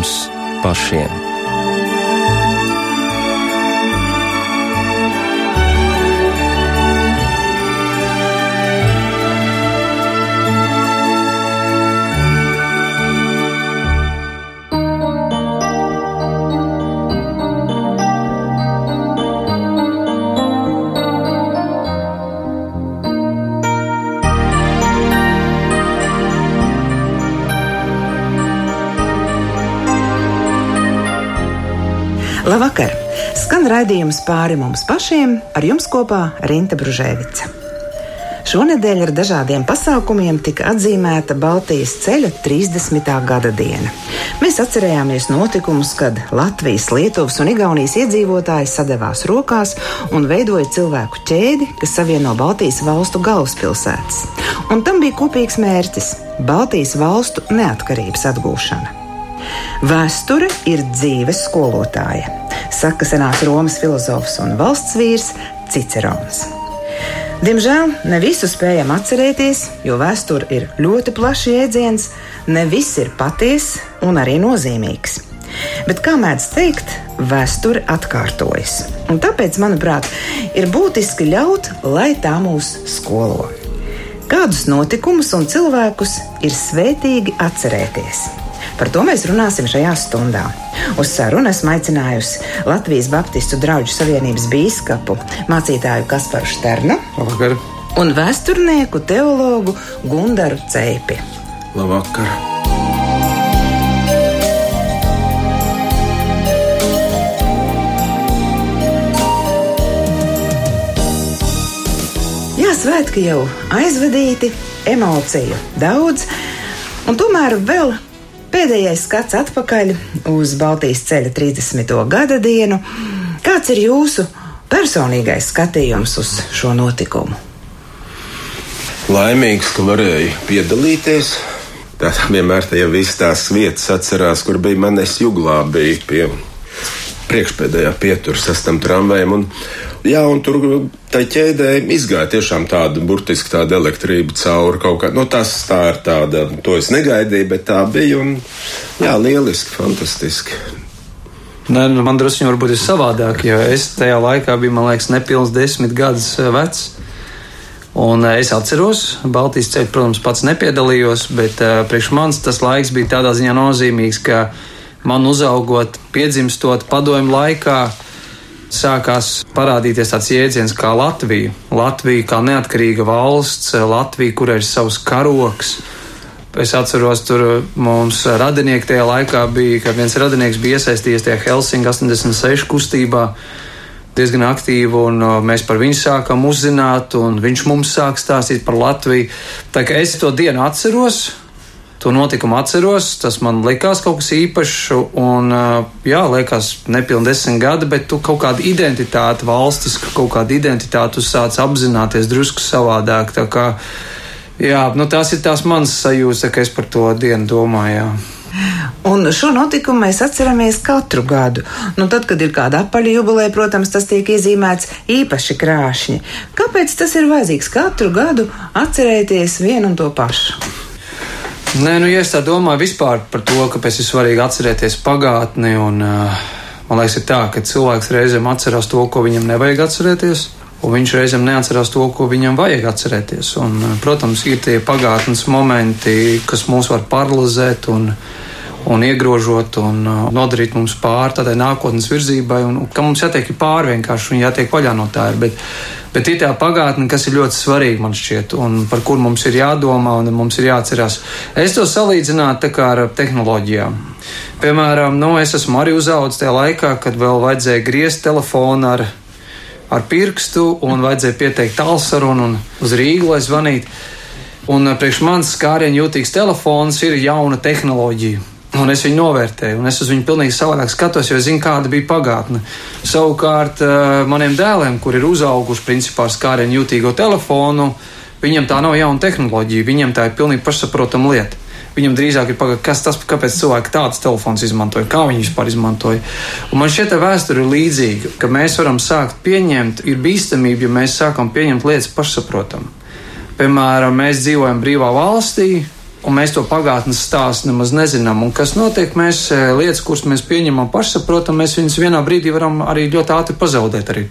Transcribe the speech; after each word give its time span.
mums 0.00 0.30
pašiem. 0.62 1.19
Labvakar! 32.60 32.90
Skan 33.40 33.62
raidījums 33.72 34.18
pāri 34.26 34.52
mums 34.60 34.82
pašiem, 34.84 35.38
ar 35.56 35.64
jums 35.64 35.86
kopā 35.88 36.18
Rīta 36.44 36.76
Brunēvica. 36.76 37.46
Šonadēļ 38.50 38.98
ar 39.06 39.12
dažādiem 39.16 39.62
pasākumiem 39.64 40.36
tika 40.44 40.66
atzīmēta 40.74 41.38
Baltijas 41.40 41.94
ceļa 42.04 42.28
30. 42.44 43.08
gada 43.30 43.48
diena. 43.56 43.88
Mēs 44.42 44.60
atcerējāmies 44.60 45.30
notikumus, 45.32 45.94
kad 45.96 46.20
Latvijas, 46.36 46.90
Lietuvas 46.92 47.40
un 47.40 47.48
Igaunijas 47.54 47.96
iedzīvotāji 48.02 48.68
sadevās 48.68 49.24
rokās 49.30 49.72
un 50.12 50.28
veidoja 50.28 50.68
cilvēku 50.76 51.24
ķēdi, 51.32 51.70
kas 51.80 51.96
savieno 51.96 52.36
Baltijas 52.36 52.82
valstu 52.84 53.24
galvaspilsētas. 53.24 54.26
Un 54.68 54.84
tam 54.84 55.00
bija 55.00 55.16
kopīgs 55.16 55.56
mērķis- 55.64 56.12
Baltijas 56.52 56.92
valstu 57.00 57.40
neatkarības 57.48 58.28
atgūšana. 58.34 58.98
Vēsture 59.80 60.50
ir 60.68 60.84
dzīves 60.92 61.46
skolotāja, 61.46 62.39
saka 62.74 63.08
senās 63.08 63.42
Romas 63.46 63.78
filozofs 63.82 64.38
un 64.44 64.56
valsts 64.60 64.96
vīrs 64.98 65.30
Cicerons. 65.70 66.44
Diemžēl 67.40 67.94
ne 68.10 68.18
visu 68.20 68.44
spējam 68.50 68.90
atcerēties, 68.92 69.62
jo 69.88 69.96
vēsture 70.00 70.48
ir 70.52 70.66
ļoti 70.82 71.14
plašs 71.16 71.46
jēdziens, 71.48 72.10
ne 72.52 72.66
viss 72.68 72.98
ir 73.00 73.08
patiesa 73.16 74.04
un 74.04 74.20
arī 74.20 74.36
nozīmīgs. 74.42 75.22
Bet, 75.88 76.02
kā 76.04 76.14
mēdz 76.20 76.48
teikt, 76.52 76.92
vēsture 77.30 77.82
atkārtojas. 77.90 78.82
Un 79.10 79.22
tāpēc, 79.24 79.56
manuprāt, 79.62 80.06
ir 80.54 80.68
būtiski 80.72 81.30
ļaut, 81.32 81.72
lai 81.96 82.12
tā 82.22 82.36
mūs 82.44 82.74
skolo. 82.98 83.48
Kādus 84.30 84.68
notikumus 84.70 85.32
un 85.34 85.48
cilvēkus 85.50 86.20
ir 86.46 86.54
svētīgi 86.54 87.34
atcerēties? 87.42 88.39
Par 88.80 88.88
to 88.88 89.04
mēs 89.04 89.26
runāsim 89.28 89.68
šajā 89.68 89.92
stundā. 90.00 90.46
Uz 91.00 91.12
sarunu 91.12 91.50
esmu 91.52 91.74
aicinājusi 91.74 92.64
Latvijas 92.64 93.10
Baptistu 93.12 93.60
draugu 93.60 93.92
savienības 93.92 94.48
bīskapu, 94.52 95.18
mācītāju 95.52 96.08
Kasparu 96.08 96.48
Šternu 96.48 96.96
Labvakar. 97.18 97.58
un 98.00 98.14
vēsturnieku 98.16 99.04
teologu 99.04 99.76
Gundaru 100.08 100.56
Ceipi. 100.72 101.20
Labvakar. 101.76 102.48
Svētki 112.80 113.26
jau 113.26 113.42
aizvadīti, 113.76 114.48
emociju 114.88 115.56
daudz, 115.82 116.22
un 117.10 117.18
tomēr 117.20 117.58
vēl 117.68 117.92
pēdējais 118.52 119.04
skats 119.06 119.36
atpakaļ 119.38 119.94
uz 120.30 120.54
Baltijas 120.60 121.04
ceļa 121.08 121.32
30. 121.36 121.94
gada 122.10 122.38
dienu. 122.42 122.80
Kāds 123.44 123.72
ir 123.74 123.84
jūsu 123.86 124.26
personīgais 124.70 125.50
skatījums 125.52 126.16
uz 126.20 126.34
šo 126.54 126.74
notikumu? 126.76 127.38
Laimīgs, 129.10 129.72
ka 129.74 129.86
varēju 129.86 130.34
piedalīties. 130.46 131.32
Tā 132.00 132.12
vienmēr 132.30 132.64
tajā 132.70 132.86
visas 132.92 133.18
tās 133.20 133.48
vietas 133.52 133.88
atcerās, 133.92 134.44
kur 134.46 134.60
bija 134.62 134.78
manis 134.80 135.18
juglā, 135.20 135.60
bija 135.68 135.98
pie 136.06 136.22
priekšpēdējā 137.30 137.90
pieturas 138.00 138.46
sastam 138.48 138.78
tramvajam. 138.82 139.34
Un, 139.36 139.46
jā, 140.06 140.22
un 140.28 140.42
tur 140.44 140.60
tai 141.12 141.24
ķēdē 141.30 141.72
izgāja 141.92 142.28
tiešām 142.36 142.66
tāda 142.70 143.02
burtiski 143.04 143.52
tāda 143.52 143.78
elektrība 143.80 144.36
cauri 144.38 144.80
kaut 144.82 145.00
kā. 145.02 145.10
Nu, 145.14 145.26
tas 145.30 145.52
tā 145.68 145.80
ir 145.92 146.02
tāda, 146.06 146.46
to 146.64 146.76
es 146.80 146.92
negaidīju, 146.94 147.48
bet 147.50 147.66
tā 147.70 147.82
bija. 147.90 148.20
Un, 148.22 148.36
jā, 149.02 149.16
lieliski, 149.20 149.74
fantastiski. 149.76 150.60
Nē, 151.70 151.84
nu, 151.92 152.02
man 152.02 152.16
drusku 152.18 152.48
varbūt 152.48 152.72
ir 152.74 152.80
savādāk, 152.82 153.44
jo 153.46 153.56
es 153.70 153.92
tajā 153.94 154.16
laikā 154.18 154.56
biju, 154.58 154.72
man 154.74 154.88
liekas, 154.88 155.06
nepilns 155.12 155.52
desmit 155.54 155.92
gadus 155.94 156.32
eh, 156.42 156.48
vecs. 156.50 156.80
Un 158.00 158.24
eh, 158.26 158.40
es 158.42 158.50
atceros, 158.54 159.20
Baltijas 159.22 159.70
ceļā, 159.74 159.90
protams, 159.94 160.18
pats 160.24 160.42
nepiedalījos, 160.48 161.28
bet 161.38 161.62
uh, 161.62 161.82
priekš 161.90 162.10
manis 162.16 162.40
tas 162.42 162.58
laiks 162.64 162.90
bija 162.96 163.12
tādā 163.14 163.36
ziņā 163.38 163.54
nozīmīgs, 163.54 164.18
ka 164.26 164.48
man 165.06 165.26
uzaugot, 165.30 166.00
piedzimstot 166.14 166.88
padomju 166.90 167.30
laikā, 167.34 167.78
sākās 168.74 169.30
parādīties 169.54 170.12
tāds 170.12 170.30
jēdziens 170.32 170.74
kā 170.76 170.92
Latvija. 170.96 171.52
Latvija 171.74 172.26
kā 172.30 172.40
neatkarīga 172.44 173.06
valsts, 173.06 173.74
Latvija, 173.74 174.34
kurai 174.36 174.60
ir 174.60 174.66
savs 174.66 175.00
karoks. 175.06 175.78
Es 176.58 176.74
atceros, 176.74 177.22
tur 177.28 177.62
mums 177.78 178.24
radinieki 178.26 178.88
tajā 178.88 179.06
laikā 179.06 179.44
bija, 179.54 179.82
kad 179.84 179.98
viens 179.98 180.16
radinieks 180.18 180.58
bija 180.62 180.80
iesaistījies 180.80 181.26
tajā 181.26 181.38
Helsinki 181.44 181.86
86 181.86 182.66
kustībā 182.70 183.28
diezgan 184.18 184.42
aktīvi, 184.48 184.90
un 184.90 185.22
uh, 185.22 185.36
mēs 185.46 185.62
par 185.68 185.78
viņu 185.78 185.96
sākam 185.96 186.42
uzzināt, 186.48 187.14
un 187.14 187.38
viņš 187.42 187.66
mums 187.70 187.92
sāk 187.94 188.18
stāstīt 188.18 188.64
par 188.66 188.78
Latviju. 188.80 189.30
Tā 189.70 189.84
kā 189.86 190.00
es 190.02 190.16
to 190.18 190.32
dienu 190.34 190.64
atceros, 190.66 191.22
to 192.00 192.10
notikumu 192.10 192.56
atceros, 192.56 193.10
tas 193.20 193.36
man 193.44 193.60
likās 193.66 194.00
kaut 194.00 194.22
kas 194.22 194.30
īpašs, 194.32 194.78
un 195.20 195.52
jā, 196.08 196.22
liekas, 196.32 196.70
nepilni 196.88 197.28
desmit 197.28 197.60
gadi, 197.60 197.88
bet 197.92 198.08
tu 198.08 198.16
kaut 198.24 198.40
kādu 198.40 198.64
identitāti, 198.64 199.44
valstisku 199.44 200.14
kaut 200.16 200.32
kādu 200.38 200.56
identitāti 200.56 201.20
uzsāc 201.20 201.60
apzināties 201.60 202.30
drusku 202.30 202.64
savādāk. 202.64 203.36
Tā 203.36 203.44
kā, 203.52 203.66
jā, 204.56 204.88
nu 204.96 205.10
tās 205.12 205.34
ir 205.36 205.44
tās 205.44 205.66
manas 205.68 205.92
sajūtas, 206.00 206.48
ka 206.48 206.64
es 206.64 206.72
par 206.72 206.88
to 206.88 207.10
dienu 207.20 207.50
domāju. 207.52 208.00
Jā. 208.00 208.10
Un 209.06 209.28
šo 209.36 209.52
notikumu 209.54 210.06
mēs 210.06 210.24
atceramies 210.24 210.80
katru 210.82 211.22
gadu. 211.28 211.62
Nu, 212.00 212.08
tad, 212.10 212.24
kad 212.26 212.40
ir 212.42 212.50
kāda 212.56 212.82
apaļa 212.86 213.16
jubileja, 213.20 213.52
protams, 213.54 213.92
tas 213.92 214.08
tiek 214.10 214.26
iezīmēts 214.26 214.90
īpaši 215.20 215.56
krāšņi. 215.60 216.20
Kāpēc 216.58 216.98
tas 216.98 217.14
ir 217.20 217.30
vajadzīgs 217.30 217.72
katru 217.76 218.10
gadu 218.14 218.48
atcerēties 218.72 219.60
vienu 219.62 219.92
un 219.92 219.98
to 220.00 220.10
pašu? 220.16 220.79
Nē, 221.70 222.00
nu, 222.02 222.08
ja 222.10 222.18
es 222.18 222.32
tā 222.32 222.40
domāju 222.42 222.80
vispār 222.82 223.20
par 223.30 223.44
to, 223.46 223.62
kāpēc 223.70 224.00
ir 224.00 224.06
svarīgi 224.08 224.40
atcerēties 224.42 224.96
pagātni, 225.04 225.76
un 225.78 226.00
uh, 226.02 226.40
man 226.88 226.98
liekas, 226.98 227.20
ir 227.20 227.26
tā, 227.28 227.44
ka 227.54 227.62
cilvēks 227.62 228.10
reizēm 228.10 228.48
atcerās 228.50 228.88
to, 228.90 229.04
ko 229.06 229.22
viņam 229.22 229.46
nevajag 229.46 229.84
atcerēties. 229.84 230.42
Un 230.82 230.94
viņš 230.96 231.12
reizēm 231.14 231.44
neatcerās 231.46 231.92
to, 231.94 232.08
ko 232.16 232.26
viņam 232.26 232.58
vajag 232.58 232.88
atcerēties. 232.90 233.52
Un, 233.62 233.78
protams, 234.02 234.42
ir 234.50 234.58
tie 234.64 234.78
pagātnes 234.82 235.44
momenti, 235.52 236.40
kas 236.48 236.66
mūs 236.72 236.90
var 236.90 237.04
paralizēt 237.06 237.86
un, 237.92 238.08
un 238.88 239.04
iegrožot 239.04 239.76
un 239.82 240.02
nodarīt 240.32 240.74
mums 240.76 240.94
pāri 241.00 241.36
tādai 241.36 241.56
nākotnes 241.58 242.08
virzībai, 242.10 242.62
un 242.64 242.78
ka 242.92 243.04
mums 243.04 243.22
jātiek 243.24 243.50
pāri 243.60 243.94
vienkārši 243.94 244.34
un 244.34 244.42
jātiek 244.44 244.72
vaļā 244.72 244.94
no 244.96 245.08
tā. 245.12 245.30
Ir. 245.32 245.40
Bet, 245.42 245.60
bet 246.14 246.30
ir 246.32 246.40
tā 246.40 246.50
pagātne, 246.58 247.08
kas 247.10 247.28
ir 247.28 247.36
ļoti 247.38 247.58
svarīga 247.58 248.04
man 248.06 248.16
šķiet, 248.16 248.56
un 248.56 248.84
par 248.90 249.04
kur 249.06 249.20
mums 249.20 249.44
ir 249.50 249.60
jādomā 249.60 250.16
un 250.22 250.32
mums 250.34 250.58
ir 250.58 250.70
jāatcerās. 250.70 251.20
Es 251.60 251.76
to 251.76 251.86
salīdzinātu 251.86 252.72
ar 252.84 253.06
tehnoloģijām. 253.16 253.98
Piemēram, 254.60 255.16
nu, 255.20 255.34
es 255.40 255.54
esmu 255.56 255.80
arī 255.80 255.96
uzaugusi 255.96 256.42
tajā 256.42 256.52
laikā, 256.56 256.94
kad 257.00 257.16
vēl 257.16 257.40
vajadzēja 257.44 257.84
griezt 257.86 258.24
telefonu 258.24 258.94
ar 258.94 259.06
ar 259.90 260.06
pirkstu 260.06 260.78
un 260.86 261.02
vajadzēja 261.02 261.36
pieteikt 261.38 261.76
tālsarunu 261.80 262.44
un 262.46 262.56
uz 262.84 262.94
Rīgu, 262.94 263.32
lai 263.32 263.40
zvanītu. 263.42 263.90
Un 264.70 264.86
eh, 264.86 264.96
priekš 264.98 265.20
manis 265.26 265.50
skārienu 265.56 266.04
jūtīgs 266.04 266.30
telefons 266.34 267.00
ir 267.02 267.18
jauna 267.18 267.58
tehnoloģija. 267.58 268.59
Un 268.78 268.92
es 268.92 269.02
viņu 269.02 269.16
novērtēju, 269.18 269.80
un 269.80 269.90
es 269.90 269.96
uz 270.04 270.12
viņu 270.12 270.22
pilnīgi 270.28 270.54
savādāk 270.54 270.92
skatos, 270.92 271.30
jo 271.32 271.38
zinu, 271.42 271.58
kāda 271.62 271.90
bija 271.90 272.06
pagātne. 272.06 272.60
Savukārt, 273.02 273.82
eh, 273.82 274.22
maniem 274.30 274.54
dēliem, 274.54 275.00
kur 275.02 275.16
ir 275.18 275.26
uzauguši 275.26 275.82
principā 275.86 276.28
ar 276.28 276.30
skārienu 276.30 276.78
jūtīgo 276.78 277.10
telefonu, 277.18 277.94
viņiem 278.42 278.68
tā 278.70 278.78
nav 278.80 278.94
jauna 278.94 279.18
tehnoloģija, 279.18 279.88
viņiem 279.88 280.14
tā 280.14 280.26
ir 280.26 280.38
pilnīgi 280.38 280.62
pašsaprotama 280.62 281.34
lieta. 281.34 281.56
Viņam 281.96 282.14
drīzāk 282.14 282.52
ir 282.52 282.54
pagaidām, 282.54 282.82
kas 282.86 283.02
tas, 283.02 283.18
kāpēc 283.18 283.50
cilvēki 283.50 283.90
tādus 283.90 284.22
telefons 284.22 284.62
izmantoja, 284.62 285.08
kā 285.10 285.26
viņi 285.26 285.42
vispār 285.42 285.66
izmantoja. 285.66 286.20
Un 286.70 286.78
man 286.78 286.88
šķiet, 286.88 287.10
ka 287.10 287.18
vēsture 287.18 287.64
ir 287.64 287.72
līdzīga, 287.74 288.34
ka 288.38 288.46
mēs 288.46 288.78
varam 288.78 289.00
sākt 289.02 289.42
pieņemt, 289.42 290.04
ir 290.06 290.22
bīstamība, 290.22 290.86
ja 290.86 290.88
mēs 290.88 291.18
sākam 291.18 291.50
pieņemt 291.50 291.84
lietas 291.84 292.06
pašsaprotam. 292.14 292.86
Piemēram, 293.58 294.14
mēs 294.14 294.44
dzīvojam 294.44 294.78
brīvā 294.80 295.10
valstī, 295.12 295.82
un 296.26 296.36
mēs 296.36 296.52
to 296.54 296.64
pagātnes 296.68 297.22
stāstu 297.24 297.70
nemaz 297.70 297.94
nezinām. 297.96 298.42
Un 298.44 298.52
kas 298.56 298.74
notiek, 298.76 299.14
mēs 299.18 299.48
lietas, 299.78 300.02
kuras 300.04 300.26
mēs 300.28 300.44
pieņemam 300.48 300.90
pašsaprotam, 300.92 301.60
mēs 301.60 301.78
viņus 301.78 301.98
vienā 302.02 302.20
brīdī 302.26 302.52
varam 302.54 302.82
arī 302.84 303.08
ļoti 303.12 303.36
ātri 303.36 303.56
pazaudēt. 303.60 304.12
Arī. 304.12 304.26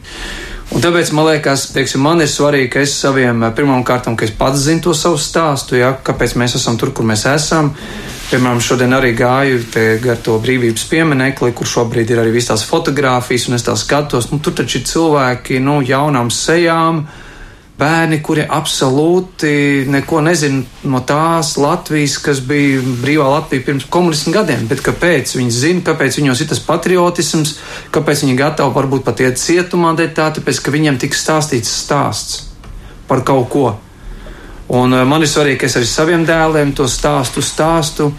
Un 0.70 0.84
tāpēc 0.84 1.10
man 1.18 1.32
liekas, 1.32 1.70
teiksim, 1.74 2.04
man 2.06 2.22
ir 2.22 2.30
svarīgi, 2.30 2.70
ka 2.76 2.84
es 2.86 2.94
saviem 3.00 3.48
pirmām 3.58 3.82
kārtām, 3.86 4.18
ka 4.18 4.28
es 4.28 4.34
pats 4.38 4.68
zinu 4.68 4.86
to 4.86 4.94
savu 4.94 5.18
stāstu, 5.18 5.80
ja, 5.80 5.96
kāpēc 6.06 6.36
mēs 6.38 6.60
esam 6.60 6.78
tur, 6.78 6.94
kur 6.94 7.08
mēs 7.10 7.26
esam. 7.32 7.72
Piemēram, 8.30 8.62
šodien 8.62 8.94
arī 8.94 9.16
gāju 9.18 9.64
gar 10.04 10.20
to 10.22 10.36
brīvības 10.44 10.84
pieminekli, 10.92 11.56
kur 11.58 11.66
šobrīd 11.66 12.14
ir 12.14 12.22
arī 12.22 12.36
visas 12.36 12.52
tās 12.52 12.68
fotogrāfijas, 12.70 13.48
un 13.50 13.58
es 13.58 13.66
tās 13.66 13.82
skatos. 13.88 14.30
Nu, 14.30 14.38
tur 14.46 14.54
taču 14.60 14.78
ir 14.78 14.86
cilvēki, 14.86 15.58
nu, 15.66 15.80
jaunām 15.82 16.30
sejām, 16.30 17.02
uh, 17.02 17.29
bērni, 17.80 18.20
kuri 18.26 18.44
absolūti 18.44 19.86
neko 19.90 20.22
nezina 20.26 20.64
no 20.92 21.02
tās 21.08 21.54
Latvijas, 21.60 22.18
kas 22.24 22.42
bija 22.46 22.82
brīvā 23.04 23.28
Latvija 23.32 23.66
pirms 23.70 23.88
komunismu 23.92 24.34
gadiem. 24.36 24.68
Bet 24.70 24.84
kāpēc 24.86 25.36
viņi 25.38 25.56
zina, 25.56 25.86
kāpēc 25.88 26.20
viņos 26.20 26.44
ir 26.44 26.52
tas 26.52 26.64
patriotisms, 26.66 27.56
kāpēc 27.96 28.26
viņi 28.26 28.40
gatavi 28.40 28.76
varbūt 28.76 29.06
pat 29.08 29.24
iet 29.26 29.42
cietumā 29.42 29.96
dēļ 30.00 30.16
tā, 30.18 30.32
tāpēc 30.38 30.64
ka 30.66 30.76
viņiem 30.76 31.00
tiks 31.02 31.24
stāstīts 31.26 31.72
stāsts 31.86 32.44
par 33.10 33.24
kaut 33.26 33.48
ko. 33.54 33.70
Un 34.70 34.94
eh, 34.94 35.06
man 35.08 35.26
ir 35.26 35.32
svarīgi, 35.32 35.64
ka 35.64 35.70
es 35.70 35.80
arī 35.80 35.90
saviem 35.90 36.26
dēliem 36.28 36.76
to 36.78 36.86
stāstu 36.90 37.42
stāstu 37.46 38.12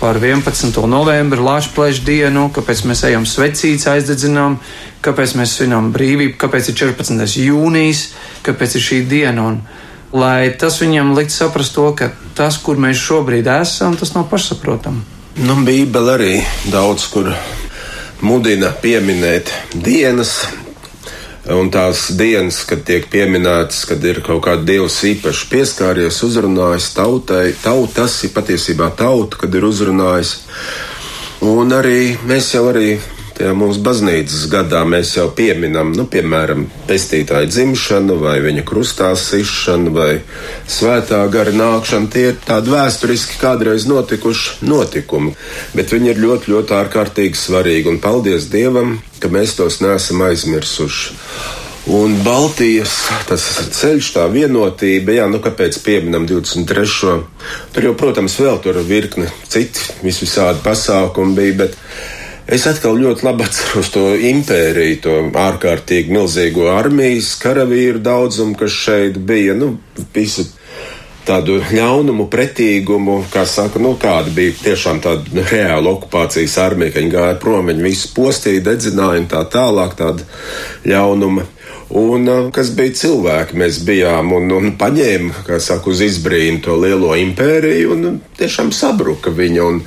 par 0.00 0.16
11. 0.16 0.80
novembra 0.88 1.42
Latvijas 1.44 2.00
dienu, 2.04 2.48
kāpēc 2.56 2.86
mēs 2.88 3.04
ejam 3.10 3.26
svecītes 3.28 3.86
aizdedzinām, 3.92 4.56
kāpēc 5.04 5.36
mēs 5.36 5.58
svinām 5.58 5.92
brīvību, 5.92 6.38
kāpēc 6.40 6.72
ir 6.72 6.78
14. 6.80 7.36
jūnijas, 7.44 8.06
kāpēc 8.46 8.78
ir 8.78 8.86
šī 8.86 9.00
diena. 9.10 9.44
Un, 9.52 9.60
lai 10.16 10.50
tas 10.58 10.80
viņam 10.80 11.12
likt 11.18 11.34
saprast 11.34 11.76
to, 11.76 11.90
ka 11.96 12.10
tas, 12.34 12.58
kur 12.64 12.80
mēs 12.80 12.98
šobrīd 12.98 13.50
esam, 13.60 13.98
tas 14.00 14.14
nav 14.16 14.30
pašsaprotami. 14.32 15.04
Nu, 15.44 15.60
Bībele 15.64 16.16
arī 16.16 16.32
daudz 16.72 17.06
kur 17.12 17.30
mudina 18.24 18.72
pieminēt 18.82 19.52
dienas, 19.76 20.40
Un 21.48 21.70
tās 21.72 22.10
dienas, 22.18 22.58
kad 22.68 22.82
tiek 22.84 23.06
pieminētas, 23.08 23.86
kad 23.88 24.02
ir 24.04 24.20
kaut 24.20 24.42
kāda 24.44 24.66
dievs 24.68 24.98
īpaši 25.08 25.46
pieskāries, 25.48 26.18
uzrunājis 26.26 26.90
tautai, 26.98 27.46
tautas 27.62 28.18
ir 28.26 28.34
patiesībā 28.34 28.90
tauta, 28.98 29.40
kad 29.40 29.56
ir 29.56 29.64
uzrunājis. 29.64 30.34
Un 31.40 31.72
arī 31.72 32.18
mēs 32.28 32.52
jau 32.52 32.66
arī 32.68 32.98
tajā 33.40 33.54
mūsu 33.56 33.80
baznīcas 33.84 34.44
gadā 34.52 34.82
mēs 34.88 35.14
jau 35.16 35.26
pieminam, 35.36 35.94
nu, 35.96 36.04
piemēram, 36.10 36.66
pestītāju 36.88 37.48
dzimšanu, 37.48 38.18
vai 38.20 38.36
viņa 38.44 38.64
krustā 38.68 39.14
sišanu, 39.16 39.94
vai 39.96 40.10
svētā 40.68 41.22
gara 41.32 41.54
nākšanu. 41.56 42.10
Tie 42.12 42.26
ir 42.32 42.42
tādi 42.44 42.74
vēsturiski 42.74 43.40
kādreiz 43.40 43.88
notikuši 43.88 44.68
notikumi, 44.68 45.32
bet 45.72 45.94
viņi 45.94 46.12
ir 46.12 46.20
ļoti, 46.26 46.52
ļoti 46.52 46.76
ārkārtīgi 46.82 47.40
svarīgi. 47.40 47.94
Un 47.94 48.02
paldies 48.04 48.50
Dievam, 48.52 48.98
ka 49.22 49.32
mēs 49.32 49.56
tos 49.56 49.80
neesam 49.80 50.20
aizmirsuši. 50.28 51.16
Un 51.90 52.12
Baltijas 52.20 52.92
ceļš, 53.72 54.12
tā 54.12 54.26
vienotība, 54.28 55.16
jā, 55.16 55.24
nu 55.32 55.40
kāpēc 55.40 55.80
pieminam 55.80 56.28
23. 56.28 57.14
Tur 57.72 57.86
jau, 57.88 57.96
protams, 57.96 58.36
vēl 58.36 58.60
tur 58.60 58.82
virkne 58.84 59.30
citi 59.48 59.88
visvisādi 60.04 60.60
pasākumi 60.66 61.38
bija, 61.40 61.56
bet 61.64 61.78
Es 62.50 62.64
atkal 62.66 62.96
ļoti 62.98 63.22
labi 63.22 63.44
atceros 63.46 63.92
to 63.94 64.08
impēriju, 64.26 64.96
to 65.04 65.12
ārkārtīgi 65.38 66.10
milzīgo 66.10 66.66
armijas 66.72 67.36
karavīru 67.38 68.00
daudzumu, 68.02 68.56
kas 68.58 68.74
šeit 68.74 69.20
bija. 69.22 69.54
Nu, 69.54 69.76
visu 70.14 70.48
tādu 71.28 71.60
ļaunumu, 71.70 72.26
pretīgumu, 72.32 73.20
kā 73.30 73.44
saka, 73.46 73.78
nu, 73.78 73.92
kāda 74.02 74.34
bija 74.34 74.56
tiešām 74.64 74.98
tāda 75.04 75.44
reāla 75.52 75.92
okupācijas 75.94 76.56
armija, 76.64 76.96
ka 76.96 77.04
viņi 77.04 77.14
gāja 77.14 77.38
prom, 77.38 77.70
viņi 77.70 77.86
visu 77.86 78.10
postīja, 78.16 78.64
dedzināja 78.66 79.22
un 79.22 79.30
tā 79.30 79.44
tālāk 79.54 79.94
tāda 80.00 80.26
ļaunuma. 80.90 81.46
Un 81.90 82.28
kas 82.54 82.68
bija 82.78 82.94
cilvēki, 82.94 83.56
mēs 83.58 83.80
bijām 83.82 84.30
un, 84.36 84.52
un 84.54 84.74
paņēma, 84.78 85.42
kā 85.46 85.58
saka, 85.58 85.90
uz 85.90 86.02
izbrīnu 86.06 86.62
to 86.62 86.76
lielo 86.78 87.16
impēriju 87.18 87.94
un 87.96 88.20
tiešām 88.38 88.70
sabruka 88.70 89.32
viņa. 89.34 89.64
Un 89.66 89.80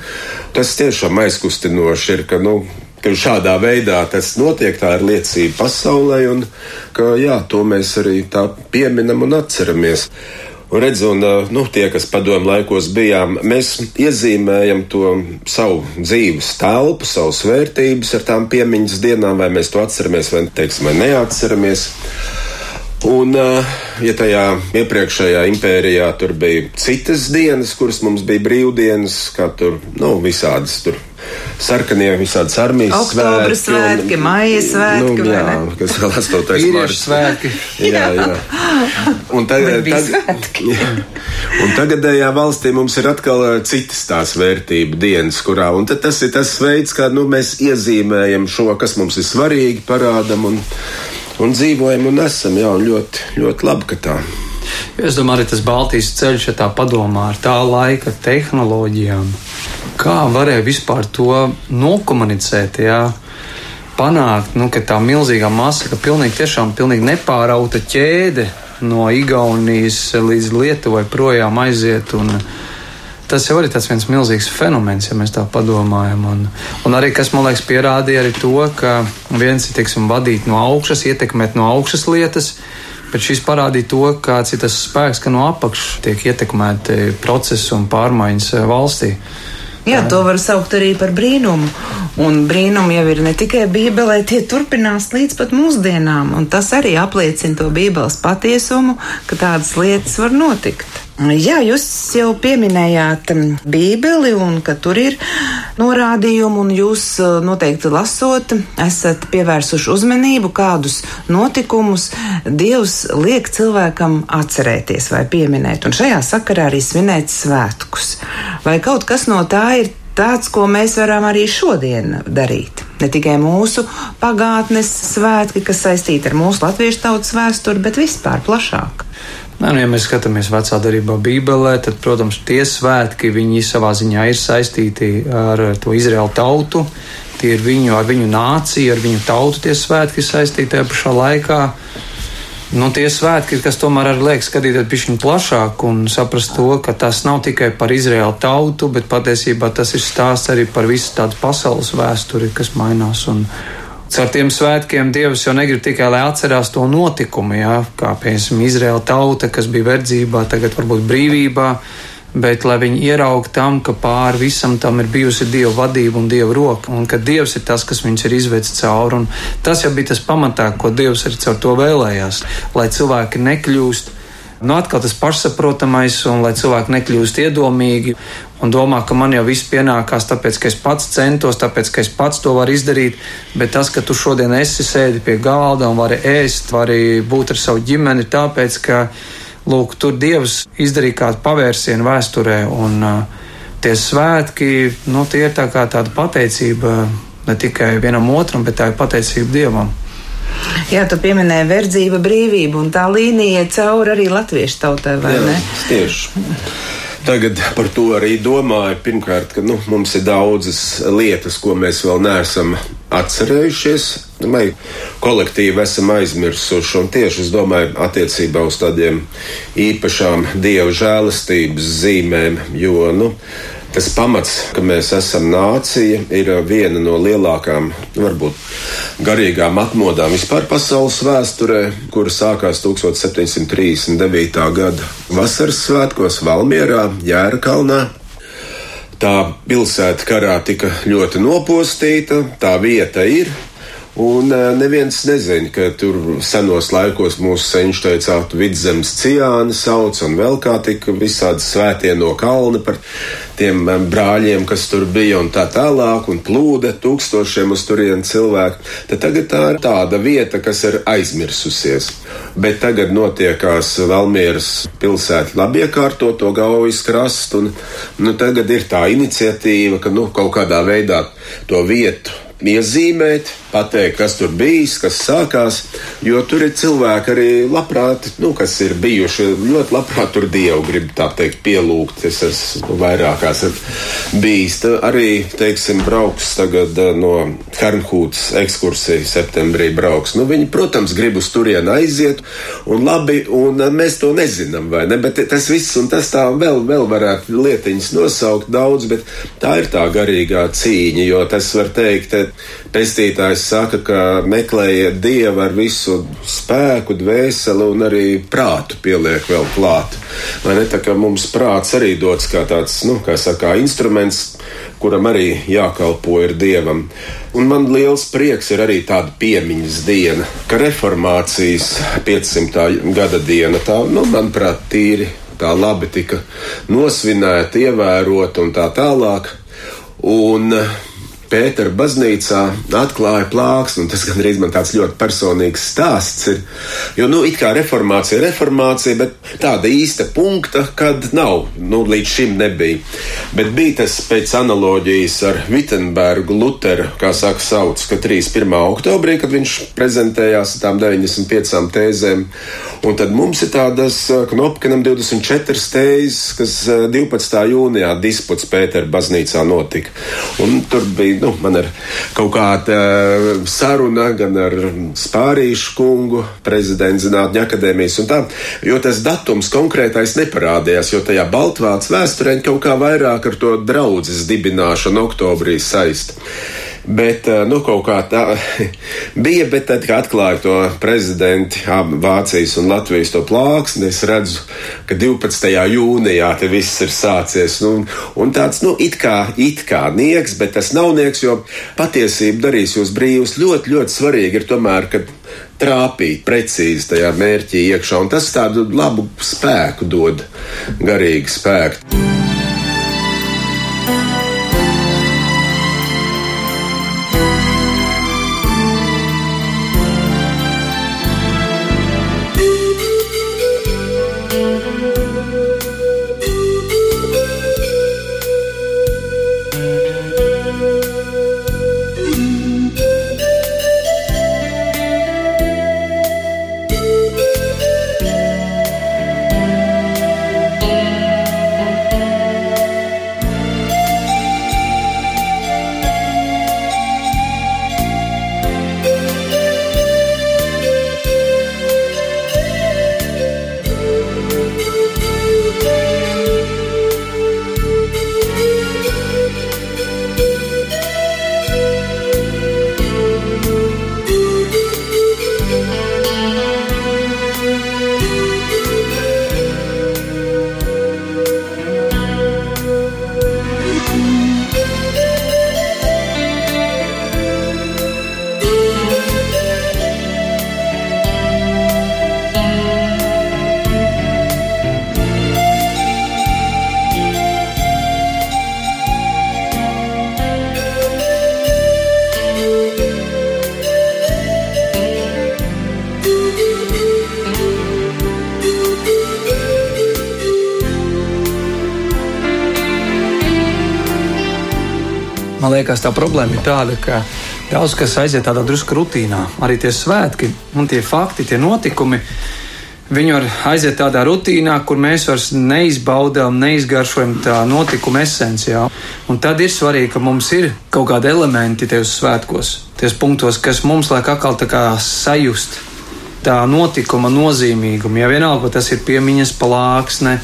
tas 0.52 0.74
tiešām 0.76 1.22
aizkustinoši 1.22 2.12
ir, 2.18 2.24
ka, 2.28 2.42
nu, 2.44 2.58
ka 3.00 3.14
šādā 3.16 3.56
veidā 3.62 4.02
tas 4.12 4.34
notiek, 4.36 4.76
tā 4.76 4.98
ir 4.98 5.06
liecība 5.08 5.62
pasaulē, 5.62 6.20
un 6.34 6.44
ka 6.92 7.14
jā, 7.20 7.40
to 7.48 7.64
mēs 7.64 7.96
arī 8.02 8.26
tā 8.28 8.50
pieminam 8.74 9.24
un 9.24 9.38
atceramies. 9.40 10.10
Redz, 10.72 11.02
un 11.06 11.20
nu, 11.54 11.66
tie, 11.70 11.86
kas 11.92 12.06
padomu 12.10 12.48
laikos 12.48 12.88
bijām, 12.96 13.36
mēs 13.46 13.76
iezīmējam 14.00 14.86
to 14.90 15.12
savu 15.46 15.84
dzīves 15.98 16.54
telpu, 16.58 17.06
savas 17.06 17.44
vērtības 17.46 18.14
ar 18.18 18.24
tām 18.26 18.48
piemiņas 18.50 18.96
dienām, 19.04 19.38
vai 19.38 19.50
mēs 19.54 19.70
to 19.70 19.82
atceramies, 19.84 20.32
vai, 20.34 20.46
teiksim, 20.56 20.88
vai 20.88 20.96
neatceramies. 20.98 21.86
Un, 23.04 23.36
ja 24.00 24.14
tajā 24.16 24.44
iepriekšējā 24.80 25.44
impērijā 25.52 26.06
tur 26.18 26.32
bija 26.40 26.70
citas 26.80 27.28
dienas, 27.34 27.74
kuras 27.76 28.00
mums 28.02 28.24
bija 28.24 28.42
brīvdienas, 28.46 29.18
kā 29.36 29.50
tur, 29.58 29.76
nu, 30.00 30.16
visādas 30.24 30.80
tur 30.86 30.96
sarkanie 31.60 32.10
visādas 32.20 32.56
armijas 32.62 32.94
Oktobra 32.98 33.54
svētki. 33.54 33.60
svētki 33.60 34.18
maija 34.20 34.60
svētki. 34.64 35.24
Nu, 35.24 35.32
jā, 35.32 35.44
kas 35.80 35.96
vēl 36.02 36.14
8. 36.20 36.72
marta 36.74 36.98
svētki. 36.98 37.52
jā, 37.88 38.04
jā. 38.18 38.28
Un 39.34 39.48
tagad, 39.50 39.88
tag, 39.88 40.60
jā. 40.66 40.90
un 41.64 41.74
tagadējā 41.78 42.30
valstī 42.36 42.74
mums 42.74 42.96
ir 43.00 43.10
atkal 43.10 43.44
citas 43.66 44.04
tās 44.10 44.34
vērtību 44.38 45.00
dienas, 45.00 45.40
kurā, 45.46 45.70
un 45.74 45.88
tas 45.88 46.22
ir 46.26 46.32
tas 46.34 46.54
veids, 46.62 46.94
kā 46.96 47.10
nu, 47.12 47.26
mēs 47.30 47.56
iezīmējam 47.64 48.48
šo, 48.50 48.70
kas 48.80 48.98
mums 49.00 49.18
ir 49.20 49.26
svarīgi, 49.26 49.84
parādam 49.88 50.48
un, 50.50 50.58
un 51.42 51.54
dzīvojam 51.54 52.10
un 52.10 52.24
esam, 52.26 52.58
jā, 52.60 52.74
un 52.74 52.86
ļoti, 52.88 53.30
ļoti 53.42 53.70
labi, 53.70 53.92
ka 53.94 54.02
tā. 54.08 54.18
Es 54.96 55.16
domāju, 55.18 55.42
arī 55.42 55.50
tas 55.50 55.62
Baltijas 55.64 56.12
ceļš, 56.18 56.48
ja 56.50 56.54
tā 56.62 56.68
padomā 56.76 57.28
ar 57.32 57.40
tā 57.42 57.54
laika 57.66 58.12
tehnoloģijām, 58.24 59.26
kā 60.00 60.24
varēja 60.32 60.64
vispār 60.64 61.06
to 61.12 61.30
nokomunicēt, 61.70 62.80
jā, 62.84 63.00
panākt, 63.98 64.56
nu, 64.58 64.68
ka 64.72 64.82
tā 64.84 64.98
milzīgā 65.02 65.50
masa, 65.52 65.88
ka 65.90 66.00
pilnīgi 66.00 66.40
tiešām 66.42 66.74
pilnīgi 66.78 67.06
nepārauta 67.06 67.82
ķēde 67.82 68.46
no 68.84 69.08
Igaunijas 69.14 69.98
līdz 70.18 70.52
Lietuvai 70.54 71.04
projām 71.10 71.58
aiziet 71.62 72.12
un 72.18 72.32
tas 73.30 73.46
jau 73.48 73.56
ir 73.62 73.70
tāds 73.72 73.86
viens 73.88 74.06
milzīgs 74.10 74.50
fenomens, 74.52 75.08
ja 75.08 75.16
mēs 75.18 75.32
tā 75.34 75.46
padomājam. 75.50 76.26
Un, 76.30 76.42
un 76.86 76.96
arī, 76.98 77.12
kas 77.14 77.32
man 77.32 77.46
liekas, 77.48 77.64
pierādīja 77.66 78.24
arī 78.24 78.34
to, 78.36 78.56
ka 78.76 78.98
viens 79.32 79.70
ir, 79.70 79.78
teiksim, 79.78 80.10
vadīt 80.10 80.50
no 80.50 80.58
augšas, 80.60 81.06
ietekmēt 81.08 81.56
no 81.58 81.70
augšas 81.72 82.08
lietas, 82.10 82.52
Bet 83.14 83.22
šis 83.22 83.44
parādīja 83.46 83.86
to, 83.92 83.98
kāds 84.18 84.56
ir 84.56 84.58
tas 84.64 84.74
spēks, 84.88 85.20
ka 85.22 85.30
no 85.30 85.44
apakšas 85.46 86.00
tiek 86.02 86.24
ietekmēti 86.32 87.12
procesi 87.22 87.68
un 87.76 87.84
pārmaiņas 87.86 88.48
valstī. 88.66 89.12
Jā, 89.84 90.00
to 90.08 90.22
var 90.24 90.38
saukt 90.40 90.72
arī 90.78 90.94
par 90.96 91.12
brīnumu. 91.12 91.68
Un 92.24 92.44
brīnumi 92.48 92.96
jau 92.96 93.06
ir 93.10 93.20
ne 93.26 93.34
tikai 93.36 93.66
Bībelē, 93.68 94.20
tie 94.24 94.40
turpinās 94.48 95.10
līdz 95.12 95.36
pat 95.36 95.52
mūsdienām. 95.52 96.32
Tas 96.48 96.70
arī 96.76 96.94
apliecina 97.00 97.58
to 97.58 97.68
Bībeles 97.74 98.16
patiesumu, 98.22 98.96
ka 99.28 99.36
tādas 99.40 99.74
lietas 99.76 100.16
var 100.22 100.32
notikt. 100.32 101.03
Jā, 101.14 101.60
jūs 101.62 101.84
jau 102.18 102.32
pieminējāt 102.42 103.30
um, 103.30 103.42
Bībeli 103.70 104.32
un 104.34 104.56
ka 104.66 104.74
tur 104.74 104.98
ir 104.98 105.14
norādījumi, 105.78 106.58
un 106.58 106.72
jūs 106.74 107.04
uh, 107.22 107.36
noteikti 107.44 107.92
lasot, 107.92 108.56
esat 108.82 109.28
pievērsuši 109.30 109.92
uzmanību, 109.94 110.50
kādus 110.50 111.04
notikumus 111.30 112.08
Dievs 112.42 113.04
liek 113.14 113.46
cilvēkam 113.46 114.24
atcerēties 114.26 115.12
vai 115.14 115.22
pieminēt, 115.30 115.86
un 115.86 115.94
šajā 115.94 116.18
sakarā 116.26 116.66
arī 116.72 116.82
svinēt 116.82 117.30
svētkus. 117.30 118.16
Vai 118.66 118.80
kaut 118.82 119.06
kas 119.06 119.28
no 119.30 119.38
tā 119.46 119.68
ir 119.84 119.92
tāds, 120.18 120.50
ko 120.50 120.66
mēs 120.66 120.98
varam 120.98 121.30
arī 121.30 121.46
šodien 121.46 122.24
darīt? 122.26 122.82
Ne 122.98 123.06
tikai 123.12 123.38
mūsu 123.38 123.86
pagātnes 124.18 124.90
svētki, 125.14 125.62
kas 125.62 125.86
saistīti 125.86 126.30
ar 126.30 126.34
mūsu 126.42 126.66
latviešu 126.66 127.06
tautas 127.06 127.34
vēsturi, 127.38 127.86
bet 127.86 128.02
vispār 128.02 128.42
plašāk. 128.42 129.06
Nē, 129.64 129.70
nu, 129.72 129.80
ja 129.80 129.88
mēs 129.88 130.04
skatāmies 130.04 130.50
vecā 130.52 130.76
darbā 130.76 131.14
Bībelē, 131.24 131.78
tad, 131.80 131.94
protams, 132.04 132.36
tie 132.44 132.66
svētki 132.68 133.30
viņi 133.32 133.62
savā 133.64 133.94
ziņā 133.96 134.26
ir 134.28 134.36
saistīti 134.36 135.06
ar 135.24 135.62
to 135.80 135.94
Izraēlu 135.96 136.34
tautu. 136.36 136.82
Tie 137.40 137.54
ir 137.54 137.62
viņu, 137.64 137.94
ar 137.96 138.04
viņu 138.04 138.26
nāciju, 138.28 138.92
ar 138.92 139.00
viņu 139.00 139.22
tautu 139.24 139.62
tie 139.64 139.72
svētki 139.72 140.20
saistīti 140.20 140.74
tajā 140.74 140.84
pašā 140.90 141.12
laikā. 141.16 141.60
Nu, 142.76 142.90
tie 142.92 143.06
svētki, 143.08 143.62
kas 143.64 143.80
tomēr 143.80 144.10
arī 144.10 144.26
liek 144.26 144.44
skatīties 144.44 144.90
pišķiņu 144.90 145.22
plašāk 145.24 145.86
un 145.88 146.04
saprast 146.12 146.52
to, 146.58 146.68
ka 146.84 146.92
tas 147.00 147.22
nav 147.24 147.40
tikai 147.48 147.70
par 147.78 147.94
Izraēlu 147.96 148.36
tautu, 148.44 148.90
bet 148.92 149.08
patiesībā 149.08 149.72
tas 149.72 149.94
ir 149.96 150.04
stāsts 150.04 150.52
arī 150.52 150.68
par 150.68 150.84
visu 150.92 151.16
tādu 151.16 151.40
pasaules 151.40 151.94
vēsturi, 151.96 152.52
kas 152.52 152.74
mainās. 152.76 153.24
Un, 153.32 153.46
Caur 154.14 154.28
tiem 154.30 154.46
svētkiem 154.46 155.08
Dievs 155.10 155.40
jau 155.42 155.52
negrib 155.58 155.80
tikai, 155.82 156.06
lai 156.12 156.20
atcerās 156.22 156.68
to 156.70 156.84
notikumu, 156.86 157.56
jā, 157.58 157.80
kā 157.98 158.12
piemēram 158.22 158.60
Izraēla 158.62 159.00
tauta, 159.02 159.48
kas 159.50 159.66
bija 159.66 159.88
verdzībā, 159.88 160.44
tagad 160.52 160.76
varbūt 160.78 161.02
brīvībā, 161.08 161.64
bet 162.44 162.62
lai 162.62 162.76
viņi 162.78 163.00
ieraugtu 163.08 163.50
tam, 163.56 163.80
ka 163.82 163.96
pāri 163.98 164.44
visam 164.44 164.76
tam 164.78 165.02
ir 165.02 165.10
bijusi 165.10 165.48
Dieva 165.50 165.72
vadība 165.80 166.22
un 166.22 166.30
Dieva 166.30 166.54
roka, 166.54 166.94
un 166.94 167.08
ka 167.10 167.18
Dievs 167.18 167.56
ir 167.58 167.66
tas, 167.66 167.82
kas 167.82 168.04
viņus 168.06 168.28
ir 168.28 168.36
izvedis 168.38 168.76
cauri. 168.78 169.24
Un 169.24 169.26
tas 169.66 169.82
jau 169.82 169.90
bija 169.96 170.12
tas 170.12 170.22
pamatā, 170.22 170.68
ko 170.78 170.94
Dievs 170.94 171.26
arī 171.26 171.40
caur 171.48 171.58
to 171.66 171.74
vēlējās, 171.82 172.44
lai 172.78 172.86
cilvēki 172.94 173.42
nekļūst. 173.50 174.14
Nu, 174.62 174.78
atkal 174.78 175.02
tas 175.02 175.18
pašsaprotamais, 175.18 176.20
un 176.30 176.46
lai 176.46 176.54
cilvēki 176.54 176.94
nekļūst 176.94 177.42
iedomīgi 177.48 178.14
un 178.62 178.70
domā, 178.70 179.02
ka 179.06 179.16
man 179.18 179.34
jau 179.34 179.44
viss 179.46 179.66
pienākās, 179.70 180.28
tāpēc, 180.30 180.58
ka 180.60 180.70
es 180.70 180.76
pats 180.80 181.08
centos, 181.14 181.58
tāpēc, 181.60 181.90
ka 181.90 182.02
es 182.04 182.10
pats 182.12 182.42
to 182.44 182.54
varu 182.56 182.74
izdarīt. 182.74 183.18
Bet 183.58 183.74
tas, 183.74 183.90
ka 183.90 184.02
tu 184.04 184.14
šodien 184.14 184.54
esi 184.56 184.86
sēdi 184.86 185.22
pie 185.24 185.38
galda 185.42 185.90
un 185.90 185.98
vari 185.98 186.20
ēst, 186.22 186.72
vari 186.74 187.20
būt 187.20 187.54
ar 187.54 187.60
savu 187.60 187.82
ģimeni, 187.84 188.28
tāpēc, 188.30 188.78
ka 188.84 189.06
Lūk, 189.64 189.94
tur 189.96 190.12
Dievs 190.20 190.66
izdarīja 190.76 191.16
kādu 191.22 191.38
pavērsienu 191.40 192.04
vēsturē, 192.04 192.58
un 192.68 192.98
uh, 193.00 193.44
tie 193.80 193.94
svētki, 193.96 194.68
nu, 195.08 195.24
tie 195.24 195.46
ir 195.46 195.54
tā 195.56 195.70
kā 195.72 195.86
tāda 195.88 196.12
pateicība 196.12 196.92
ne 197.46 197.54
tikai 197.60 197.94
vienam 198.00 198.28
otram, 198.36 198.64
bet 198.64 198.76
tā 198.80 198.90
ir 198.90 198.98
pateicība 198.98 199.56
Dievam. 199.56 199.92
Jā, 200.92 201.06
tu 201.08 201.16
pieminēji 201.20 201.68
verdzību, 201.68 202.20
brīvību, 202.24 202.82
un 202.84 202.92
tā 202.92 203.06
līnija 203.12 203.64
cauri 203.72 204.12
arī 204.14 204.28
latviešu 204.32 204.80
tautai, 204.84 205.16
vai 205.20 205.32
Jā, 205.36 205.42
ne? 205.48 205.56
Tieši. 205.88 206.44
Tagad 207.24 207.56
par 207.72 207.86
to 207.88 208.10
arī 208.18 208.34
domāju. 208.36 208.98
Pirmkārt, 209.00 209.54
ka 209.56 209.62
nu, 209.64 209.78
mums 209.88 210.12
ir 210.18 210.26
daudzas 210.26 211.00
lietas, 211.08 211.56
ko 211.56 211.72
mēs 211.72 212.02
vēl 212.04 212.20
neesam 212.20 212.74
atcerējušies. 213.16 214.08
Domāju, 214.42 214.74
kolektīvi 215.24 215.80
esam 215.80 216.12
aizmirsuši. 216.12 216.98
Un 217.00 217.08
tieši 217.14 217.46
es 217.46 217.52
domāju, 217.54 217.94
attiecībā 218.04 218.66
uz 218.68 218.76
tādiem 218.82 219.22
īpašām 219.86 220.50
dievu 220.60 220.92
žēlastības 221.00 221.88
zīmēm, 222.02 222.60
jo 222.76 223.08
nu, 223.16 223.30
Tas 223.94 224.08
pamats, 224.10 224.52
ka 224.74 224.82
mēs 224.82 225.12
esam 225.14 225.44
nācija, 225.52 226.24
ir 226.34 226.48
viena 226.66 226.98
no 226.98 227.14
lielākām, 227.22 227.92
varbūt 228.16 228.56
garīgām 229.22 229.78
atmodām 229.78 230.32
vispār 230.34 230.66
pasaules 230.66 231.20
vēsturē, 231.22 231.82
kura 232.10 232.32
sākās 232.34 232.80
1739. 232.82 234.58
gada 234.74 235.06
vasaras 235.30 235.78
svētkos 235.86 236.40
Valmierā, 236.42 237.04
Jēra 237.22 237.60
kalnā. 237.62 238.00
Tā 239.22 239.36
pilsēta 239.70 240.26
karā 240.26 240.58
tika 240.66 240.90
ļoti 241.06 241.44
nopostīta, 241.46 242.42
tā 242.58 242.74
vieta 242.82 243.22
ir, 243.22 243.52
Un 244.16 244.46
neviens 244.78 245.24
nezina, 245.26 245.72
ka 245.74 245.88
tur 245.98 246.36
senos 246.38 246.92
laikos 246.94 247.40
mūsu 247.42 247.64
senči 247.66 248.02
teica, 248.04 248.36
ka 248.46 248.58
vidzemes 248.60 249.10
ciāni 249.18 249.74
sauc 249.74 250.20
un 250.22 250.36
vēl 250.38 250.60
kā 250.62 250.76
tika 250.86 251.10
visādi 251.18 251.64
svētie 251.64 252.12
no 252.14 252.28
kalna 252.38 252.78
par 252.78 253.00
tiem 253.58 253.82
brāļiem, 254.12 254.68
kas 254.70 254.86
tur 254.92 255.08
bija 255.10 255.40
un 255.42 255.50
tā 255.50 255.64
tālāk, 255.66 256.30
un 256.30 256.38
plūda 256.46 256.94
tūkstošiem 257.02 257.74
uz 257.74 257.82
turienu 257.88 258.22
cilvēku. 258.22 258.86
Tad 259.10 259.24
tagad 259.26 259.50
tā 259.50 259.64
ir 259.72 259.82
tāda 259.82 260.22
vieta, 260.22 260.62
kas 260.62 260.84
ir 260.86 261.00
aizmirsusies. 261.10 262.12
Bet 262.54 262.78
tagad 262.86 263.10
notiekās 263.10 263.96
Valmieras 264.06 264.70
pilsēta 265.02 265.58
labi 265.58 265.82
iekārtoto 265.88 266.54
gaujas 266.54 267.02
krastu, 267.02 267.64
un 267.64 267.74
nu, 268.22 268.38
tagad 268.38 268.70
ir 268.70 268.86
tā 268.86 269.08
iniciatīva, 269.10 269.98
ka 269.98 270.14
nu, 270.14 270.30
kaut 270.30 270.54
kādā 270.54 270.84
veidā 270.86 271.24
to 271.66 271.82
vietu 271.82 272.43
iezīmēt, 272.68 273.50
pateikt, 273.72 274.16
kas 274.18 274.36
tur 274.38 274.52
bijis, 274.54 274.96
kas 275.02 275.18
sākās. 275.26 275.80
Jo 276.24 276.42
tur 276.48 276.64
ir 276.66 276.74
cilvēki 276.78 277.32
arī 277.34 277.48
labprāt, 277.70 278.30
nu, 278.42 278.52
kas 278.56 278.76
ir 278.84 278.94
bijuši 279.00 279.50
ļoti 279.60 279.94
labprāt 279.94 280.32
tur 280.34 280.46
dievu, 280.50 280.82
grib 280.86 281.10
tā 281.16 281.28
teikt, 281.36 281.60
pielūgt. 281.66 282.24
Es 282.28 282.42
esmu 282.46 282.98
vairākās 283.00 283.64
bijis. 284.40 284.78
Tā 284.84 284.94
arī, 285.06 285.44
teiksim, 285.58 286.02
brauks 286.06 286.54
tagad 286.58 286.98
eh, 287.00 287.12
no 287.18 287.34
Hernhūtas 287.74 288.54
ekskursija 288.62 289.26
septembrī 289.28 289.90
brauks. 289.96 290.36
Nu, 290.38 290.46
viņi, 290.48 290.68
protams, 290.72 291.14
grib 291.16 291.38
uz 291.40 291.50
turieni 291.52 291.90
aiziet, 291.92 292.42
un 292.90 293.04
labi, 293.06 293.42
un 293.50 293.82
eh, 293.82 293.92
mēs 293.94 294.20
to 294.22 294.32
nezinām, 294.36 294.88
vai 294.92 295.04
ne? 295.10 295.18
Bet 295.20 295.42
tas 295.50 295.68
viss, 295.72 295.96
un 296.00 296.08
tas 296.12 296.30
tā 296.32 296.46
vēl, 296.54 296.84
vēl 296.88 297.08
varētu 297.10 297.58
lietiņas 297.64 298.12
nosaukt 298.16 298.72
daudz, 298.72 299.08
bet 299.10 299.26
tā 299.62 299.78
ir 299.82 299.90
tā 299.92 300.06
garīgā 300.14 300.66
cīņa, 300.74 301.26
jo 301.28 301.44
tas 301.50 301.70
var 301.76 301.90
teikt, 301.94 302.38
pestītājs 302.94 303.64
saka, 303.68 304.00
ka 304.06 304.20
meklējiet 304.46 305.20
dievu 305.22 305.62
ar 305.64 305.74
visu 305.76 306.20
spēku, 306.46 307.16
dvēseli 307.18 307.88
un 307.90 308.06
arī 308.06 308.26
prātu 308.50 308.98
pieliek 309.02 309.46
vēl 309.50 309.66
klāt. 309.74 310.18
Vai 310.64 310.78
ne 310.78 310.86
tā 310.90 311.00
kā 311.04 311.16
mums 311.18 311.46
prāts 311.52 311.96
arī 311.98 312.14
dots 312.20 312.48
kā 312.50 312.64
tāds, 312.70 313.00
nu, 313.08 313.18
kā 313.24 313.36
saka, 313.40 313.74
instruments, 313.80 314.58
kuram 315.02 315.26
arī 315.30 315.48
jākalpo 315.68 316.40
ir 316.44 316.56
dievam. 316.58 317.06
Un 317.54 317.70
man 317.70 317.86
liels 317.92 318.26
prieks 318.32 318.70
ir 318.74 318.82
arī 318.86 319.02
tāda 319.06 319.34
piemiņas 319.38 320.02
diena, 320.06 320.46
ka 320.70 320.78
reformācijas 320.80 321.90
500. 322.26 323.14
gada 323.14 323.42
diena, 323.42 323.82
tā, 323.84 324.00
nu, 324.10 324.26
manuprāt, 324.30 324.86
tīri 324.90 325.30
tā 325.58 325.72
labi 325.78 326.10
tika 326.12 326.40
nosvinēta, 326.90 327.80
ievērota 327.86 328.62
un 328.64 328.72
tā 328.74 328.88
tālāk. 328.94 329.50
Un 330.24 330.72
Pētera 331.50 331.92
baznīcā 331.94 332.60
atklāja 332.98 333.48
plāksni, 333.52 334.04
un 334.04 334.10
tas 334.12 334.24
gandrīz 334.28 334.60
man 334.62 334.72
tāds 334.74 334.94
ļoti 334.96 335.18
personīgs 335.20 335.88
stāsts 335.92 336.48
ir. 336.52 336.62
Jo, 337.18 337.28
nu, 337.30 337.44
it 337.46 337.58
kā 337.60 337.72
reformācija 337.76 338.38
ir 338.38 338.46
reformācija, 338.48 339.18
bet 339.20 339.52
tāda 339.62 339.90
īsta 339.90 340.26
punkta, 340.34 340.86
kad 340.96 341.30
nav, 341.36 341.68
nu, 341.78 342.02
līdz 342.08 342.34
šim 342.36 342.56
nebija. 342.60 343.00
Bet 343.54 343.72
bija 343.76 344.00
tas 344.02 344.16
pēc 344.28 344.54
analoģijas 344.58 345.36
ar 345.50 345.60
Wittenbergu 345.70 346.56
Luteru, 346.58 347.08
kā 347.20 347.32
saka, 347.36 347.62
sauc, 347.62 348.02
ka 348.10 348.18
31. 348.22 348.74
oktobrī, 348.94 349.38
kad 349.42 349.52
viņš 349.54 349.76
prezentējās 349.96 350.76
ar 350.76 350.84
tām 350.86 351.00
95 351.02 351.92
tēzēm, 351.94 352.44
un 353.04 353.18
tad 353.18 353.34
mums 353.34 353.62
ir 353.64 353.72
tādas 353.74 354.18
Knopkinam 354.50 355.04
24 355.06 355.84
tēzes, 355.94 356.40
kas 356.58 356.76
12. 357.12 357.64
jūnijā 357.70 358.14
disputs 358.22 358.68
Pētera 358.70 359.08
baznīcā 359.10 359.64
notika. 359.68 360.12
Un 360.64 360.80
tur 360.90 361.06
bija 361.16 361.33
nu, 361.42 361.52
man 361.64 361.80
ir 361.80 361.88
kaut 362.36 362.52
kāda 362.54 362.98
uh, 362.98 363.48
saruna 363.70 364.30
gan 364.38 364.56
ar 364.60 364.76
Spārīšu 365.18 365.94
kungu, 365.98 366.44
prezidentu 366.66 367.26
zinātņu 367.26 367.62
akadēmijas 367.64 368.20
un 368.22 368.30
tā, 368.30 368.40
jo 368.86 369.00
tas 369.02 369.22
datums 369.24 369.70
konkrētais 369.72 370.36
neparādījās, 370.40 371.12
jo 371.14 371.22
tajā 371.26 371.46
Baltvāts 371.50 372.12
vēsturē 372.12 372.58
kaut 372.64 372.82
kā 372.84 372.96
vairāk 373.00 373.50
ar 373.50 373.60
to 373.60 373.76
draudzes 373.84 374.46
dibināšanu 374.50 375.28
oktobrī 375.28 375.78
saist. 375.82 376.36
Bet, 377.04 377.48
eh, 377.48 377.64
nu, 377.68 377.82
kaut 377.84 378.06
kā 378.06 378.16
tā 378.30 378.42
bija, 379.44 379.66
bet 379.68 379.88
tad, 379.90 380.06
kad 380.08 380.24
atklāju 380.24 380.62
to 380.64 380.76
prezidenti, 381.00 381.82
Vācijas 382.24 382.78
un 382.80 382.88
Latvijas 382.88 383.34
to 383.34 383.42
plāksni, 383.44 384.08
es 384.08 384.22
redzu, 384.28 384.64
ka 385.08 385.16
12. 385.20 385.68
jūnijā 385.92 386.50
te 386.60 386.70
viss 386.72 387.02
ir 387.04 387.12
sācies. 387.12 387.80
Nu, 387.84 388.06
un 388.40 388.54
tāds, 388.56 388.80
nu, 388.86 388.94
it 388.98 389.18
kā, 389.20 389.52
it 389.60 389.84
kā 389.88 390.06
nieks, 390.16 390.56
bet 390.60 390.76
tas 390.78 390.94
nav 390.96 391.12
nieks, 391.18 391.44
jo 391.44 391.60
patiesība 391.98 392.70
darīs 392.70 392.96
jūs 392.96 393.12
brīvus. 393.16 393.58
Ļoti, 393.60 393.94
ļoti 393.96 394.16
svarīgi 394.18 394.62
ir 394.62 394.68
tomēr, 394.70 395.10
ka 395.12 395.24
trāpīt 395.80 396.44
precīzi 396.46 397.10
tajā 397.12 397.34
mērķī 397.36 397.84
iekšā, 397.92 398.22
un 398.24 398.32
tas 398.32 398.48
tādu 398.54 398.88
labu 398.96 399.28
spēku 399.52 400.08
dod, 400.08 400.46
garīgu 401.04 401.52
spēku. 401.52 402.43
Liekas, 495.84 496.00
tā 496.00 496.12
problēma 496.16 496.56
ir 496.56 496.64
tāda, 496.64 496.96
ka 496.96 497.20
daudz 497.68 497.94
kas 497.98 498.16
aiziet 498.22 498.46
tādā 498.48 498.64
drusku 498.64 498.96
rutīnā. 498.96 499.44
Arī 499.64 499.76
tie 499.78 499.92
svētki 499.92 500.48
un 500.80 500.88
tie 500.88 501.02
fakti, 501.04 501.44
tie 501.44 501.60
notikumi. 501.60 502.20
Viņi 503.14 503.34
var 503.34 503.44
aiziet 503.68 503.98
tādā 504.00 504.22
rutīnā, 504.24 504.78
kur 504.88 504.96
mēs 504.96 505.26
vairs 505.28 505.50
neizbaudām, 505.52 506.56
neizgaršojam 506.56 507.34
tā 507.44 507.58
notikuma 507.68 508.22
esencijā. 508.24 508.86
Un 509.28 509.40
tad 509.44 509.60
ir 509.60 509.68
svarīgi, 509.68 510.14
ka 510.14 510.22
mums 510.24 510.48
ir 510.56 510.70
kaut 510.88 511.10
kādi 511.12 511.28
elementi 511.28 511.86
tajos 511.90 512.16
svētkos, 512.16 512.70
tajos 512.96 513.18
punktos, 513.20 513.60
kas 513.60 513.84
mums 513.84 514.08
liek 514.14 514.30
atkal 514.32 514.56
tā 514.56 514.70
kā 514.70 514.86
sajust 514.96 515.82
tā 516.44 516.62
notikuma 516.68 517.28
nozīmīgumu. 517.32 518.24
Ja 518.24 518.32
vienalga, 518.32 518.72
tas 518.72 518.88
ir 518.92 519.04
piemiņas 519.04 519.52
plāksne, 519.60 520.38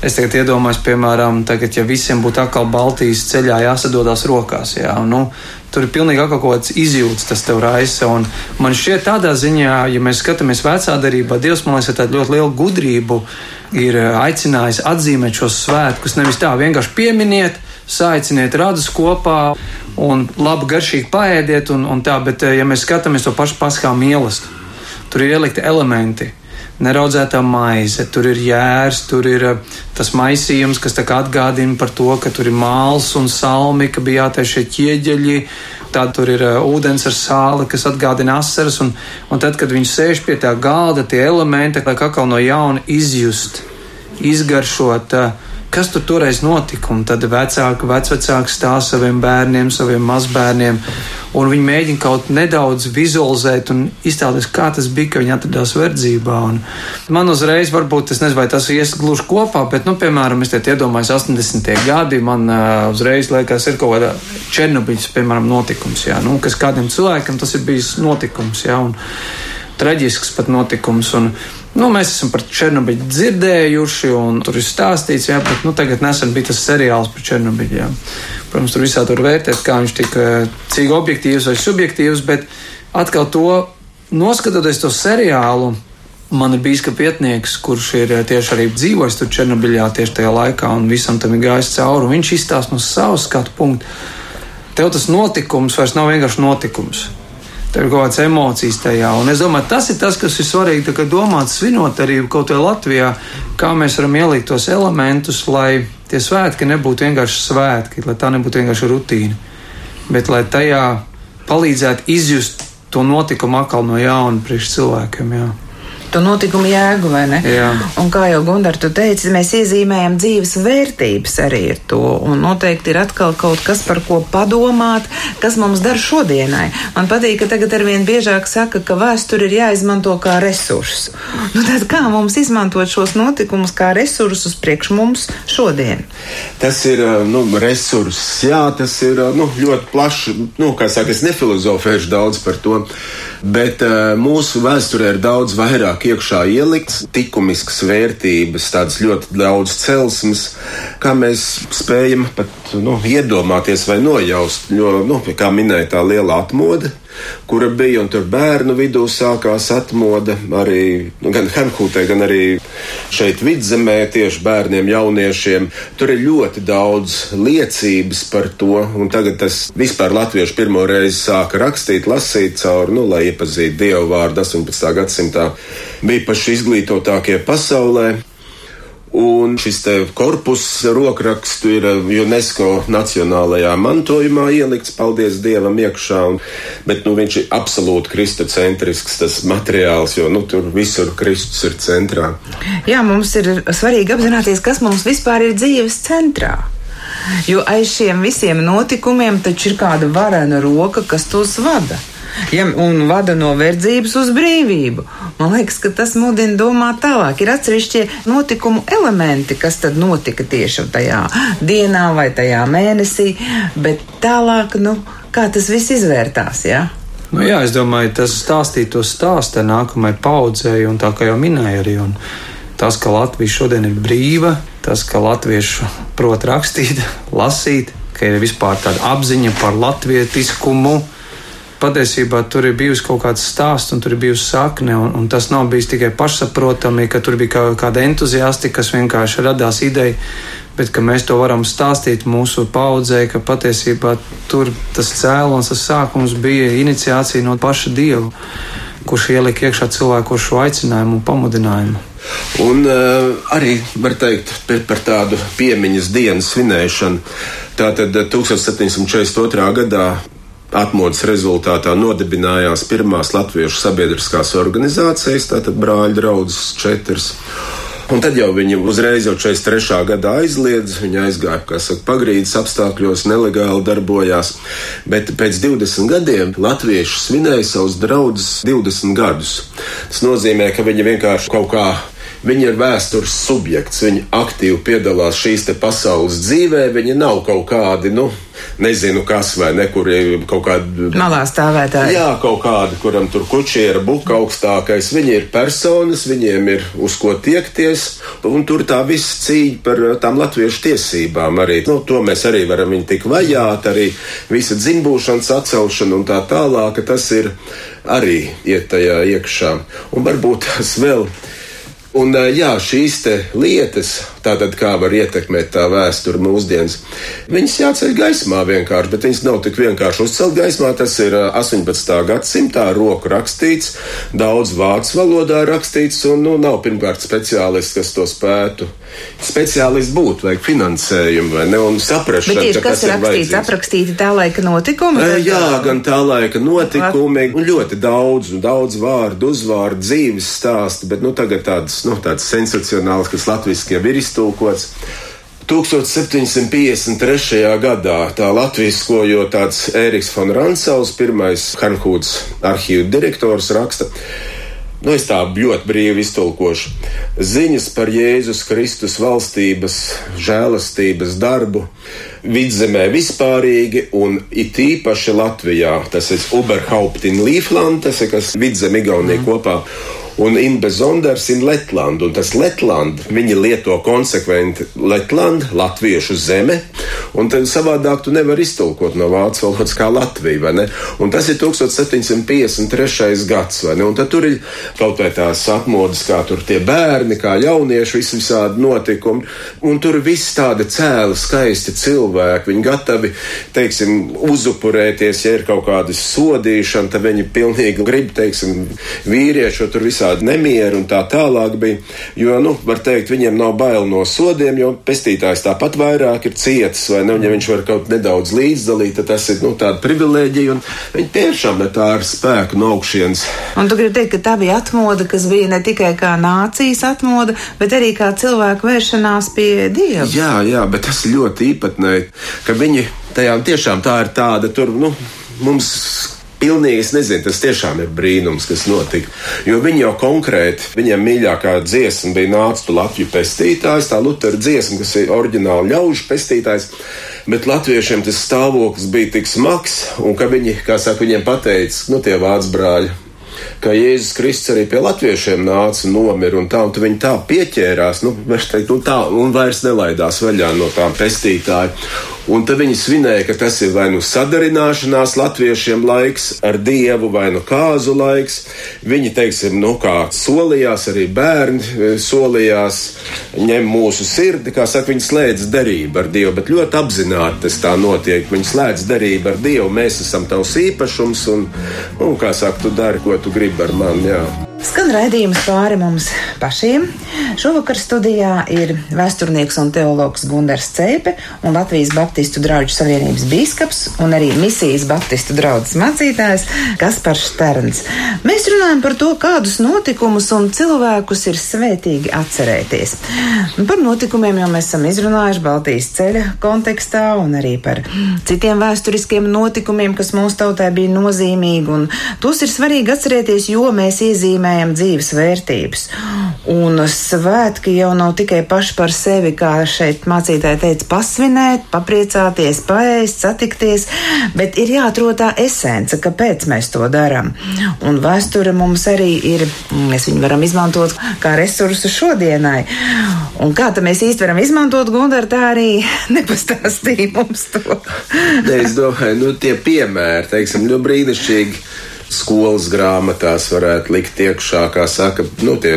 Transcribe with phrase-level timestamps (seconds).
[0.00, 5.26] Es tagad iedomājos, piemēram, tagad, ja visiem būtu atkal Baltijas ceļā jāsadodas rokās, jā, nu,
[5.68, 8.08] tur ir pilnīgi kaut kāds izjūts, tas tev raisa.
[8.08, 8.24] Un
[8.64, 12.54] man šķiet, tādā ziņā, ja mēs skatāmies vecā darbā, Dievs man liekas, tādu ļoti lielu
[12.62, 13.20] gudrību
[13.76, 16.16] ir eh, aicinājis atzīmēt šos svētkus.
[16.16, 19.52] Nevis tā vienkārši pieminiet, saiciniet radus kopā
[20.00, 23.92] un labi garšīgi paēdiet un, un tā, bet eh, ja mēs skatāmies to pašu paskā
[23.92, 24.68] mīlestību,
[25.12, 26.32] tur ir ielikti elementi
[26.80, 32.32] neraudzētā maize, tur ir jērs, tur ir eh, tas maisījums, kas atgādina par to, ka
[32.32, 35.38] tur ir māls un salmi, ka bija jātaisa šie ķieģeļi.
[35.90, 38.92] Tad tur ir uh, ūdens ar sāli, kas atgādina asaras, un,
[39.26, 43.58] un tad, kad viņi sēž pie tā galda, tie elementi, lai atkal no jauna izjust,
[44.22, 45.16] izgaršot.
[45.18, 46.90] Uh, kas tur toreiz notika.
[46.94, 50.80] Un tad vecāki, vecvecāki stāsta saviem bērniem, saviem mazbērniem,
[51.38, 56.40] un viņi mēģina kaut nedaudz vizualizēt un iztēloties, kā tas bija, kad viņi atradās verdzībā.
[56.50, 56.58] Un
[57.14, 60.62] man uzreiz, varbūt tas nezinu, vai tas ies gluži kopā, bet, nu, piemēram, es te
[60.74, 61.70] iedomājos 80.
[61.86, 64.14] gadi, man uh, uzreiz liekas, ir kaut kāda
[64.50, 68.96] Černobiļas, piemēram, notikums, jā, nu, kas kādam cilvēkam tas ir bijis notikums, jā, un
[69.80, 71.14] traģisks pat notikums.
[71.16, 71.30] Un,
[71.70, 76.32] Nu, mēs esam par Černobiļu dzirdējuši, un tur ir stāstīts, jā, bet nu, tagad nesen
[76.34, 77.76] bija tas seriāls par Černobiļu.
[77.78, 77.86] Jā.
[78.50, 80.24] Protams, tur visā tur vērtēt, kā viņš tika
[80.74, 82.48] cik objektīvs vai subjektīvs, bet
[82.90, 83.52] atkal to
[84.10, 85.76] noskatoties to seriālu.
[86.30, 90.90] Man ir bijis pietnieks, kurš ir tieši arī dzīvojis tur Černobiļā tieši tajā laikā, un
[90.90, 92.10] visam tam ir gājis cauri.
[92.10, 93.86] Viņš izstāsta no savas skatu punkta.
[94.78, 97.08] Tev tas notikums vairs nav vienkārši notikums.
[97.70, 99.12] Tur ir kaut kādas emocijas tajā.
[99.20, 103.12] Un es domāju, tas ir tas, kas ir svarīgi domāt, svinot arī kaut vai Latvijā,
[103.60, 108.58] kā mēs varam ielikt tos elementus, lai tie svētki nebūtu vienkārši svētki, lai tā nebūtu
[108.58, 109.38] vienkārši rutīna,
[110.10, 110.84] bet lai tajā
[111.46, 115.34] palīdzētu izjust to notikumu atkal no jauna priekš cilvēkiem.
[115.38, 115.50] Jā
[116.12, 117.40] to notikumu jēgu, vai ne?
[117.44, 117.70] Jā.
[118.00, 122.92] Un kā jau Gundar, tu teici, mēs iezīmējam dzīves vērtības arī ar to, un noteikti
[122.92, 125.06] ir atkal kaut kas, par ko padomāt,
[125.42, 126.68] kas mums dar šodienai.
[126.96, 131.10] Man patīk, ka tagad arvien biežāk saka, ka vēsture ir jāizmanto kā resurss.
[131.54, 136.04] Nu tad kā mums izmantot šos notikumus kā resursus priekš mums šodien?
[136.60, 142.10] Tas ir, nu, resurss, jā, tas ir, nu, ļoti plašs, nu, kā saka, es nefilozofēšu
[142.12, 142.82] daudz par to,
[143.42, 150.44] bet uh, mūsu vēsturē ir daudz vairāk iekšā ielikts, likumiskas vērtības, tādas ļoti daudz celsmes,
[151.02, 154.70] kā mēs spējam pat nu, iedomāties vai nojaust.
[154.74, 156.92] Jo, nu, kā minēja tā liela atmoda,
[157.50, 162.44] kura bija, un tur bērnu vidū sākās atmoda arī nu, gan Hanhūtē, gan arī
[163.12, 165.68] šeit vidzemē tieši bērniem, jauniešiem.
[166.00, 171.60] Tur ir ļoti daudz liecības par to, un tagad tas vispār latvieši pirmo reizi sāka
[171.62, 174.90] rakstīt, lasīt cauri, nu, lai iepazītu Dievu vārdu 18.
[174.96, 175.50] gadsimtā.
[176.02, 178.29] Bija paši izglītotākie pasaulē.
[179.12, 179.80] Un šis
[180.14, 186.20] korpus rokrakstu ir uh, UNESCO nacionālajā mantojumā ielikts, paldies Dievam, iekšā.
[186.30, 186.38] Un,
[186.86, 192.30] bet nu, viņš ir absolūti kristocentrisks, tas materiāls, jo nu, tur visur Kristus ir centrā.
[192.86, 196.54] Jā, mums ir svarīgi apzināties, kas mums vispār ir dzīves centrā.
[197.50, 201.98] Jo aiz šiem visiem notikumiem taču ir kāda varena roka, kas tos vada
[202.52, 205.04] ja, un vada no verdzības uz brīvību.
[205.38, 207.42] Man liekas, ka tas mudina domāt tālāk.
[207.42, 211.24] Ir atsevišķie notikumu elementi, kas tad notika tieši tajā
[211.60, 213.34] dienā vai tajā mēnesī,
[213.76, 214.96] bet tālāk, nu,
[215.34, 216.64] kā tas viss izvērtās?
[216.68, 216.86] Ja?
[217.30, 221.84] Nu, jā, es domāju, tas stāstīt to stāstu nākamajai paudzei, un tā kā jau minēja
[221.84, 221.96] arī.
[222.80, 227.00] Tas, ka Latvija šodien ir brīva, tas, ka latvieši prot rakstīt,
[227.32, 230.96] lasīt, ka ir vispār tāda apziņa par latvietiskumu,
[231.80, 235.48] patiesībā tur ir bijusi kaut kāds stāsts, un tur ir bijusi sakne, un, un tas
[235.52, 240.16] nav bijis tikai pašsaprotami, ka tur bija kā, kāda entuziasti, kas vienkārši radās ideja,
[240.76, 244.16] bet ka mēs to varam stāstīt mūsu paudzē, ka patiesībā
[244.50, 248.30] tur tas cēlons, tas sākums bija iniciācija no paša Dieva,
[249.08, 252.06] kurš ielika iekšā cilvēku šo aicinājumu un pamudinājumu.
[252.60, 257.22] Un uh, arī var teikt par, par tādu piemiņas dienas svinēšanu.
[257.80, 259.70] Tātad 1742.
[259.80, 260.04] gadā
[260.70, 267.32] Atmodas rezultātā nodibinājās pirmās latviešu sabiedriskās organizācijas, tātad brāļu draudzes četras.
[268.10, 270.00] Un tad jau viņi uzreiz jau 43.
[270.08, 274.56] gadā aizliedz, viņi aizgāja, kā saka, pagrīdes apstākļos, nelegāli darbojās.
[275.10, 279.52] Bet pēc 20 gadiem latvieši svinēja savus draugus 20 gadus.
[280.10, 281.86] Tas nozīmē, ka viņi vienkārši kaut kā
[282.40, 288.30] Viņi ir vēstures subjekts, viņi aktīvi piedalās šīs pasaules dzīvē, viņi nav kaut kādi, nu,
[288.80, 290.08] nezinu, kas vai nekur
[290.48, 291.10] kaut kādi.
[291.20, 292.14] Malā stāvētāji.
[292.16, 295.12] Jā, kaut kādi, kuram tur kučiera buka augstākais.
[295.12, 298.06] Viņi ir personas, viņiem ir uz ko tiekties,
[298.48, 301.82] un tur tā viss cīņa par tām latviešu tiesībām arī.
[301.88, 304.08] Nu, to mēs arī varam viņu tik vajāt, arī
[304.48, 307.52] visa dzimbūšanas atcelšana un tā tālāk, tas ir
[308.08, 309.78] arī iet tajā iekšā.
[310.16, 311.28] Un varbūt tas vēl
[312.18, 313.20] Un jā, šīs
[313.54, 314.08] lietas,
[314.42, 316.96] tātad kā var ietekmēt tā vēsture mūsdienas,
[317.46, 320.90] viņas jāceļ gaismā vienkārši, bet viņas nav tik vienkārši uzcelt gaismā.
[320.98, 322.16] Tas ir 18.
[322.26, 323.94] gadsimtā roku rakstīts,
[324.34, 328.90] daudz vācu valodā rakstīts, un nu, nav pirmkārt speciālists, kas to spētu.
[329.40, 332.58] Speciālists būtu, vajag finansējumu vai ne, un saprašanu.
[332.58, 335.22] Bet tieši kas ir rakstīts, aprakstīti tā laika notikumi?
[335.22, 335.40] Tad...
[335.46, 341.32] Jā, gan tā laika notikumi, un ļoti daudz, daudz vārdu, uzvārdu, dzīves stāstu, bet nu
[341.36, 344.90] tagad tāds, nu, tāds sensacionāls, kas latviski jau ir iztulkots.
[345.70, 347.60] 1753.
[347.78, 352.32] gadā tā latviskojo tāds Ēriks von Ransauls, pirmais Hanhūds
[352.66, 354.10] arhīvu direktors, raksta,
[355.04, 356.92] nu, es tā ļoti brīvi iztulkošu.
[357.40, 359.98] Ziņas par Jēzus Kristus valstības,
[360.38, 361.86] žēlastības darbu
[362.42, 365.96] vidzemē vispārīgi un it īpaši Latvijā.
[366.12, 369.46] Tas ir Uberhauptin Līfland, tas ir kas vidzem Igaunija mm.
[369.48, 369.80] kopā
[370.40, 372.22] un Inbe Zonders in Letland.
[372.22, 376.78] Un tas Letland, viņi lieto konsekventi Letland, latviešu zeme,
[377.36, 380.86] un tad savādāk tu nevari iztulkot no vācu valodas kā Latvija, vai ne?
[381.20, 383.44] Un tas ir 1753.
[383.50, 384.06] gads, vai ne?
[384.08, 384.56] Un tad tur ir
[384.98, 389.44] kaut vai tās atmodas, kā tur tie bērni, kā jaunieši, visi visādi notikumi,
[389.84, 393.34] un tur viss tāda cēla, skaisti cilvēki, viņi gatavi,
[393.76, 394.16] teiksim,
[394.48, 398.86] uzupurēties, ja ir kaut kāda sodīšana, tad viņi pilnīgi grib, teiksim,
[399.28, 401.98] vīriešu tur visā visādi nemieri un tā tālāk bija.
[402.36, 407.08] Jo, nu, var teikt, viņiem nav bail no sodiem, jo pestītājs tāpat vairāk ir cietis,
[407.10, 407.34] vai ne?
[407.34, 410.82] Un, ja viņš var kaut nedaudz līdzdalīt, tad tas ir nu, tāda privilēģija, un
[411.14, 413.44] viņi tiešām met ar spēku no augšienes.
[413.80, 417.56] Un tu gribi teikt, ka tā bija atmoda, kas bija ne tikai kā nācijas atmoda,
[417.80, 420.28] bet arī kā cilvēku vēršanās pie dieva.
[420.30, 422.28] Jā, jā, bet tas ļoti īpatnēji,
[422.66, 425.14] ka viņi tajā tiešām tā ir tāda tur, nu,
[425.64, 425.94] mums
[426.60, 429.32] pilnīgi, es nezinu, tas tiešām ir brīnums, kas notika.
[429.68, 435.00] Jo viņi jau konkrēti, viņiem mīļākā dziesma bija nāca tu Latviju pestītājs, tā Lutera dziesma,
[435.00, 436.90] kas ir oriģināli ļaužu pestītājs.
[437.50, 442.20] Bet latviešiem tas stāvoklis bija tik smags, un ka viņi, kā saka, viņiem pateica, nu,
[442.24, 443.10] tie vācu brāļi,
[443.80, 448.22] ka Jēzus Kristus arī pie latviešiem nāca un nomira, un tā, un viņi tā pieķērās,
[448.26, 451.96] nu, teikt, nu tā, un vairs nelaidās vaļā no tām pestītāju.
[452.50, 457.46] Un tad viņi svinēja, ka tas ir vai nu sadarināšanās latviešiem laiks ar dievu, vai
[457.54, 458.56] nu kāzu laiks.
[459.06, 462.98] Viņi, teiksim, nu kā solījās, arī bērni e, solījās,
[463.54, 467.94] ņem mūsu sirdi, kā saka, viņi slēdz derību ar dievu, bet ļoti apzināti tas tā
[468.00, 468.48] notiek.
[468.50, 471.68] Viņi slēdz derību ar dievu, mēs esam tavs īpašums, un,
[472.18, 474.26] un kā saka, tu dari, ko tu gribi ar mani.
[474.30, 474.69] Jā.
[474.80, 477.02] Skan raidījums pāri mums pašiem.
[477.60, 481.34] Šovakar studijā ir vēsturnieks un teologs Gundars Cēpe
[481.66, 486.64] un Latvijas Baptistu draugu savienības bīskaps un arī misijas Baptistu draugs mācītājs
[487.00, 488.00] Kaspars Šterns.
[488.48, 493.14] Mēs runājam par to, kādus notikumus un cilvēkus ir svētīgi atcerēties.
[493.84, 498.00] Par notikumiem jau mēs esam izrunājuši Baltijas ceļa kontekstā un arī par
[498.48, 502.08] citiem vēsturiskiem notikumiem, kas mūsu tautai bija nozīmīgi, un
[502.40, 506.02] tos ir svarīgi atcerēties, jo mēs iezīmējam iezīmējam dzīves vērtības.
[506.70, 513.40] Un svētki jau nav tikai paši par sevi, kā šeit mācītāji teica, pasvinēt, papriecāties, paēst,
[513.42, 514.06] satikties,
[514.54, 517.52] bet ir jāatrod tā esence, kāpēc mēs to darām.
[518.06, 519.66] Un vēsture mums arī ir,
[520.10, 522.84] mēs viņu varam izmantot kā resursu šodienai.
[523.60, 526.04] Un kā tad mēs īsti varam izmantot Gundar, tā arī
[526.36, 527.98] nepastāstīja mums to.
[528.66, 535.06] ne, es domāju, nu tie piemēri, teiksim, nu brīnišķīgi skolas grāmatās varētu likt iekšā, kā
[535.10, 535.96] saka, nu, tie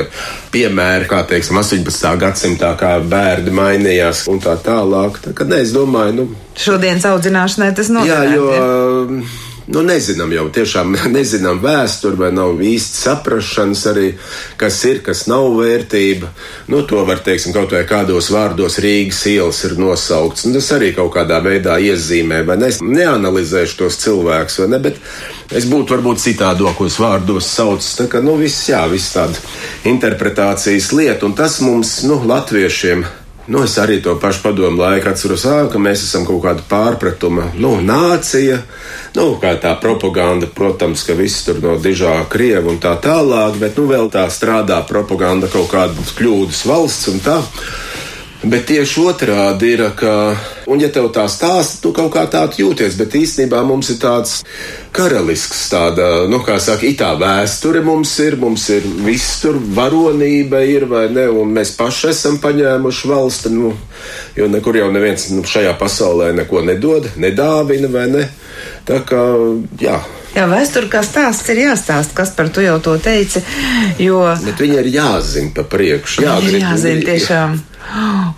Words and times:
piemēri, 0.53 1.07
kā 1.09 1.21
teiksim, 1.29 1.59
18. 1.61 2.09
gadsimtā, 2.21 2.73
kā 2.79 2.95
bērni 2.99 3.53
mainījās 3.53 4.25
un 4.33 4.41
tā 4.43 4.57
tālāk. 4.65 5.21
Tā, 5.23 5.35
kad, 5.37 5.51
ne, 5.53 5.61
es 5.63 5.73
domāju, 5.75 6.17
nu. 6.19 6.27
Šodienas 6.59 7.05
audzināšanai 7.09 7.71
tas 7.77 7.93
nozīmē. 7.93 8.09
Jā, 8.09 8.21
jo 8.33 9.52
nu, 9.67 9.83
nezinām 9.85 10.31
jau 10.35 10.47
tiešām 10.53 10.95
nezinām 11.15 11.61
vēsturi, 11.63 12.19
vai 12.19 12.31
nav 12.35 12.61
īsti 12.63 12.99
saprašanas 13.03 13.85
arī, 13.91 14.07
kas 14.59 14.79
ir, 14.89 15.01
kas 15.05 15.25
nav 15.31 15.47
vērtība. 15.57 16.31
Nu, 16.71 16.83
to 16.87 17.03
var, 17.07 17.21
teiksim, 17.23 17.55
kaut 17.55 17.75
vai 17.75 17.83
kādos 17.89 18.31
vārdos 18.33 18.79
Rīgas 18.83 19.23
ielas 19.31 19.63
ir 19.67 19.77
nosaukts. 19.79 20.47
Nu, 20.47 20.57
tas 20.59 20.71
arī 20.75 20.93
kaut 20.97 21.13
kādā 21.15 21.39
veidā 21.43 21.79
iezīmē, 21.79 22.43
vai 22.47 22.59
ne? 22.59 22.71
Es 22.73 22.81
neanalizēšu 22.83 23.79
tos 23.83 23.99
cilvēkus, 24.03 24.59
vai 24.63 24.69
ne, 24.73 24.81
bet 24.83 25.01
es 25.53 25.67
būtu 25.69 25.95
varbūt 25.95 26.23
citādokos 26.23 26.99
vārdos 27.01 27.49
saucis. 27.55 27.95
Tā 27.99 28.09
kā, 28.11 28.23
nu, 28.25 28.37
viss, 28.41 28.69
jā, 28.71 28.83
viss 28.91 29.15
tāda 29.15 29.39
interpretācijas 29.89 30.91
lieta, 30.97 31.27
un 31.27 31.37
tas 31.37 31.59
mums, 31.63 32.01
nu, 32.07 32.19
latviešiem, 32.27 33.05
Nu, 33.47 33.63
es 33.67 33.73
arī 33.75 33.97
to 33.99 34.15
pašu 34.15 34.39
padomu 34.39 34.79
laiku 34.79 35.09
atceros, 35.11 35.43
ā, 35.43 35.65
ka 35.67 35.79
mēs 35.81 36.05
esam 36.05 36.23
kaut 36.23 36.39
kāda 36.45 36.63
pārpratuma 36.69 37.49
nu, 37.59 37.73
nācija. 37.83 38.61
Nu, 39.17 39.33
kā 39.41 39.51
tā 39.59 39.73
propaganda, 39.83 40.47
protams, 40.47 41.03
ka 41.03 41.15
viss 41.19 41.43
tur 41.43 41.59
no 41.59 41.75
dižā 41.75 42.15
krievu 42.31 42.71
un 42.71 42.79
tā 42.79 42.95
tālāk, 43.03 43.59
bet 43.59 43.75
nu 43.75 43.89
vēl 43.91 44.07
tā 44.13 44.23
strādā 44.31 44.79
propaganda 44.87 45.51
kaut 45.51 45.67
kādas 45.73 46.15
kļūdas 46.15 46.63
valsts 46.71 47.11
un 47.11 47.19
tā. 47.25 47.41
Bet 48.43 48.65
tieši 48.67 48.99
otrādi 49.07 49.69
ir, 49.71 49.81
ka, 49.95 50.35
un 50.67 50.81
ja 50.83 50.89
tev 50.91 51.05
tā 51.15 51.23
stāsta, 51.31 51.77
tu 51.79 51.93
kaut 51.95 52.09
kā 52.11 52.25
tādu 52.27 52.59
jūties, 52.59 52.97
bet 52.99 53.15
īstenībā 53.15 53.61
mums 53.63 53.93
ir 53.93 54.01
tāds 54.01 54.33
karalisks, 54.91 55.61
tāda, 55.71 56.25
nu, 56.27 56.41
kā 56.43 56.57
saka, 56.59 56.83
itā 56.89 57.13
vēsture 57.21 57.79
mums 57.87 58.11
ir, 58.19 58.35
mums 58.41 58.67
ir 58.75 58.83
viss 59.05 59.39
tur 59.45 59.61
varonība 59.79 60.59
ir, 60.67 60.89
vai 60.91 61.05
ne, 61.15 61.29
un 61.31 61.55
mēs 61.55 61.71
paši 61.79 62.11
esam 62.11 62.41
paņēmuši 62.43 63.13
valsti, 63.13 63.53
nu, 63.55 63.71
jo 64.35 64.51
nekur 64.51 64.81
jau 64.81 64.91
neviens 64.91 65.29
nu, 65.31 65.47
šajā 65.47 65.77
pasaulē 65.79 66.33
neko 66.43 66.67
nedod, 66.67 67.13
nedāvina, 67.15 67.95
vai 67.95 68.09
ne. 68.11 68.27
Tā 68.83 68.99
kā, 69.07 69.23
jā. 69.79 70.01
Jā, 70.33 70.47
vēsture 70.49 70.89
kā 70.91 70.99
stāsts 71.05 71.47
ir 71.53 71.63
jāstāsta, 71.63 72.17
kas 72.17 72.35
par 72.35 72.51
to 72.51 72.63
jau 72.63 72.79
to 72.83 72.99
teici. 72.99 73.39
Jo... 74.03 74.25
Bet 74.43 74.59
viņi 74.59 74.81
ir 74.81 74.95
jāzina 74.97 75.53
pa 75.55 75.63
priekšu. 75.69 76.25
Jā, 76.25 76.41
jāzina 76.41 77.13
tiešām. 77.13 77.61
Jā. 77.61 77.72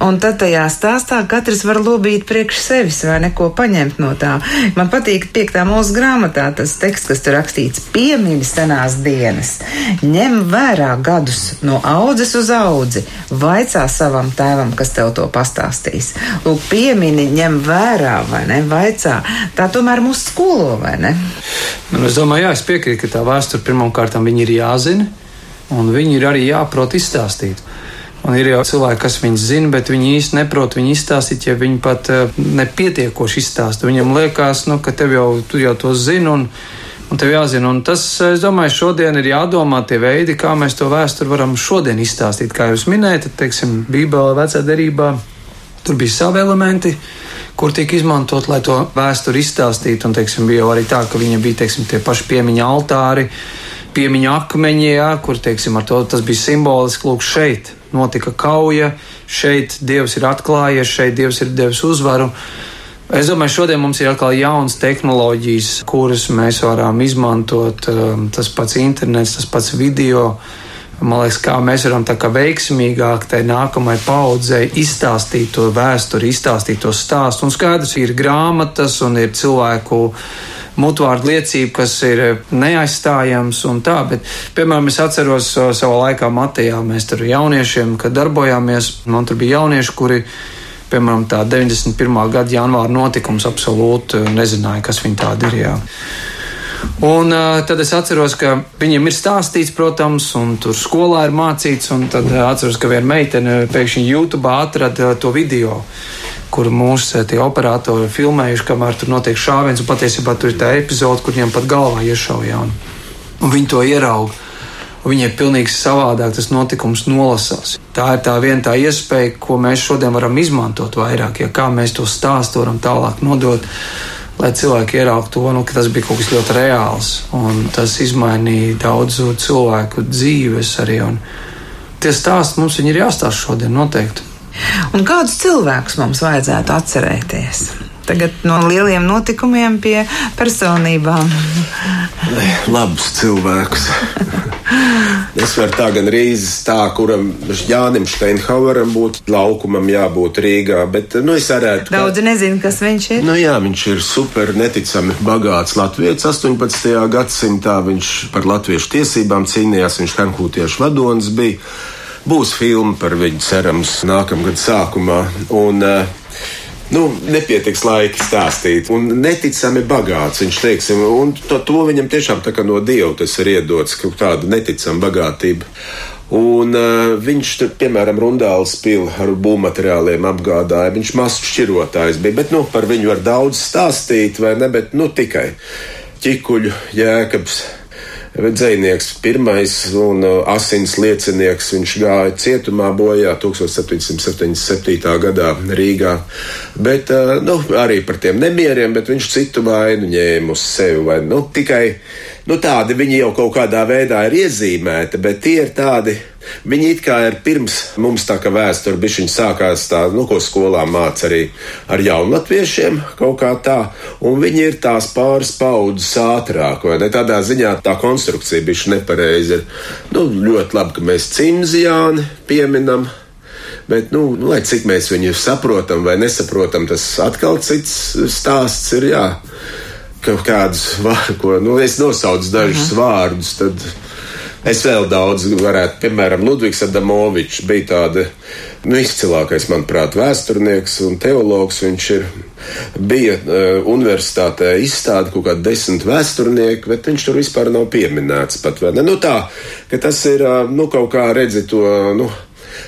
Un 0.06 0.18
tad 0.20 0.40
tajā 0.42 0.66
stāstā 0.74 1.22
katrs 1.30 1.64
var 1.68 1.80
lobīt 1.84 2.26
priekš 2.28 2.58
sevis 2.60 2.98
vai 3.08 3.20
neko 3.24 3.52
paņemt 3.56 4.00
no 4.04 4.12
tā. 4.20 4.36
Man 4.76 4.90
patīk 4.92 5.30
piektā 5.36 5.64
mūsu 5.68 5.96
grāmatā 5.96 6.48
tas 6.58 6.76
teksts, 6.82 7.08
kas 7.12 7.24
tur 7.24 7.38
rakstīts- 7.38 7.84
piemini 7.96 8.44
senās 8.44 8.98
dienas, 9.06 9.60
ņem 10.04 10.50
vērā 10.52 10.92
gadus 11.02 11.62
no 11.62 11.80
audzes 11.84 12.36
uz 12.36 12.50
audzi, 12.50 13.06
vaicā 13.32 13.88
savam 13.90 14.32
tēvam, 14.32 14.76
kas 14.76 14.90
tev 14.90 15.14
to 15.14 15.28
pastāstīs. 15.28 16.14
Lūk, 16.46 16.60
piemini, 16.70 17.30
ņem 17.32 17.62
vērā 17.64 18.18
vai 18.30 18.46
ne, 18.46 18.62
vaicā. 18.62 19.22
Tā 19.56 19.70
tomēr 19.72 20.02
mūs 20.02 20.26
skolo, 20.32 20.78
vai 20.82 20.98
ne? 20.98 21.16
Man, 21.92 22.02
nu, 22.02 22.08
es 22.08 22.16
domāju, 22.18 22.48
jā, 22.48 22.52
es 22.52 22.62
piekrītu, 22.62 23.02
ka 23.02 23.08
tā 23.20 23.24
vēsture 23.24 23.64
pirmkārt 23.64 24.16
ir 24.16 24.50
jāzina, 24.50 25.08
un 25.70 25.90
viņi 25.94 26.16
ir 26.18 26.24
arī 26.28 26.46
jāprot 26.48 26.94
izstāstīt. 26.94 27.62
Un 28.26 28.34
ir 28.34 28.48
jau 28.50 28.64
cilvēki, 28.66 29.02
kas 29.04 29.20
viņus 29.22 29.44
zina, 29.52 29.70
bet 29.76 29.92
viņi 29.94 30.16
īsti 30.16 30.40
neprot 30.40 30.74
viņu 30.78 30.96
izstāstīt, 30.96 31.46
ja 31.46 31.54
viņi 31.60 31.78
pat 31.84 32.10
uh, 32.10 32.40
nepietiekoši 32.42 33.44
izstāsta. 33.44 33.86
Viņam 33.86 34.16
liekas, 34.18 34.66
nu, 34.72 34.80
ka 34.82 34.96
tev 34.98 35.14
jau, 35.14 35.28
tu 35.46 35.62
jau 35.62 35.76
to 35.78 35.94
zini. 35.94 36.32
Un, 36.32 36.50
Un 37.06 37.20
tev 37.22 37.30
jāzina, 37.30 37.70
un 37.70 37.84
tas, 37.86 38.02
es 38.26 38.42
domāju, 38.42 38.72
šodien 38.74 39.14
ir 39.20 39.28
jādomā 39.30 39.84
tie 39.86 40.00
veidi, 40.02 40.34
kā 40.42 40.56
mēs 40.58 40.74
to 40.80 40.88
vēsturi 40.90 41.30
varam 41.30 41.52
šodien 41.54 42.00
izstāstīt. 42.02 42.50
Kā 42.50 42.72
jūs 42.72 42.88
minējat, 42.90 43.28
teiksim, 43.38 43.76
Bībelē, 43.86 44.34
vecā 44.40 44.64
derībā, 44.66 45.12
tur 45.86 46.00
bija 46.02 46.16
savi 46.16 46.42
elementi, 46.42 46.96
kur 47.56 47.76
tika 47.78 47.94
izmantot, 48.00 48.50
lai 48.50 48.58
to 48.66 48.80
vēsturi 48.98 49.46
izstāstītu. 49.46 50.10
Un, 50.10 50.18
teiksim, 50.18 50.50
bija 50.50 50.66
arī 50.74 50.88
tā, 50.90 51.04
ka 51.06 51.22
viņam 51.22 51.46
bija, 51.46 51.62
teiksim, 51.62 51.86
tie 51.86 52.02
paši 52.02 52.26
piemiņa 52.34 52.74
altāri, 52.74 53.30
piemiņa 53.96 54.36
akmeņi, 54.42 54.90
jā, 54.96 55.12
kur, 55.22 55.38
teiksim, 55.38 55.78
to 55.86 56.02
tas 56.10 56.26
bija 56.26 56.42
simboliski, 56.42 57.06
lūk, 57.06 57.22
šeit 57.22 57.76
notika 57.96 58.34
kauja, 58.36 58.92
šeit 59.28 59.80
Dievs 59.82 60.18
ir 60.20 60.28
atklājies, 60.30 60.92
šeit 61.00 61.16
Dievs 61.18 61.42
ir 61.42 61.54
devis 61.56 61.84
uzvaru. 61.88 62.30
Es 63.14 63.30
domāju, 63.30 63.54
šodien 63.60 63.80
mums 63.80 64.00
ir 64.02 64.10
atkal 64.10 64.34
jaunas 64.34 64.80
tehnoloģijas, 64.82 65.84
kuras 65.86 66.26
mēs 66.34 66.64
varam 66.66 67.02
izmantot. 67.06 67.86
Um, 67.92 68.30
tas 68.34 68.50
pats 68.50 68.80
internets, 68.82 69.36
tas 69.38 69.46
pats 69.46 69.76
video. 69.78 70.32
Man 71.02 71.22
liekas, 71.22 71.38
kā 71.44 71.58
mēs 71.62 71.86
varam 71.86 72.06
tā 72.08 72.16
kā 72.18 72.32
veiksmīgāk 72.34 73.28
tai 73.30 73.44
nākamajai 73.46 74.02
paudzei 74.06 74.64
izstāstīt 74.80 75.52
to 75.54 75.68
vēsturi, 75.76 76.32
izstāstīt 76.32 76.82
to 76.82 76.94
stāstu. 76.96 77.46
Un 77.46 77.54
skaidrs, 77.54 77.98
ir 78.00 78.16
grāmatas 78.18 79.02
un 79.06 79.20
ir 79.22 79.36
cilvēku 79.36 80.00
mutvārdu 80.82 81.32
liecība, 81.32 81.72
kas 81.82 81.96
ir 82.08 82.24
neaizstājams 82.52 83.62
un 83.70 83.82
tā, 83.86 84.02
bet, 84.10 84.28
piemēram, 84.58 84.92
es 84.92 85.00
atceros 85.04 85.54
savā 85.56 86.02
laikā 86.10 86.30
Matejā, 86.34 86.82
mēs 86.86 87.10
tur 87.12 87.24
jauniešiem, 87.28 87.96
kad 88.02 88.16
darbojāmies, 88.16 88.92
man 89.12 89.28
tur 89.28 89.40
bija 89.40 89.62
jaunieši, 89.62 89.96
kuri 89.96 90.22
piemēram, 90.92 91.26
tā 91.30 91.42
91. 91.50 92.22
gada 92.34 92.58
janvāra 92.60 92.92
notikums 92.92 93.48
absolūti 93.50 94.22
nezināja, 94.36 94.84
kas 94.86 95.02
viņi 95.04 95.22
tādi 95.22 95.50
ir. 95.50 95.60
Jā. 95.64 95.76
Un 97.06 97.34
uh, 97.36 97.60
tad 97.68 97.82
es 97.84 97.92
atceros, 97.94 98.38
ka 98.40 98.58
viņiem 98.80 99.10
ir 99.10 99.16
stāstīts, 99.16 99.74
protams, 99.76 100.30
un 100.40 100.56
tur 100.62 100.78
skolā 100.78 101.26
ir 101.28 101.36
mācīts, 101.36 101.92
un 101.96 102.08
tad 102.12 102.30
uh, 102.32 102.46
atceros, 102.48 102.80
ka 102.80 102.92
viena 102.92 103.10
meitene 103.16 103.58
pēkšņi 103.72 104.06
YouTube 104.08 104.50
atrada 104.52 105.14
to 105.20 105.34
video 105.36 105.82
kur 106.56 106.70
mūsu 106.72 107.20
operatori 107.44 108.08
filmējuši, 108.08 108.64
kamēr 108.64 108.96
tur 108.96 109.12
notiek 109.12 109.36
šāviens, 109.36 109.84
patiesībā 109.84 110.38
tur 110.40 110.54
ir 110.54 110.60
tā 110.62 110.72
epizode, 110.80 111.20
kur 111.20 111.36
viņam 111.36 111.52
pat 111.52 111.68
galvā 111.68 112.06
iešauja. 112.08 112.62
Un, 112.64 112.72
un 113.44 113.52
viņi 113.52 113.72
to. 113.74 113.84
Viņiem 115.06 115.28
ir 115.30 115.36
pilnīgi 115.38 115.70
savādāk 115.70 116.32
tas 116.34 116.48
notikums 116.50 117.04
nolasās. 117.06 117.76
Tā 117.94 118.08
ir 118.16 118.24
tā 118.26 118.40
viena 118.42 118.64
tā 118.66 118.72
iespēja, 118.74 119.36
ko 119.38 119.60
mēs 119.62 119.84
šodien 119.84 120.16
varam 120.16 120.34
izmantot 120.42 120.98
vairāk, 120.98 121.44
ja 121.44 121.52
kā 121.54 121.68
mēs 121.70 121.94
to 121.94 122.08
stāstu 122.10 122.64
varam 122.64 122.80
tālāk 122.82 123.22
nodot, 123.22 123.68
lai 124.40 124.52
cilvēki 124.52 125.00
ieraugtu 125.00 125.40
to, 125.40 125.52
nu, 125.56 125.64
ka 125.64 125.78
tas 125.78 125.90
bija 125.94 126.08
kaut 126.08 126.20
kas 126.22 126.32
ļoti 126.34 126.56
reāls. 126.58 127.10
Tas 127.76 127.98
izmainīja 128.04 128.78
daudzu 128.84 129.34
cilvēku 129.40 130.06
dzīves 130.10 130.76
arī. 130.84 131.02
Tie 132.04 132.14
stāsti 132.14 132.62
mums 132.62 132.80
ir 132.84 133.02
jāstāsta 133.02 133.34
šodien 133.48 133.74
noteikti. 133.76 134.32
Un 134.96 135.04
kādus 135.08 135.40
cilvēkus 135.42 136.00
mums 136.00 136.22
vajadzētu 136.24 136.76
atcerēties? 136.76 137.66
Tagad 138.06 138.46
no 138.46 138.60
lieliem 138.68 139.06
notikumiem 139.10 139.80
pie 139.82 140.04
personībām. 140.38 141.32
Labus 142.74 143.12
cilvēkus. 143.20 143.90
Es 145.36 145.54
varu 145.60 145.74
tā 145.76 145.88
gan 145.94 146.08
rīzes 146.10 146.64
tā, 146.66 146.78
kuram 146.98 147.28
Jānim 147.70 148.06
Steinhaueram 148.10 148.94
būtu 148.96 149.26
laukumam 149.30 149.86
jābūt 149.92 150.40
Rīgā, 150.42 150.80
bet, 150.92 151.18
nu, 151.26 151.36
es 151.38 151.50
varētu. 151.52 151.94
Daudzi 151.94 152.24
kā... 152.24 152.28
nezinu, 152.30 152.60
kas 152.64 152.80
viņš 152.82 153.10
ir. 153.18 153.26
Nu, 153.28 153.36
jā, 153.38 153.58
viņš 153.62 153.86
ir 153.92 154.02
super 154.06 154.54
neticami 154.58 155.18
bagāts 155.26 155.76
Latvijas 155.78 156.26
18. 156.32 156.96
gadsimtā. 157.14 157.78
Viņš 157.86 158.14
par 158.34 158.48
latviešu 158.50 158.92
tiesībām 158.96 159.46
cīnījās, 159.50 160.00
viņš 160.02 160.18
kankūtiešu 160.22 160.82
vadonis 160.86 161.30
bija. 161.36 161.60
Būs 162.26 162.56
filma 162.58 162.96
par 162.98 163.14
viņu, 163.20 163.44
cerams, 163.46 164.00
nākamgad 164.10 164.58
sākumā. 164.58 165.20
Un, 165.54 165.84
uh, 165.86 166.24
Nu, 166.94 167.08
nepietiks 167.34 167.82
laika 167.82 168.22
stāstīt, 168.22 168.92
un 168.94 169.08
neticami 169.18 169.82
bagāts 169.90 170.44
viņš 170.44 170.58
teiksim, 170.62 171.00
un 171.02 171.32
to, 171.34 171.58
to 171.66 171.86
viņam 171.88 172.10
tiešām 172.12 172.44
tā 172.46 172.54
kā 172.54 172.66
no 172.66 172.78
dieva 172.86 173.16
tas 173.18 173.34
ir 173.42 173.56
iedots, 173.56 173.98
kaut 173.98 174.20
tāda 174.20 174.46
neticama 174.50 175.02
bagātība. 175.08 175.66
Un 176.36 176.74
uh, 176.78 177.16
viņš, 177.22 177.50
tur, 177.60 177.72
piemēram, 177.80 178.18
Rundāls 178.22 178.76
pili 178.82 179.06
ar 179.22 179.30
būvmateriāliem 179.30 180.26
apgādāja. 180.26 180.94
Viņš 180.96 181.12
mazs 181.18 181.44
šķirotājs 181.46 182.18
bija, 182.22 182.40
bet 182.42 182.54
nu, 182.54 182.64
par 182.70 182.88
viņu 182.90 183.12
var 183.12 183.22
daudz 183.26 183.62
stāstīt, 183.62 184.42
vai 184.42 184.56
ne? 184.58 184.70
Bet 184.74 184.94
nu, 184.98 185.12
tikai 185.14 185.52
ķikuļu 186.26 186.74
jēkabs 186.98 187.60
dzinieks, 188.36 189.14
pirmais 189.24 189.74
un 189.96 190.24
uh, 190.24 190.42
asins 190.52 190.98
liecinieks. 191.00 191.70
Viņš 191.76 191.94
gāja 192.02 192.34
cietumā 192.36 192.90
bojā 192.98 193.32
1777. 193.40 195.14
gadā 195.24 195.54
Rīgā. 195.80 196.18
Bet, 196.76 197.14
uh, 197.16 197.38
nu, 197.46 197.62
arī 197.80 198.02
par 198.08 198.20
tiem 198.20 198.40
nemieriem, 198.44 198.94
bet 198.96 199.12
viņš 199.14 199.30
citu 199.32 199.64
vainu 199.64 200.10
ņēma 200.12 200.52
uz 200.52 200.64
sevi. 200.68 201.04
Vai, 201.08 201.22
nu, 201.24 201.46
tikai 201.56 201.84
nu, 202.50 202.60
tādi 202.60 202.98
viņi 203.00 203.22
jau 203.22 203.32
kaut 203.40 203.56
kādā 203.56 203.86
veidā 203.88 204.26
ir 204.28 204.40
iezīmēti, 204.44 205.22
bet 205.24 205.40
tie 205.46 205.62
ir 205.64 205.72
tādi 205.78 206.18
Viņi 206.66 206.90
it 206.94 207.02
kā 207.06 207.18
ir 207.28 207.40
pirms 207.46 207.78
mums 208.02 208.26
tā 208.28 208.38
kā 208.42 208.52
vēsture 208.54 209.00
bišķiņa 209.02 209.32
sākās 209.32 209.88
tā, 209.92 210.06
nu, 210.14 210.26
ko 210.30 210.40
skolā 210.44 210.86
māca 210.90 211.28
arī 211.30 211.42
ar 211.92 212.04
jaunatviešiem 212.06 213.02
kaut 213.20 213.40
kā 213.42 213.52
tā, 213.66 213.80
un 214.26 214.40
viņi 214.42 214.64
ir 214.70 214.80
tās 214.84 215.12
pāris 215.16 215.56
paudzes 215.60 216.16
ātrāk, 216.22 216.86
vai 216.90 217.00
ne? 217.02 217.12
Tādā 217.14 217.42
ziņā 217.46 217.76
tā 217.86 217.96
konstrukcija 218.02 218.66
bišķi 218.66 218.96
nepareizi 218.96 219.60
ir. 219.60 219.66
Nu, 220.16 220.28
ļoti 220.30 220.78
labi, 220.78 220.98
ka 220.98 221.06
mēs 221.12 221.30
cimzijāni 221.36 222.26
pieminam. 222.50 223.08
Bet, 223.86 224.10
nu, 224.14 224.32
lai 224.50 224.64
cik 224.66 224.88
mēs 224.90 225.12
viņu 225.14 225.34
saprotam 225.38 226.02
vai 226.06 226.16
nesaprotam, 226.18 226.88
tas 226.90 227.04
atkal 227.22 227.60
cits 227.62 228.16
stāsts 228.34 228.96
ir. 228.98 229.12
Jā 229.14 229.26
kaut 230.26 230.42
kādus, 230.46 230.86
ko, 231.42 231.60
nu, 231.62 231.78
es 231.82 232.00
nosaucu 232.02 232.50
dažus 232.50 232.92
uh 232.92 232.98
-huh. 232.98 233.02
vārdus, 233.02 233.54
tad 233.60 233.86
Es 234.66 234.80
vēl 234.82 235.06
daudz 235.06 235.44
varētu, 235.60 236.00
piemēram, 236.02 236.42
Ludvigs 236.48 236.80
Adamovičs 236.88 237.60
bija 237.70 237.86
tāda 237.92 238.24
nu, 238.90 238.98
izcilākais, 238.98 239.68
manuprāt, 239.70 240.18
vēsturnieks 240.18 240.96
un 241.06 241.20
teologs. 241.22 241.84
Viņš 241.86 242.08
ir 242.16 242.26
bija 242.98 243.36
uh, 243.38 243.86
universitātē 243.94 244.72
izstāde 244.82 245.30
kaut 245.36 245.46
kādi 245.52 245.68
desmit 245.68 246.08
vēsturnieki, 246.10 246.90
bet 246.90 247.12
viņš 247.12 247.28
tur 247.28 247.38
vispār 247.38 247.70
nav 247.76 247.86
pieminēts 247.94 248.58
pat. 248.64 248.82
Nu, 248.98 249.20
tā, 249.22 249.36
ka 249.92 250.02
tas 250.02 250.24
ir, 250.32 250.42
uh, 250.42 250.66
nu, 250.66 250.90
kaut 250.90 251.12
kā 251.14 251.28
redzi 251.38 251.68
to, 251.70 251.86
nu, 252.18 252.32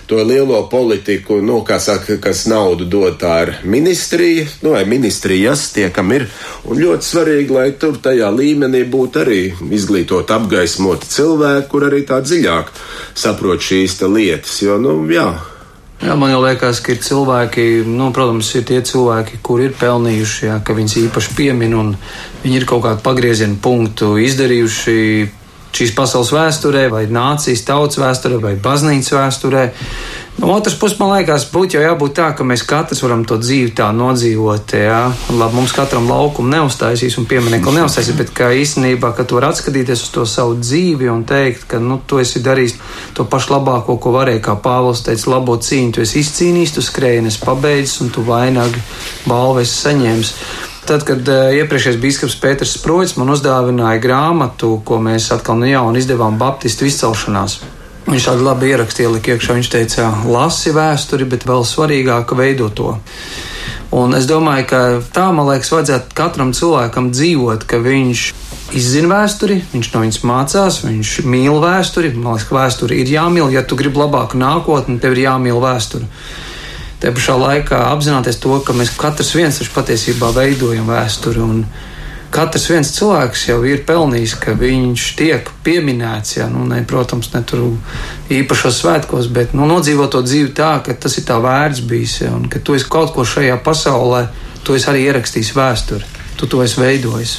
to 0.08 0.24
lielo 0.24 0.62
politiku, 0.72 1.41
nu, 1.43 1.60
kā 1.67 1.80
saka, 1.84 2.15
kas 2.24 2.46
naudu 2.48 2.88
dod, 2.88 3.17
tā 3.20 3.34
ir 3.43 3.52
ministrija, 3.67 4.46
nu, 4.63 4.72
vai 4.78 4.86
ministrijas 4.88 5.67
tie, 5.76 5.89
kam 5.93 6.13
ir. 6.15 6.30
Un 6.67 6.80
ļoti 6.80 7.10
svarīgi, 7.10 7.54
lai 7.54 7.67
tur 7.80 8.00
tajā 8.04 8.30
līmenī 8.32 8.86
būtu 8.88 9.24
arī 9.26 9.41
izglītot, 9.76 10.32
apgaismoti 10.32 11.12
cilvēki, 11.12 11.67
kur 11.72 11.89
arī 11.89 12.06
tā 12.08 12.22
dziļāk 12.24 12.72
saprot 13.17 13.63
šīs 13.67 14.00
lietas. 14.08 14.62
Jo, 14.63 14.80
nu, 14.80 15.02
jā. 15.12 15.28
Jā, 15.98 16.13
man 16.13 16.30
liekas, 16.30 16.80
ka 16.86 16.93
ir 16.93 17.02
cilvēki, 17.02 17.65
nu, 17.89 18.12
protams, 18.13 18.52
ir 18.56 18.67
tie 18.70 18.78
cilvēki, 18.86 19.39
kur 19.43 19.63
ir 19.65 19.74
pelnījuši, 19.76 20.46
jā, 20.46 20.60
ka 20.63 20.76
viņas 20.78 21.00
īpaši 21.08 21.34
piemin, 21.36 21.74
un 21.74 21.96
viņi 22.43 22.62
ir 22.62 22.67
kaut 22.70 22.84
kādu 22.86 23.02
pagriezienu 23.04 23.58
punktu 23.60 24.13
izdarījuši 24.22 24.98
šīs 25.75 25.95
pasaules 25.97 26.32
vēsturē, 26.34 26.88
vai 26.93 27.06
nācijas 27.12 27.65
tautas 27.67 27.99
vēsturē, 28.01 28.39
vai 28.43 28.56
baznīcas 28.62 29.13
vēsturē. 29.17 29.67
No 30.38 30.51
otras 30.53 30.75
puses, 30.77 30.99
man 30.99 31.15
liekas, 31.15 31.47
būtu 31.49 31.80
jau 31.80 31.82
jābūt 31.82 32.12
tā, 32.19 32.27
ka 32.38 32.45
mēs 32.45 32.62
katrs 32.69 32.99
varam 33.01 33.23
to 33.25 33.39
dzīvi 33.41 33.71
tā 33.77 33.88
nodzīvot. 33.95 34.75
Jā. 34.77 34.99
Labi, 35.34 35.58
mums 35.58 35.73
katram 35.73 36.06
laukumu 36.12 36.51
neuztaisīs 36.51 37.17
un 37.17 37.25
pieminiektu 37.30 37.73
neuztaisīs, 37.73 38.13
bet 38.19 38.30
kā 38.38 38.51
īstenībā, 38.53 39.15
ka 39.17 39.25
tu 39.25 39.39
vari 39.39 39.49
atskatīties 39.49 40.06
uz 40.06 40.13
to 40.13 40.27
savu 40.30 40.60
dzīvi 40.62 41.10
un 41.10 41.25
teikt, 41.25 41.65
ka 41.73 41.82
nu, 41.82 41.97
tu 42.06 42.21
esi 42.21 42.43
darījis 42.45 42.77
to 43.17 43.25
pašu 43.25 43.56
labāko, 43.56 43.97
ko 43.97 44.13
varēja, 44.13 44.45
kā 44.45 44.58
Pāvils 44.62 45.01
teica, 45.10 45.32
labo 45.34 45.58
cīņu, 45.58 45.97
tu 45.97 46.06
esi 46.06 46.21
izcīnījis, 46.21 46.77
tu 46.77 46.86
skrējies, 46.86 47.41
pabeidzis 47.41 48.03
un 48.06 48.13
tu 48.13 48.21
vainagi 48.30 48.86
balvu 49.25 49.65
esi 49.65 49.80
saņēmis. 49.88 50.34
Tad, 50.88 51.04
kad 51.04 51.28
uh, 51.28 51.50
iepriekšējais 51.52 51.97
biskups 52.00 52.38
Pēters 52.39 52.78
Sproits 52.78 53.17
man 53.19 53.34
uzdāvināja 53.34 54.00
grāmatu, 54.00 54.78
ko 54.88 55.02
mēs 55.04 55.26
atkal 55.36 55.60
no 55.60 55.67
jauna 55.67 56.00
izdevām 56.00 56.38
Baptistu 56.39 56.88
izcelšanās. 56.88 57.58
Viņš 58.08 58.28
tādu 58.30 58.45
labi 58.47 58.69
ierakstīja, 58.71 59.10
ielika 59.10 59.34
iekšā. 59.34 59.58
Viņš 59.58 59.69
teica, 59.73 60.08
lasi 60.32 60.71
vēsturi, 60.71 61.28
bet 61.28 61.43
vēl 61.50 61.65
svarīgāk 61.67 62.32
veido 62.39 62.69
to. 62.71 62.93
Un 63.97 64.15
es 64.15 64.30
domāju, 64.32 64.63
ka 64.69 64.80
tā, 65.12 65.28
man 65.36 65.50
liekas, 65.50 65.73
vajadzētu 65.76 66.15
katram 66.15 66.54
cilvēkam 66.56 67.12
dzīvot, 67.12 67.67
ka 67.67 67.82
viņš 67.84 68.23
izzina 68.80 69.12
vēsturi, 69.12 69.62
viņš 69.73 69.91
no 69.91 70.06
viņas 70.06 70.23
mācās, 70.28 70.82
viņš 70.88 71.13
mīl 71.28 71.60
vēsturi. 71.63 72.13
Man 72.15 72.38
liekas, 72.38 72.47
ka 72.47 72.62
vēsture 72.62 72.95
ir 72.95 73.12
jāmīl. 73.12 73.52
Ja 73.52 73.67
tu 73.67 73.76
gribi 73.80 74.00
labāku 74.00 74.39
nākotni, 74.39 75.02
tev 75.04 75.17
ir 75.17 75.26
jāmīl 75.28 75.60
vēsturi. 75.63 76.08
Te 76.97 77.12
pašā 77.13 77.36
laikā 77.38 77.77
apzināties 77.91 78.39
to, 78.41 78.55
ka 78.65 78.73
mēs 78.73 78.95
katrs 78.97 79.36
viens 79.38 79.60
patiesībā 79.73 80.31
veidojam 80.33 80.89
vēsturi. 80.89 81.45
Katrs 82.33 82.65
viens 82.67 82.89
cilvēks 82.91 83.45
jau 83.47 83.60
ir 83.69 83.83
pelnījis, 83.88 84.33
ka 84.41 84.55
viņš 84.57 85.03
tiek 85.19 85.51
pieminēts. 85.63 86.36
Ja, 86.39 86.47
nu, 86.51 86.65
ne, 86.67 86.81
protams, 86.89 87.29
ne 87.36 87.43
tur 87.47 87.77
īpašos 88.33 88.81
svētkos, 88.81 89.29
bet 89.33 89.53
nu, 89.55 89.67
nodzīvot 89.69 90.12
to 90.12 90.23
dzīvi 90.25 90.51
tā, 90.57 90.73
ka 90.83 90.95
tas 90.97 91.15
ir 91.21 91.27
tā 91.29 91.38
vērts 91.43 91.86
bijis. 91.88 92.17
Ja, 92.25 92.33
un 92.36 92.49
ka 92.51 92.60
tu 92.60 92.75
esi 92.75 92.89
kaut 92.89 93.13
ko 93.15 93.23
šajā 93.23 93.60
pasaulē, 93.63 94.25
tu 94.65 94.75
esi 94.75 94.89
arī 94.91 95.05
ierakstījis 95.07 95.53
vēsturi, 95.55 96.10
tu 96.36 96.49
to 96.51 96.63
esi 96.65 96.81
veidojis. 96.81 97.38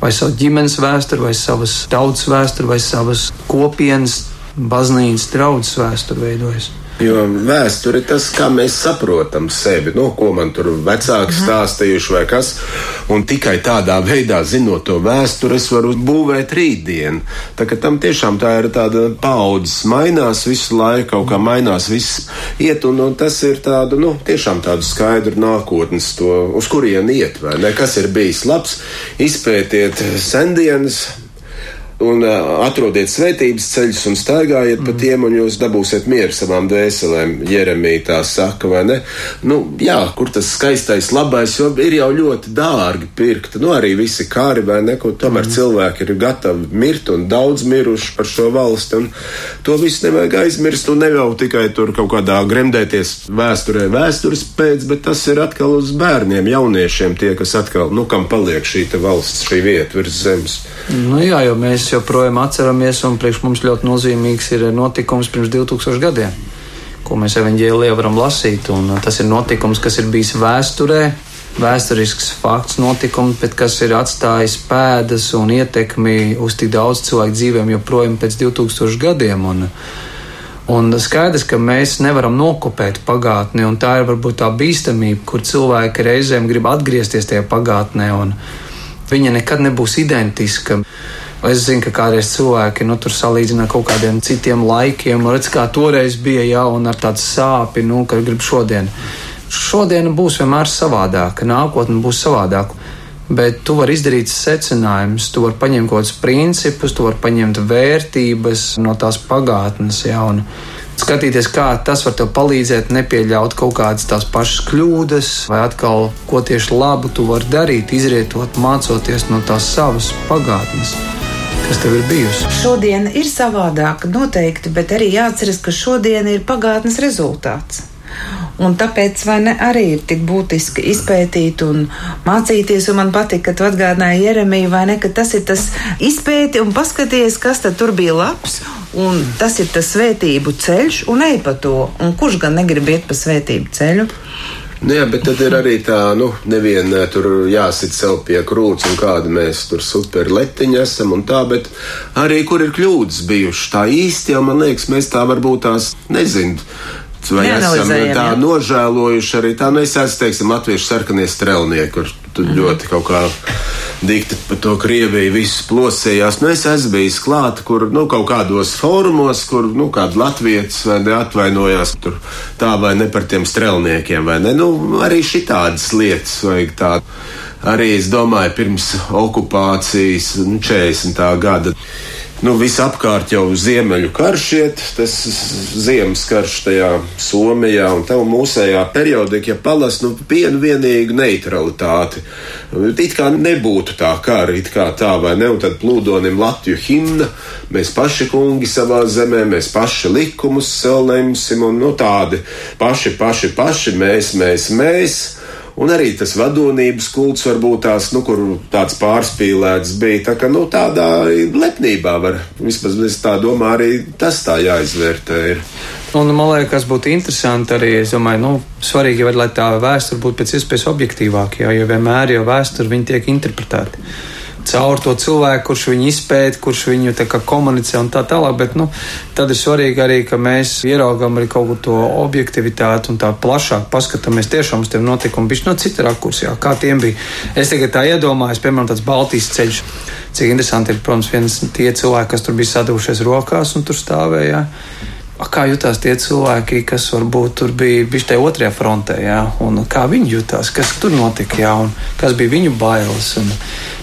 Vai 0.00 0.12
savu 0.16 0.36
ģimenes 0.38 0.78
vēsturi, 0.80 1.24
vai 1.26 1.34
savas 1.36 1.80
tautas 1.90 2.28
vēsturi, 2.30 2.70
vai 2.70 2.78
savas 2.80 3.26
kopienas, 3.48 4.22
baznīcas 4.56 5.26
draudzes 5.34 5.80
vēsturi 5.80 6.28
veidojis. 6.28 6.70
Jo 7.00 7.24
vēsture 7.24 8.02
ir 8.02 8.06
tas, 8.10 8.26
kā 8.34 8.50
mēs 8.52 8.74
saprotam 8.84 9.48
sevi, 9.52 9.94
no 9.96 10.10
ko 10.16 10.34
man 10.36 10.50
tur 10.52 10.68
vecāki 10.84 11.32
mhm. 11.32 11.38
stāstījuši 11.44 12.12
vai 12.12 12.24
kas. 12.28 12.50
Un 13.10 13.24
tikai 13.28 13.56
tādā 13.64 13.96
veidā, 14.04 14.42
zinot 14.44 14.84
to 14.88 14.98
vēsturi, 15.02 15.56
es 15.56 15.70
varu 15.72 15.94
būvēt 15.96 16.52
rītdienu. 16.56 17.22
Tā 17.56 17.66
ka 17.68 17.78
tam 17.80 17.96
tiešām 18.02 18.38
tā 18.42 18.52
ir 18.60 18.70
tāda 18.74 19.06
paudzes 19.20 19.86
mainās 19.90 20.44
visu 20.48 20.76
laiku, 20.78 21.08
kaut 21.14 21.30
kā 21.32 21.40
mainās 21.40 21.88
viss 21.90 22.28
iet, 22.60 22.84
un, 22.88 23.00
un 23.08 23.16
tas 23.18 23.40
ir 23.48 23.62
tādu, 23.64 23.98
nu, 24.00 24.12
tiešām 24.26 24.60
tādu 24.64 24.86
skaidru 24.86 25.40
nākotnes 25.40 26.12
to, 26.20 26.30
uz 26.60 26.68
kurien 26.70 27.08
iet, 27.12 27.40
vai 27.42 27.56
ne, 27.62 27.72
kas 27.76 27.96
ir 28.02 28.10
bijis 28.14 28.44
labs, 28.48 28.78
izpētiet 29.20 30.04
sendienas 30.20 31.02
un 32.00 32.24
atrodiet 32.64 33.10
svētības 33.12 33.66
ceļus 33.74 34.02
un 34.10 34.16
staigājiet 34.18 34.80
mm. 34.80 34.88
pa 34.88 34.94
tiem, 35.00 35.24
un 35.28 35.36
jūs 35.36 35.58
dabūsiet 35.60 36.08
mieru 36.10 36.32
savām 36.34 36.68
dvēselēm. 36.70 37.34
Jeremija 37.50 38.04
tā 38.06 38.20
saka, 38.26 38.70
vai 38.72 38.84
ne? 38.88 38.98
Nu, 39.44 39.60
jā, 39.80 39.98
kur 40.16 40.32
tas 40.32 40.48
skaistais, 40.54 41.10
labais, 41.12 41.58
jo 41.60 41.70
ir 41.82 41.98
jau 41.98 42.08
ļoti 42.16 42.54
dārgi 42.56 43.10
pirkt. 43.16 43.58
Nu, 43.60 43.74
arī 43.76 43.92
visi 43.98 44.26
kāri, 44.30 44.64
vai 44.66 44.80
ne, 44.86 44.96
ko 45.00 45.12
tomēr 45.12 45.48
mm. 45.48 45.54
cilvēki 45.56 46.06
ir 46.06 46.14
gatavi 46.20 46.80
mirt 46.80 47.12
un 47.12 47.26
daudz 47.30 47.66
miruši 47.68 48.14
par 48.16 48.28
šo 48.28 48.48
valsti, 48.54 49.00
un 49.00 49.10
to 49.66 49.76
visu 49.80 50.06
nevajag 50.06 50.38
aizmirst, 50.44 50.88
un 50.92 51.04
ne 51.04 51.12
jau 51.12 51.28
tikai 51.38 51.66
tur 51.76 51.92
kaut 51.96 52.10
kādā 52.14 52.38
gremdēties 52.48 53.14
vēsturē 53.28 53.90
vēstures 53.92 54.46
pēc, 54.56 54.88
bet 54.88 55.04
tas 55.10 55.26
ir 55.28 55.42
atkal 55.44 55.76
uz 55.76 55.92
bērniem, 56.00 56.48
jauniešiem, 56.48 57.16
tie, 57.20 57.34
kas 57.38 57.54
atkal, 57.60 57.92
nu, 57.94 58.06
kam 58.10 58.24
paliek 58.30 58.64
šī 58.66 58.86
valsts, 59.00 59.44
šī 59.50 59.60
vieta 59.64 60.00
virs 60.00 60.22
zemes. 60.24 60.56
Nu 60.90 61.20
jā, 61.22 61.44
jo 61.46 61.54
mēs 61.60 61.89
joprojām 61.92 62.38
atceramies, 62.42 63.02
un 63.08 63.18
priekš 63.20 63.42
mums 63.44 63.64
ļoti 63.66 63.88
nozīmīgs 63.88 64.52
ir 64.56 64.68
notikums 64.74 65.30
pirms 65.32 65.50
2000 65.52 66.02
gadiem, 66.02 66.36
ko 67.06 67.18
mēs 67.20 67.38
evaņģēlijā 67.40 67.96
varam 67.98 68.18
lasīt. 68.18 68.70
Un 68.74 68.94
tas 69.04 69.20
ir 69.22 69.28
notikums, 69.30 69.82
kas 69.82 69.98
ir 70.02 70.10
bijis 70.12 70.34
vēsturē, 70.40 71.00
vēsturisks 71.60 72.30
fakts, 72.42 72.78
notikums, 72.82 73.40
bet 73.40 73.56
kas 73.58 73.80
ir 73.84 73.96
atstājis 73.98 74.58
pēdas 74.70 75.32
un 75.38 75.50
ietekmi 75.56 76.36
uz 76.38 76.56
tik 76.60 76.70
daudz 76.76 77.02
cilvēku 77.08 77.36
dzīvēm 77.36 77.74
joprojām 77.76 78.16
pēc 78.20 78.38
2000 78.44 79.02
gadiem. 79.08 79.50
Un, 79.54 79.68
Un 80.70 80.92
skaidrs, 81.02 81.42
ka 81.50 81.58
mēs 81.58 81.96
nevaram 81.98 82.36
nokopēt 82.38 83.00
pagātni, 83.02 83.64
un 83.66 83.74
tā 83.80 83.96
ir 83.98 84.04
varbūt 84.06 84.36
tā 84.38 84.50
bīstamība, 84.54 85.24
kur 85.26 85.42
cilvēki 85.42 86.04
reizēm 86.06 86.46
grib 86.46 86.68
atgriezties 86.70 87.26
tajā 87.26 87.42
pagātnē, 87.50 88.06
un 88.14 88.36
viņa 89.10 89.32
nekad 89.34 89.64
nebūs 89.66 89.96
identiska. 90.04 90.78
Es 91.40 91.62
zinu, 91.64 91.80
ka 91.80 91.88
kādreiz 91.96 92.28
cilvēki 92.34 92.84
nu, 92.84 92.98
tur 93.00 93.14
salīdzina 93.16 93.64
kaut 93.70 93.86
kādiem 93.88 94.18
citiem 94.20 94.60
laikiem, 94.68 95.24
redz, 95.32 95.48
kā 95.48 95.62
toreiz 95.72 96.18
bija 96.20 96.42
jau 96.44 96.66
un 96.76 96.88
ar 96.90 96.98
tādu 97.00 97.22
sāpi, 97.22 97.80
nu, 97.80 98.02
ka 98.04 98.18
grib 98.20 98.42
šodien. 98.44 98.90
Šodien 99.48 100.10
būs 100.18 100.36
vienmēr 100.42 100.68
savādāka, 100.68 101.48
nākotne 101.48 101.96
būs 102.04 102.20
savādāka. 102.26 102.76
Bet 103.30 103.62
tu 103.64 103.78
vari 103.78 103.94
izdarīt 103.96 104.28
secinājumus, 104.28 105.30
tu 105.32 105.46
vari 105.46 105.56
paņemt 105.62 105.88
kaut 105.88 106.02
kādus 106.02 106.12
principus, 106.20 106.92
tu 106.92 107.06
vari 107.06 107.16
paņemt 107.22 107.62
vērtības 107.70 108.64
no 108.84 108.92
tās 109.00 109.16
pagātnes. 109.30 110.02
Ja, 110.10 110.26
skatīties, 111.00 111.48
kā 111.54 111.70
tas 111.86 112.04
var 112.04 112.18
tev 112.18 112.34
palīdzēt, 112.36 112.92
nepieļaut 112.92 113.56
kaut 113.56 113.78
kādas 113.80 114.04
tās 114.10 114.28
pašas 114.28 114.66
kļūdas, 114.68 115.32
vai 115.54 115.62
atkal 115.70 116.10
ko 116.28 116.44
tieši 116.44 116.76
labu 116.76 117.08
tu 117.14 117.24
vari 117.30 117.48
darīt, 117.54 117.96
izrietot, 117.96 118.60
mācoties 118.60 119.30
no 119.32 119.40
tās 119.48 119.72
savas 119.78 120.12
pagātnes 120.28 120.92
kas 121.68 121.82
tev 121.82 121.94
ir 121.98 122.08
bijusi? 122.10 122.50
Šodien 122.62 123.06
ir 123.10 123.28
savādāk, 123.28 124.08
noteikti, 124.10 124.72
bet 124.74 124.92
arī 124.96 125.12
jāatceras, 125.14 125.60
ka 125.64 125.74
šodien 125.74 126.28
ir 126.30 126.44
pagātnes 126.48 127.00
rezultāts. 127.02 127.84
Un 128.60 128.74
tāpēc 128.76 129.22
ne, 129.40 129.54
arī 129.56 129.84
ir 129.94 130.02
tik 130.04 130.24
būtiski 130.28 130.82
izpētīt 130.92 131.62
un 131.64 131.86
mācīties. 132.26 132.90
Un 132.92 132.98
man 132.98 133.12
patīk, 133.14 133.46
ka 133.46 133.54
tu 133.56 133.64
atgādināji 133.64 134.26
Jeremiju, 134.26 134.68
vai 134.72 134.84
ne, 134.90 134.98
ka 135.00 135.08
tas 135.08 135.32
ir 135.38 135.46
tas 135.48 135.70
izpēti 135.96 136.60
un 136.60 136.74
paskaties, 136.76 137.38
kas 137.40 137.64
tur 137.64 137.94
bija 137.96 138.16
labs. 138.18 138.60
Un 139.00 139.22
tas 139.38 139.56
ir 139.62 139.70
tas 139.70 139.86
svētību 139.94 140.52
ceļš, 140.60 141.04
un 141.12 141.22
ej 141.22 141.38
pa 141.46 141.54
to. 141.54 141.88
Un 142.02 142.16
kurš 142.18 142.40
gan 142.42 142.58
negrib 142.58 142.90
iet 142.90 143.06
pa 143.08 143.16
svētību 143.16 143.70
ceļu? 143.76 144.08
Nu, 144.80 144.94
jā, 144.96 145.04
bet 145.12 145.26
tad 145.28 145.40
ir 145.44 145.52
arī 145.58 145.74
tā, 145.84 145.98
nu, 146.16 146.30
neviena 146.48 147.02
tur 147.12 147.26
jāsit 147.52 147.92
sev 147.92 148.22
pie 148.24 148.40
krūts 148.48 148.86
un 148.88 148.96
kāda 148.96 149.28
mēs 149.28 149.66
tur 149.68 149.84
super 149.84 150.30
letiņi 150.32 150.80
esam 150.80 151.12
un 151.12 151.24
tā, 151.28 151.42
bet 151.50 151.68
arī 152.16 152.40
kur 152.48 152.64
ir 152.64 152.72
kļūdas 152.72 153.20
bijušas. 153.28 153.66
Tā 153.74 153.84
īsti 153.92 154.32
jau 154.32 154.40
man 154.46 154.64
liekas, 154.64 154.88
mēs 154.92 155.10
tā 155.12 155.26
varbūt 155.28 155.66
tās 155.68 155.90
nezinu. 156.08 156.56
Vai 157.28 157.44
esam 157.52 157.92
tā 157.92 158.06
jā. 158.08 158.30
nožēlojuši 158.40 159.36
arī 159.42 159.52
tā, 159.60 159.68
nu 159.74 159.84
es 159.84 159.92
esmu, 159.92 160.22
teiksim, 160.22 160.54
latviešu 160.54 160.86
sarkanie 160.86 161.28
strelnieki, 161.28 161.92
kur 161.98 162.08
tu 162.32 162.46
mm. 162.46 162.56
ļoti 162.56 162.88
kaut 162.90 163.04
kā 163.10 163.20
dikti 164.02 164.36
par 164.48 164.56
to 164.64 164.76
Krieviju 164.80 165.32
viss 165.34 165.64
plosējās. 165.68 166.40
Nu, 166.40 166.48
es 166.52 166.64
esmu 166.68 166.94
bijis 166.94 167.18
klāt, 167.22 167.60
kur 167.66 167.88
nu, 167.92 168.06
kaut 168.10 168.26
kādos 168.30 168.72
fórumos, 168.80 169.42
kur 169.48 169.68
nu, 169.68 169.90
vai 170.88 171.00
ne 171.04 171.16
atvainojās 171.18 171.96
tur 172.00 172.16
tā 172.60 172.74
vai 172.80 172.94
ne 172.96 173.10
par 173.12 173.28
tiem 173.28 173.44
strelniekiem, 173.48 174.24
vai 174.24 174.40
ne? 174.44 174.54
Nu, 174.56 174.70
arī 175.04 175.20
šitādas 175.26 175.90
lietas 175.96 176.40
vajag 176.46 176.74
tādu. 176.78 177.20
Arī 177.70 177.90
es 177.98 178.08
domāju, 178.08 178.54
pirms 178.56 178.86
okupācijas, 179.12 180.32
nu, 180.48 180.56
40. 180.64 181.20
gada 181.42 181.74
nu, 182.44 182.54
visapkārt 182.60 183.34
jau 183.34 183.44
ziemeļu 183.56 184.10
karš 184.16 184.44
iet, 184.56 184.82
tas 184.96 185.14
ziemas 185.76 186.22
karš 186.28 186.56
tajā 186.66 186.90
Somijā 187.20 187.90
un 187.96 188.04
tā 188.08 188.16
mūsējā 188.16 188.82
periodika, 188.94 189.52
ja 189.52 189.56
palas, 189.60 190.00
nu, 190.04 190.12
vienu 190.30 190.60
vienīgu 190.62 191.16
neutralitāti. 191.18 192.22
It 192.90 193.16
kā 193.18 193.28
nebūtu 193.34 193.96
tā 194.00 194.12
kara, 194.24 194.54
it 194.56 194.70
kā 194.72 194.88
tā 194.96 195.12
vai 195.22 195.34
ne, 195.40 195.50
un 195.52 195.60
tad 195.62 195.76
plūdonim 195.82 196.40
Latviju 196.40 196.80
himna, 196.86 197.28
mēs 197.74 197.92
paši 197.96 198.30
kungi 198.32 198.68
savā 198.70 199.02
zemē, 199.10 199.44
mēs 199.50 199.72
paši 199.74 200.12
likumus 200.14 200.70
sev 200.80 201.04
lemsim, 201.10 201.66
un 201.66 201.80
nu 201.82 201.92
tādi 201.98 202.40
paši, 202.80 203.16
paši, 203.20 203.52
paši, 203.58 203.96
mēs, 204.00 204.34
mēs, 204.40 204.70
mēs. 204.76 205.20
Un 205.80 205.88
arī 205.88 206.10
tas 206.18 206.34
vadonības 206.36 207.06
kults 207.14 207.46
varbūt 207.48 207.86
tās, 207.86 208.10
nu, 208.12 208.20
kur 208.26 208.40
tāds 208.72 208.98
pārspīlēts 209.00 209.94
bija. 210.00 210.24
Tā 210.26 210.34
kā, 210.40 210.50
nu, 210.52 210.66
tādā 210.68 211.06
lepnībā 211.30 212.18
var, 212.20 212.36
vismaz 212.60 212.98
es 213.06 213.16
tā 213.22 213.38
domāju, 213.40 213.72
arī 213.78 213.88
tas 214.20 214.42
tā 214.44 214.58
jāizvērtē. 214.60 215.38
Ir. 215.54 215.62
Un 216.20 216.34
man 216.36 216.52
liekas, 216.52 216.84
būtu 216.90 217.12
interesanti 217.14 217.78
arī, 217.78 217.94
es 218.02 218.12
domāju, 218.12 218.42
nu, 218.44 218.52
svarīgi, 218.84 219.24
var, 219.24 219.40
lai 219.40 219.48
tā 219.56 219.70
vēsture 219.80 220.20
būtu 220.20 220.42
pēc 220.42 220.52
iespējas 220.58 220.90
objektīvāka, 220.92 221.72
jo 221.72 221.88
vienmēr 221.88 222.36
jau 222.36 222.44
vēsture 222.50 223.00
tiek 223.08 223.32
interpretēta 223.32 224.04
caur 224.66 225.00
to 225.02 225.14
cilvēku, 225.18 225.64
kurš 225.70 225.86
viņu 225.92 226.06
izpēta, 226.10 226.60
kurš 226.62 226.86
viņu 226.90 227.14
komunicē 227.46 227.98
un 228.00 228.10
tā 228.12 228.22
tālāk. 228.28 228.56
Bet 228.60 228.76
nu, 228.78 228.88
tad 229.36 229.50
ir 229.50 229.58
svarīgi 229.58 230.02
arī, 230.04 230.18
ka 230.28 230.38
mēs 230.40 230.80
ieraugām 230.88 231.38
arī 231.38 231.48
kaut 231.50 231.68
ko 231.68 231.76
to 231.88 231.98
objektivitāti 232.22 233.12
un 233.12 233.20
tā 233.20 233.32
plašāk 233.32 233.88
paskatāmies 233.92 234.50
tiešām 234.52 234.84
uz 234.84 234.92
tiem 234.92 235.04
notikumiem, 235.06 235.50
viņš 235.52 235.64
no 235.66 235.76
cita 235.80 236.06
rakursā, 236.06 236.56
kā 236.60 236.74
tiem 236.80 237.00
bija. 237.02 237.18
Es 237.54 237.72
tikai 237.72 237.90
tā 237.92 238.04
iedomājos, 238.12 238.62
piemēram, 238.62 238.90
tāds 238.90 239.04
Baltijas 239.06 239.50
ceļš. 239.56 239.82
Cik 240.32 240.52
interesanti 240.52 240.94
ir, 240.94 241.00
protams, 241.04 241.30
viens 241.32 241.60
tie 241.74 241.90
cilvēki, 241.90 242.30
kas 242.34 242.46
tur 242.46 242.58
bija 242.58 242.76
sadevušies 242.76 243.24
rokās 243.26 243.74
un 243.76 243.86
tur 243.86 243.98
stāvēja. 243.98 244.66
Kā 245.40 245.64
jutās 245.70 245.96
tie 246.02 246.12
cilvēki, 246.20 246.82
kas 246.84 247.06
varbūt 247.14 247.54
tur 247.56 247.70
bija 247.72 248.04
bijuši 248.04 248.26
tajā 248.32 248.42
otrajā 248.44 248.72
frontē, 248.76 249.16
jā, 249.24 249.38
un 249.64 249.80
kā 249.88 250.02
viņi 250.10 250.34
jutās, 250.34 250.68
kas 250.74 250.92
tur 251.00 251.14
notika, 251.16 251.56
jā, 251.62 251.72
un 251.86 251.88
kas 252.20 252.36
bija 252.36 252.52
viņu 252.58 252.74
bailes. 252.76 253.32
Un, 253.40 253.48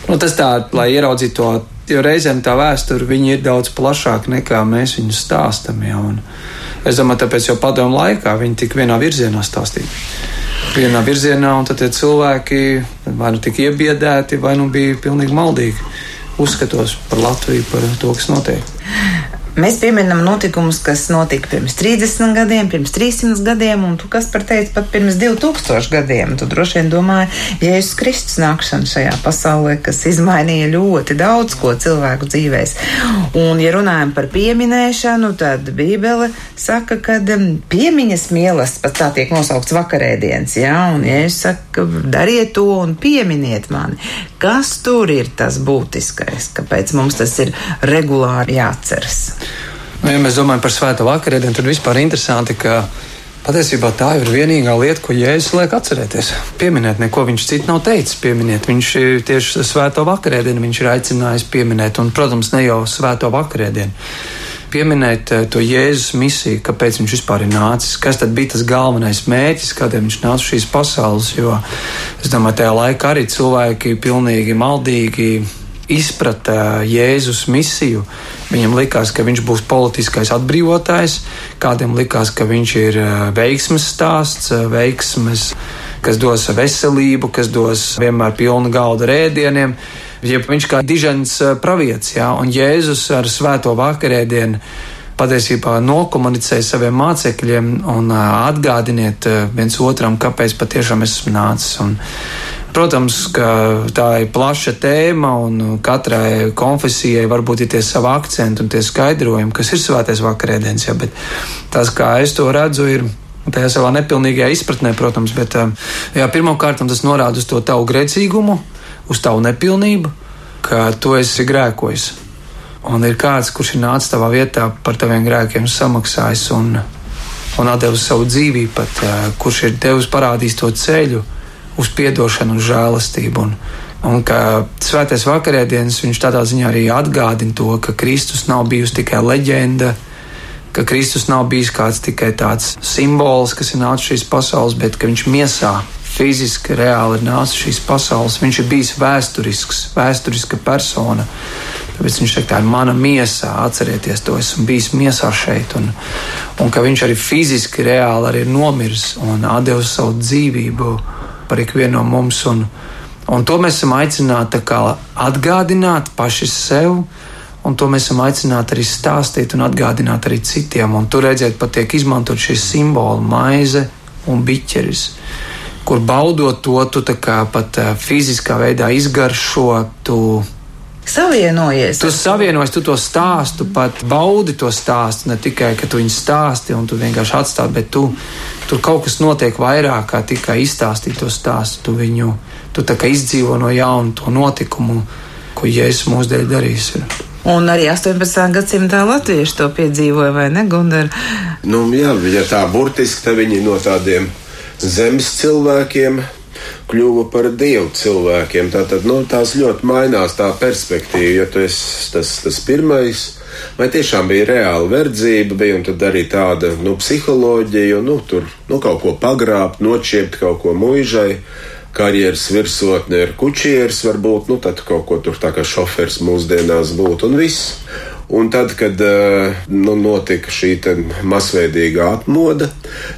Nu, 0.07 0.15
tas 0.15 0.37
tā, 0.39 0.47
lai 0.71 0.87
ieraudzītu 0.95 1.35
to, 1.35 1.47
jo 1.91 2.01
reizēm 2.03 2.39
tā 2.43 2.53
vēsture 2.55 3.17
ir 3.27 3.41
daudz 3.43 3.73
plašāka 3.75 4.31
nekā 4.31 4.63
mēs 4.63 4.95
viņu 4.99 5.11
stāstam. 5.11 5.83
Ja, 5.83 5.99
es 6.85 6.95
domāju, 6.95 7.25
tāpēc 7.25 7.49
jau 7.49 7.57
padomu 7.59 7.97
laikā 7.97 8.37
viņi 8.39 8.55
tik 8.55 8.75
vienā 8.79 8.97
virzienā 8.99 9.43
stāstīja. 9.43 9.87
Vienā 10.77 11.03
virzienā, 11.03 11.53
un 11.59 11.65
tad 11.67 11.81
tie 11.81 11.89
cilvēki 11.91 12.61
vai 13.19 13.33
nu 13.35 13.43
tika 13.43 13.67
iebiedēti, 13.67 14.39
vai 14.39 14.55
nu 14.55 14.69
bija 14.71 14.95
pilnīgi 14.95 15.35
maldīgi 15.35 15.91
uzskatos 16.39 16.95
par 17.09 17.19
Latviju, 17.19 17.67
par 17.71 17.83
to, 17.99 18.13
kas 18.15 18.29
notiek. 18.31 19.36
Mēs 19.57 19.79
pieminam 19.81 20.19
notikumus, 20.21 20.77
kas 20.85 21.07
notika 21.09 21.49
pirms 21.49 21.73
30 21.79 22.35
gadiem, 22.37 22.67
pirms 22.69 22.91
300 22.93 23.41
gadiem, 23.41 23.87
un 23.87 23.95
tu 23.97 24.05
kas 24.13 24.27
par 24.29 24.43
teici 24.45 24.69
pat 24.75 24.91
pirms 24.93 25.15
2000 25.17 25.89
gadiem. 25.89 26.35
Tu 26.37 26.45
droši 26.45 26.77
vien 26.77 26.91
domāji, 26.91 27.31
Jēzus 27.65 27.95
Kristus 27.97 28.37
nākšana 28.43 28.85
šajā 28.85 29.15
pasaulē, 29.23 29.79
kas 29.81 30.03
izmainīja 30.11 30.67
ļoti 30.75 31.17
daudz 31.17 31.57
ko 31.57 31.73
cilvēku 31.73 32.29
dzīvēs. 32.29 32.75
Un, 33.33 33.57
ja 33.63 33.73
runājam 33.73 34.13
par 34.13 34.29
pieminēšanu, 34.35 35.33
tad 35.41 35.73
Bībele 35.73 36.29
saka, 36.53 36.99
ka 37.01 37.17
um, 37.17 37.49
piemiņas 37.73 38.29
mielas 38.37 38.77
pat 38.83 38.99
tā 39.01 39.09
tiek 39.17 39.33
nosaukts 39.33 39.73
vakarēdienas, 39.73 40.53
jā, 40.61 40.77
un 40.93 41.01
Jēzus 41.09 41.41
saka, 41.47 41.87
dariet 42.05 42.53
to 42.53 42.69
un 42.77 42.93
pieminiet 42.93 43.71
mani. 43.73 43.97
Kas 44.37 44.75
tur 44.85 45.09
ir 45.09 45.31
tas 45.33 45.57
būtiskais, 45.65 46.51
kāpēc 46.59 46.93
mums 46.93 47.17
tas 47.17 47.31
ir 47.41 47.49
regulāri 47.89 48.59
jāatceras? 48.59 49.19
Nu, 50.03 50.11
ja 50.13 50.19
mēs 50.21 50.37
domājam 50.37 50.61
par 50.61 50.73
svēto 50.73 51.07
vakarēdienu, 51.07 51.55
tad 51.57 51.65
vispār 51.65 51.97
interesanti, 52.03 52.53
ka 52.53 52.83
patiesībā 53.47 53.89
tā 53.97 54.11
ir 54.19 54.29
vienīgā 54.29 54.75
lieta, 54.77 55.01
ko 55.01 55.15
Jēzus 55.17 55.55
liek 55.57 55.73
atcerēties. 55.73 56.29
Pieminēt, 56.61 57.01
neko 57.01 57.25
viņš 57.31 57.47
citu 57.49 57.71
nav 57.71 57.81
teicis. 57.87 58.19
Pieminiet, 58.21 58.69
viņš 58.69 58.91
tieši 59.25 59.65
svēto 59.65 60.05
vakarēdienu, 60.05 60.61
viņš 60.67 60.81
ir 60.83 60.91
aicinājis 60.91 61.47
pieminēt, 61.49 61.97
un, 62.03 62.13
protams, 62.13 62.51
ne 62.53 62.61
jau 62.67 62.83
svēto 62.85 63.33
vakarēdienu. 63.33 63.95
Pieminēt 64.71 65.31
eh, 65.31 65.45
to 65.47 65.61
Jēzus 65.63 66.15
misiju, 66.19 66.61
kāpēc 66.65 66.99
viņš 66.99 67.13
vispār 67.15 67.45
ir 67.45 67.53
nācis, 67.53 67.95
kas 68.03 68.19
tad 68.19 68.33
bija 68.35 68.55
tas 68.55 68.65
galvenais 68.67 69.23
mērķis, 69.31 69.75
kādēļ 69.77 70.03
viņš 70.07 70.17
nāca 70.25 70.43
šīs 70.43 70.67
pasaules. 70.71 71.31
Jo 71.37 71.55
es 72.19 72.33
domāju, 72.33 72.59
tajā 72.61 72.73
laikā 72.75 73.13
arī 73.13 73.23
cilvēki 73.31 73.95
pilnīgi 74.03 74.57
maldīgi 74.57 75.29
izprata 75.87 76.83
Jēzus 76.83 77.45
misiju. 77.51 78.03
Viņam 78.51 78.75
likās, 78.75 79.11
ka 79.15 79.23
viņš 79.27 79.41
būs 79.47 79.63
politiskais 79.67 80.31
atbrīvotājs, 80.35 81.21
kādam 81.63 81.95
likās, 81.95 82.31
ka 82.35 82.47
viņš 82.47 82.75
ir 82.81 82.99
eh, 83.03 83.13
veiksmes 83.35 83.87
stāsts, 83.93 84.51
eh, 84.51 84.65
veiksmes, 84.71 85.53
kas 86.03 86.19
dos 86.19 86.49
veselību, 86.55 87.31
kas 87.31 87.47
dos 87.51 87.93
vienmēr 88.03 88.35
pilnu 88.35 88.71
galdu 88.73 89.07
rēdieniem. 89.07 89.77
Ja 90.27 90.41
viņš 90.43 90.69
kā 90.71 90.83
dižens 90.85 91.39
eh, 91.41 91.55
pravietis, 91.61 92.17
jā, 92.17 92.29
un 92.37 92.51
Jēzus 92.53 93.07
ar 93.15 93.29
svēto 93.31 93.75
vakarēdienu 93.77 94.61
patiesībā 95.17 95.79
nokomunicēja 95.81 96.61
saviem 96.61 96.93
mācekļiem 96.93 97.71
un 97.89 98.11
atgādiniet 98.13 99.25
viens 99.55 99.79
otram, 99.81 100.19
kāpēc 100.21 100.53
patiešām 100.59 101.01
esmu 101.07 101.33
nācis. 101.33 101.79
Un 101.81 101.95
Protams, 102.77 103.15
ka 103.33 103.49
tā 103.89 104.07
ir 104.21 104.27
plaša 104.29 104.75
tēma, 104.77 105.31
un 105.47 105.77
katrai 105.81 106.51
konfesijai 106.53 107.23
varbūt 107.25 107.63
ir 107.63 107.71
tie 107.73 107.79
savi 107.81 108.11
akcenti 108.11 108.61
un 108.61 108.69
tie 108.69 108.83
skaidrojumi, 108.85 109.49
kas 109.55 109.71
ir 109.73 109.81
svētais 109.81 110.21
vakarēdienas, 110.21 110.85
ja, 110.85 110.93
bet 110.93 111.15
tas, 111.73 111.89
kā 111.89 112.11
es 112.21 112.35
to 112.37 112.45
redzu, 112.53 112.85
ir 112.85 113.07
tajā 113.49 113.71
savā 113.79 113.89
nepilnīgajā 113.95 114.51
izpratnē, 114.53 114.91
protams, 114.99 115.33
bet 115.33 115.57
jā, 115.57 116.27
pirmkārt 116.29 116.83
tas 116.85 117.01
norāda 117.01 117.41
uz 117.41 117.49
to 117.49 117.63
tavu 117.65 117.87
grēcīgumu, 117.89 118.59
uz 119.07 119.21
tavu 119.23 119.41
nepilnību, 119.45 120.11
ka 120.67 120.91
tu 120.99 121.15
esi 121.17 121.45
grēkojis. 121.47 122.07
Un 122.87 123.03
ir 123.03 123.17
kāds, 123.19 123.51
kurš 123.51 123.75
ir 123.75 123.83
nācis 123.83 124.11
tavā 124.13 124.29
vietā 124.31 124.69
par 124.83 124.95
taviem 124.99 125.25
grēkiem 125.25 125.67
samaksājis 125.67 126.45
un, 126.55 126.77
un 127.59 127.71
devis 127.81 128.05
savu 128.07 128.27
dzīvību, 128.27 128.71
pat, 128.75 129.01
kurš 129.41 129.63
ir 129.67 129.75
devis 129.81 130.07
parādījis 130.11 130.59
to 130.61 130.71
ceļu 130.71 131.23
uz 131.77 131.91
atdošanu, 131.91 132.57
uz 132.57 132.67
žēlastību. 132.69 133.43
Un, 133.43 133.55
un 134.07 134.23
ka 134.25 134.67
svētais 134.83 135.25
vakarēdienas 135.27 135.99
viņš 136.03 136.21
tādā 136.23 136.43
ziņā 136.47 136.69
arī 136.69 136.87
atgādina 136.93 137.55
to, 137.57 137.75
ka 137.83 137.93
Kristus 137.97 138.47
nav 138.47 138.67
bijusi 138.71 139.01
tikai 139.01 139.23
leģenda, 139.25 139.93
ka 140.71 140.85
Kristus 140.85 141.27
nav 141.27 141.47
bijis 141.49 141.73
kāds 141.73 141.99
tikai 142.05 142.31
tāds 142.37 142.75
simbols, 142.85 143.55
kas 143.57 143.73
ir 143.73 143.81
nācis 143.81 144.11
šīs 144.11 144.25
pasaules, 144.29 144.77
bet 144.77 144.97
ka 144.97 145.09
viņš 145.09 145.27
miesā 145.33 145.79
fiziski, 146.17 146.75
reāli 146.77 147.19
ir 147.19 147.25
nācis 147.27 147.61
šīs 147.63 147.79
pasaules. 147.85 148.39
Viņš 148.41 148.61
ir 148.63 148.69
bijis 148.71 148.93
vēsturisks, 148.97 149.83
vēsturiska 149.95 150.59
persona. 150.65 151.27
Tāpēc 151.97 152.19
viņš 152.21 152.33
teica, 152.37 152.49
tā 152.51 152.61
ir 152.61 152.69
mana 152.69 152.93
miesā, 152.93 153.53
atcerieties 153.65 154.21
to, 154.25 154.37
esmu 154.37 154.67
bijis 154.69 154.91
miesā 154.97 155.31
šeit, 155.33 155.73
un, 155.79 155.89
un 156.61 156.73
ka 156.73 156.83
viņš 156.85 157.05
arī 157.07 157.15
fiziski, 157.17 157.85
reāli 157.87 158.29
arī 158.29 158.43
ir 158.45 158.51
nomiris 158.53 159.15
un 159.25 159.45
devis 159.65 159.95
savu 159.97 160.17
dzīvību 160.19 160.91
par 161.49 161.61
ikvienu 161.63 161.97
no 161.97 162.03
mums. 162.05 162.43
Un, 162.49 162.65
un 163.33 163.45
to 163.47 163.57
mēs 163.61 163.79
esam 163.79 163.95
aicināti 163.97 164.61
atgādināt 164.61 166.13
paši 166.17 166.49
sev. 166.51 167.01
Un 167.67 167.75
to 167.75 167.89
mēs 167.91 168.05
esam 168.05 168.21
aicināti 168.23 168.77
arī 168.77 168.83
stāstīt 168.87 169.57
un 169.57 169.65
atgādināt 169.65 170.29
arī 170.29 170.37
citiem. 170.45 170.93
Un 170.95 171.09
tur 171.11 171.25
redzēt, 171.27 171.57
pat 171.59 171.73
tiek 171.75 171.97
izmantot 171.97 172.39
šie 172.39 172.55
simboli, 172.55 173.25
maize 173.27 173.81
un 174.31 174.45
biķeris, 174.47 175.01
kur 175.87 176.03
baudot 176.03 176.59
to, 176.61 176.75
tu 176.91 177.01
pat 177.51 177.79
uh, 177.79 177.95
fiziskā 177.95 178.59
veidā 178.59 178.89
izgaršo, 178.91 179.67
tu 180.03 180.17
savienojies. 181.07 182.01
Tu 182.03 182.11
savienojies, 182.11 182.73
tu 182.75 182.81
to 182.83 182.97
stāstu, 182.99 183.69
pat 183.73 184.03
baudi 184.03 184.57
to 184.59 184.67
stāstu. 184.71 185.29
Ne 185.31 185.37
tikai, 185.39 185.75
ka 185.79 185.87
tu 185.87 186.01
viņu 186.01 186.11
stāsti 186.11 186.75
un 186.75 186.87
tu 186.87 186.99
vienkārši 186.99 187.37
atstāji, 187.39 187.73
bet 187.77 187.91
tu, 187.93 188.09
tur 188.67 188.81
kaut 188.83 189.05
kas 189.05 189.19
notiek 189.23 189.55
vairāk 189.55 190.09
kā 190.11 190.21
tikai 190.27 190.59
izstāstīt 190.65 191.19
to 191.21 191.31
stāstu. 191.31 191.85
Tu 191.87 191.95
viņu 192.01 192.33
tu 192.75 192.83
izdzīvo 192.83 193.57
no 193.57 193.71
jauna 193.71 194.11
to 194.15 194.31
notikumu, 194.31 195.01
ko 195.57 195.69
Jēzus 195.71 196.11
mūsu 196.11 196.33
dēļ 196.33 196.49
darīs. 196.51 196.91
Ir. 196.99 197.07
Un 197.47 197.69
arī 197.71 197.87
18. 197.87 198.51
gadsimtā 198.51 199.05
latvieši 199.07 199.55
to 199.55 199.69
piedzīvoja, 199.71 200.33
vai 200.35 200.49
ne, 200.51 200.65
Gundar? 200.67 201.07
Nu, 201.63 201.85
jā, 201.95 202.11
ja 202.33 202.43
tā 202.43 202.65
burtiski, 202.67 203.23
tad 203.23 203.39
viņi 203.39 203.63
no 203.63 203.79
tādiem 203.79 204.27
zemes 204.81 205.29
cilvēkiem 205.39 206.21
kļuvu 206.91 207.27
par 207.31 207.49
dievu 207.59 207.89
cilvēkiem. 207.95 208.71
Tātad 208.73 209.05
nu, 209.07 209.19
tās 209.29 209.55
ļoti 209.59 209.87
mainās 209.87 210.37
tā 210.37 210.49
perspektīva, 210.59 211.43
ja 211.43 211.47
tu 211.51 211.61
esi 211.63 212.11
tas, 212.13 212.37
tas 212.43 212.59
pirmais. 212.65 213.25
Vai 213.77 213.87
tiešām 213.93 214.27
bija 214.29 214.45
reāla 214.51 214.89
verdzība, 214.91 215.57
bija 215.57 215.79
arī 216.09 216.27
tāda 216.29 216.73
nu, 216.83 216.95
psiholoģija, 216.99 218.01
nu, 218.05 218.19
tur 218.27 218.45
nu, 218.69 218.77
kaut 218.83 219.01
ko 219.01 219.15
pagrābt, 219.17 219.81
nočiept 219.81 220.37
kaut 220.41 220.61
ko 220.61 220.75
muižai 220.77 221.41
karjeras 221.97 222.43
virsotne 222.53 223.23
ir 223.25 223.33
kučieris, 223.39 224.03
varbūt 224.05 224.51
nu, 224.51 224.59
kaut 224.61 225.07
ko 225.09 225.17
tur 225.25 225.39
tā 225.41 225.49
kā 225.55 225.65
šofers 225.65 226.19
mūsdienās 226.21 226.93
būtu 226.97 227.31
un 227.31 227.39
viss. 227.41 227.79
Un 228.29 228.49
tad, 228.51 228.73
kad 228.75 229.01
eh, 229.01 229.55
nu, 229.71 229.93
notika 229.95 230.51
šī 230.51 230.73
masveidīgā 231.23 232.09
atmoda, 232.17 232.67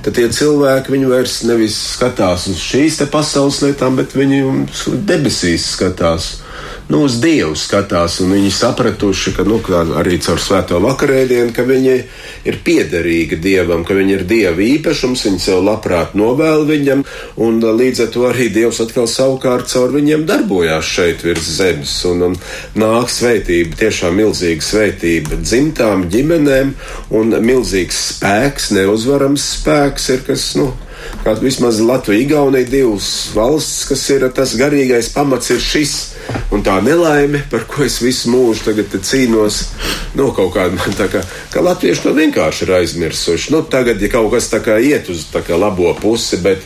tad 0.05 0.13
tie 0.19 0.27
cilvēki 0.29 0.99
vairs 1.09 1.39
nevis 1.49 1.77
skatās 1.95 2.45
uz 2.51 2.61
šīs 2.61 3.01
pasaules 3.09 3.57
lietām, 3.65 3.97
bet 3.97 4.13
viņi 4.13 4.43
debesīs 5.09 5.65
skatās 5.73 6.29
nu, 6.89 7.03
uz 7.05 7.19
Dievu 7.21 7.53
skatās, 7.59 8.17
un 8.23 8.33
viņi 8.33 8.49
sapratuši, 8.53 9.33
ka 9.37 9.45
nu, 9.45 9.59
arī 9.99 10.17
caur 10.25 10.41
svēto 10.41 10.79
vakarēdienu, 10.81 11.53
ka 11.53 11.65
viņi 11.67 11.95
ir 12.49 12.57
piederīgi 12.65 13.37
Dievam, 13.41 13.83
ka 13.85 13.97
viņi 13.97 14.15
ir 14.17 14.25
Dieva 14.29 14.65
īpašums, 14.65 15.25
viņi 15.27 15.43
sev 15.43 15.61
labprāt 15.67 16.15
novēl 16.17 16.65
viņam, 16.69 17.05
un 17.45 17.61
līdz 17.61 18.03
ar 18.05 18.11
to 18.15 18.25
arī 18.31 18.49
Dievs 18.53 18.81
atkal 18.81 19.07
savukārt 19.09 19.69
caur 19.69 19.93
viņiem 19.93 20.25
darbojās 20.29 20.89
šeit 20.89 21.23
virs 21.27 21.53
zemes, 21.59 21.93
un, 22.09 22.25
un 22.31 22.37
nāk 22.79 23.13
svētība, 23.13 23.77
tiešām 23.79 24.17
milzīga 24.17 24.65
svētība 24.65 25.39
dzimtām, 25.43 26.07
ģimenēm, 26.09 26.73
un 27.13 27.37
milzīgs 27.45 28.01
spēks, 28.15 28.71
neuzvarams 28.73 29.45
spēks 29.59 30.09
ir, 30.15 30.25
kas, 30.25 30.51
nu, 30.57 30.71
kā 31.23 31.35
vismaz 31.41 31.79
Latvija, 31.83 32.25
Igaunija, 32.25 32.67
divas 32.69 33.29
valsts, 33.35 33.85
kas 33.89 34.09
ir 34.13 34.25
tas 34.35 34.55
garīgais 34.59 35.13
pamats, 35.13 35.53
ir 35.53 35.61
šis. 35.63 35.95
Un 36.53 36.63
tā 36.65 36.79
nelaime, 36.81 37.43
par 37.51 37.65
ko 37.69 37.83
es 37.85 37.99
visu 38.01 38.31
mūžu 38.33 38.73
cīnos, 39.05 39.59
nu, 40.17 40.31
kaut 40.33 40.53
kāda 40.55 40.77
man 40.77 40.95
tā 40.97 41.05
kā, 41.11 41.21
ka 41.53 41.61
latvieši 41.61 42.03
to 42.05 42.13
vienkārši 42.17 42.65
ir 42.65 42.73
aizmirsuši. 42.79 43.53
Nu, 43.53 43.61
tagad, 43.69 44.01
ja 44.01 44.09
kaut 44.09 44.31
kas 44.33 44.49
tā 44.49 44.61
kā 44.65 44.79
iet 44.81 45.09
uz 45.13 45.27
tā 45.33 45.43
kā 45.45 45.57
labo 45.59 45.93
pusi, 46.01 46.41
bet, 46.41 46.65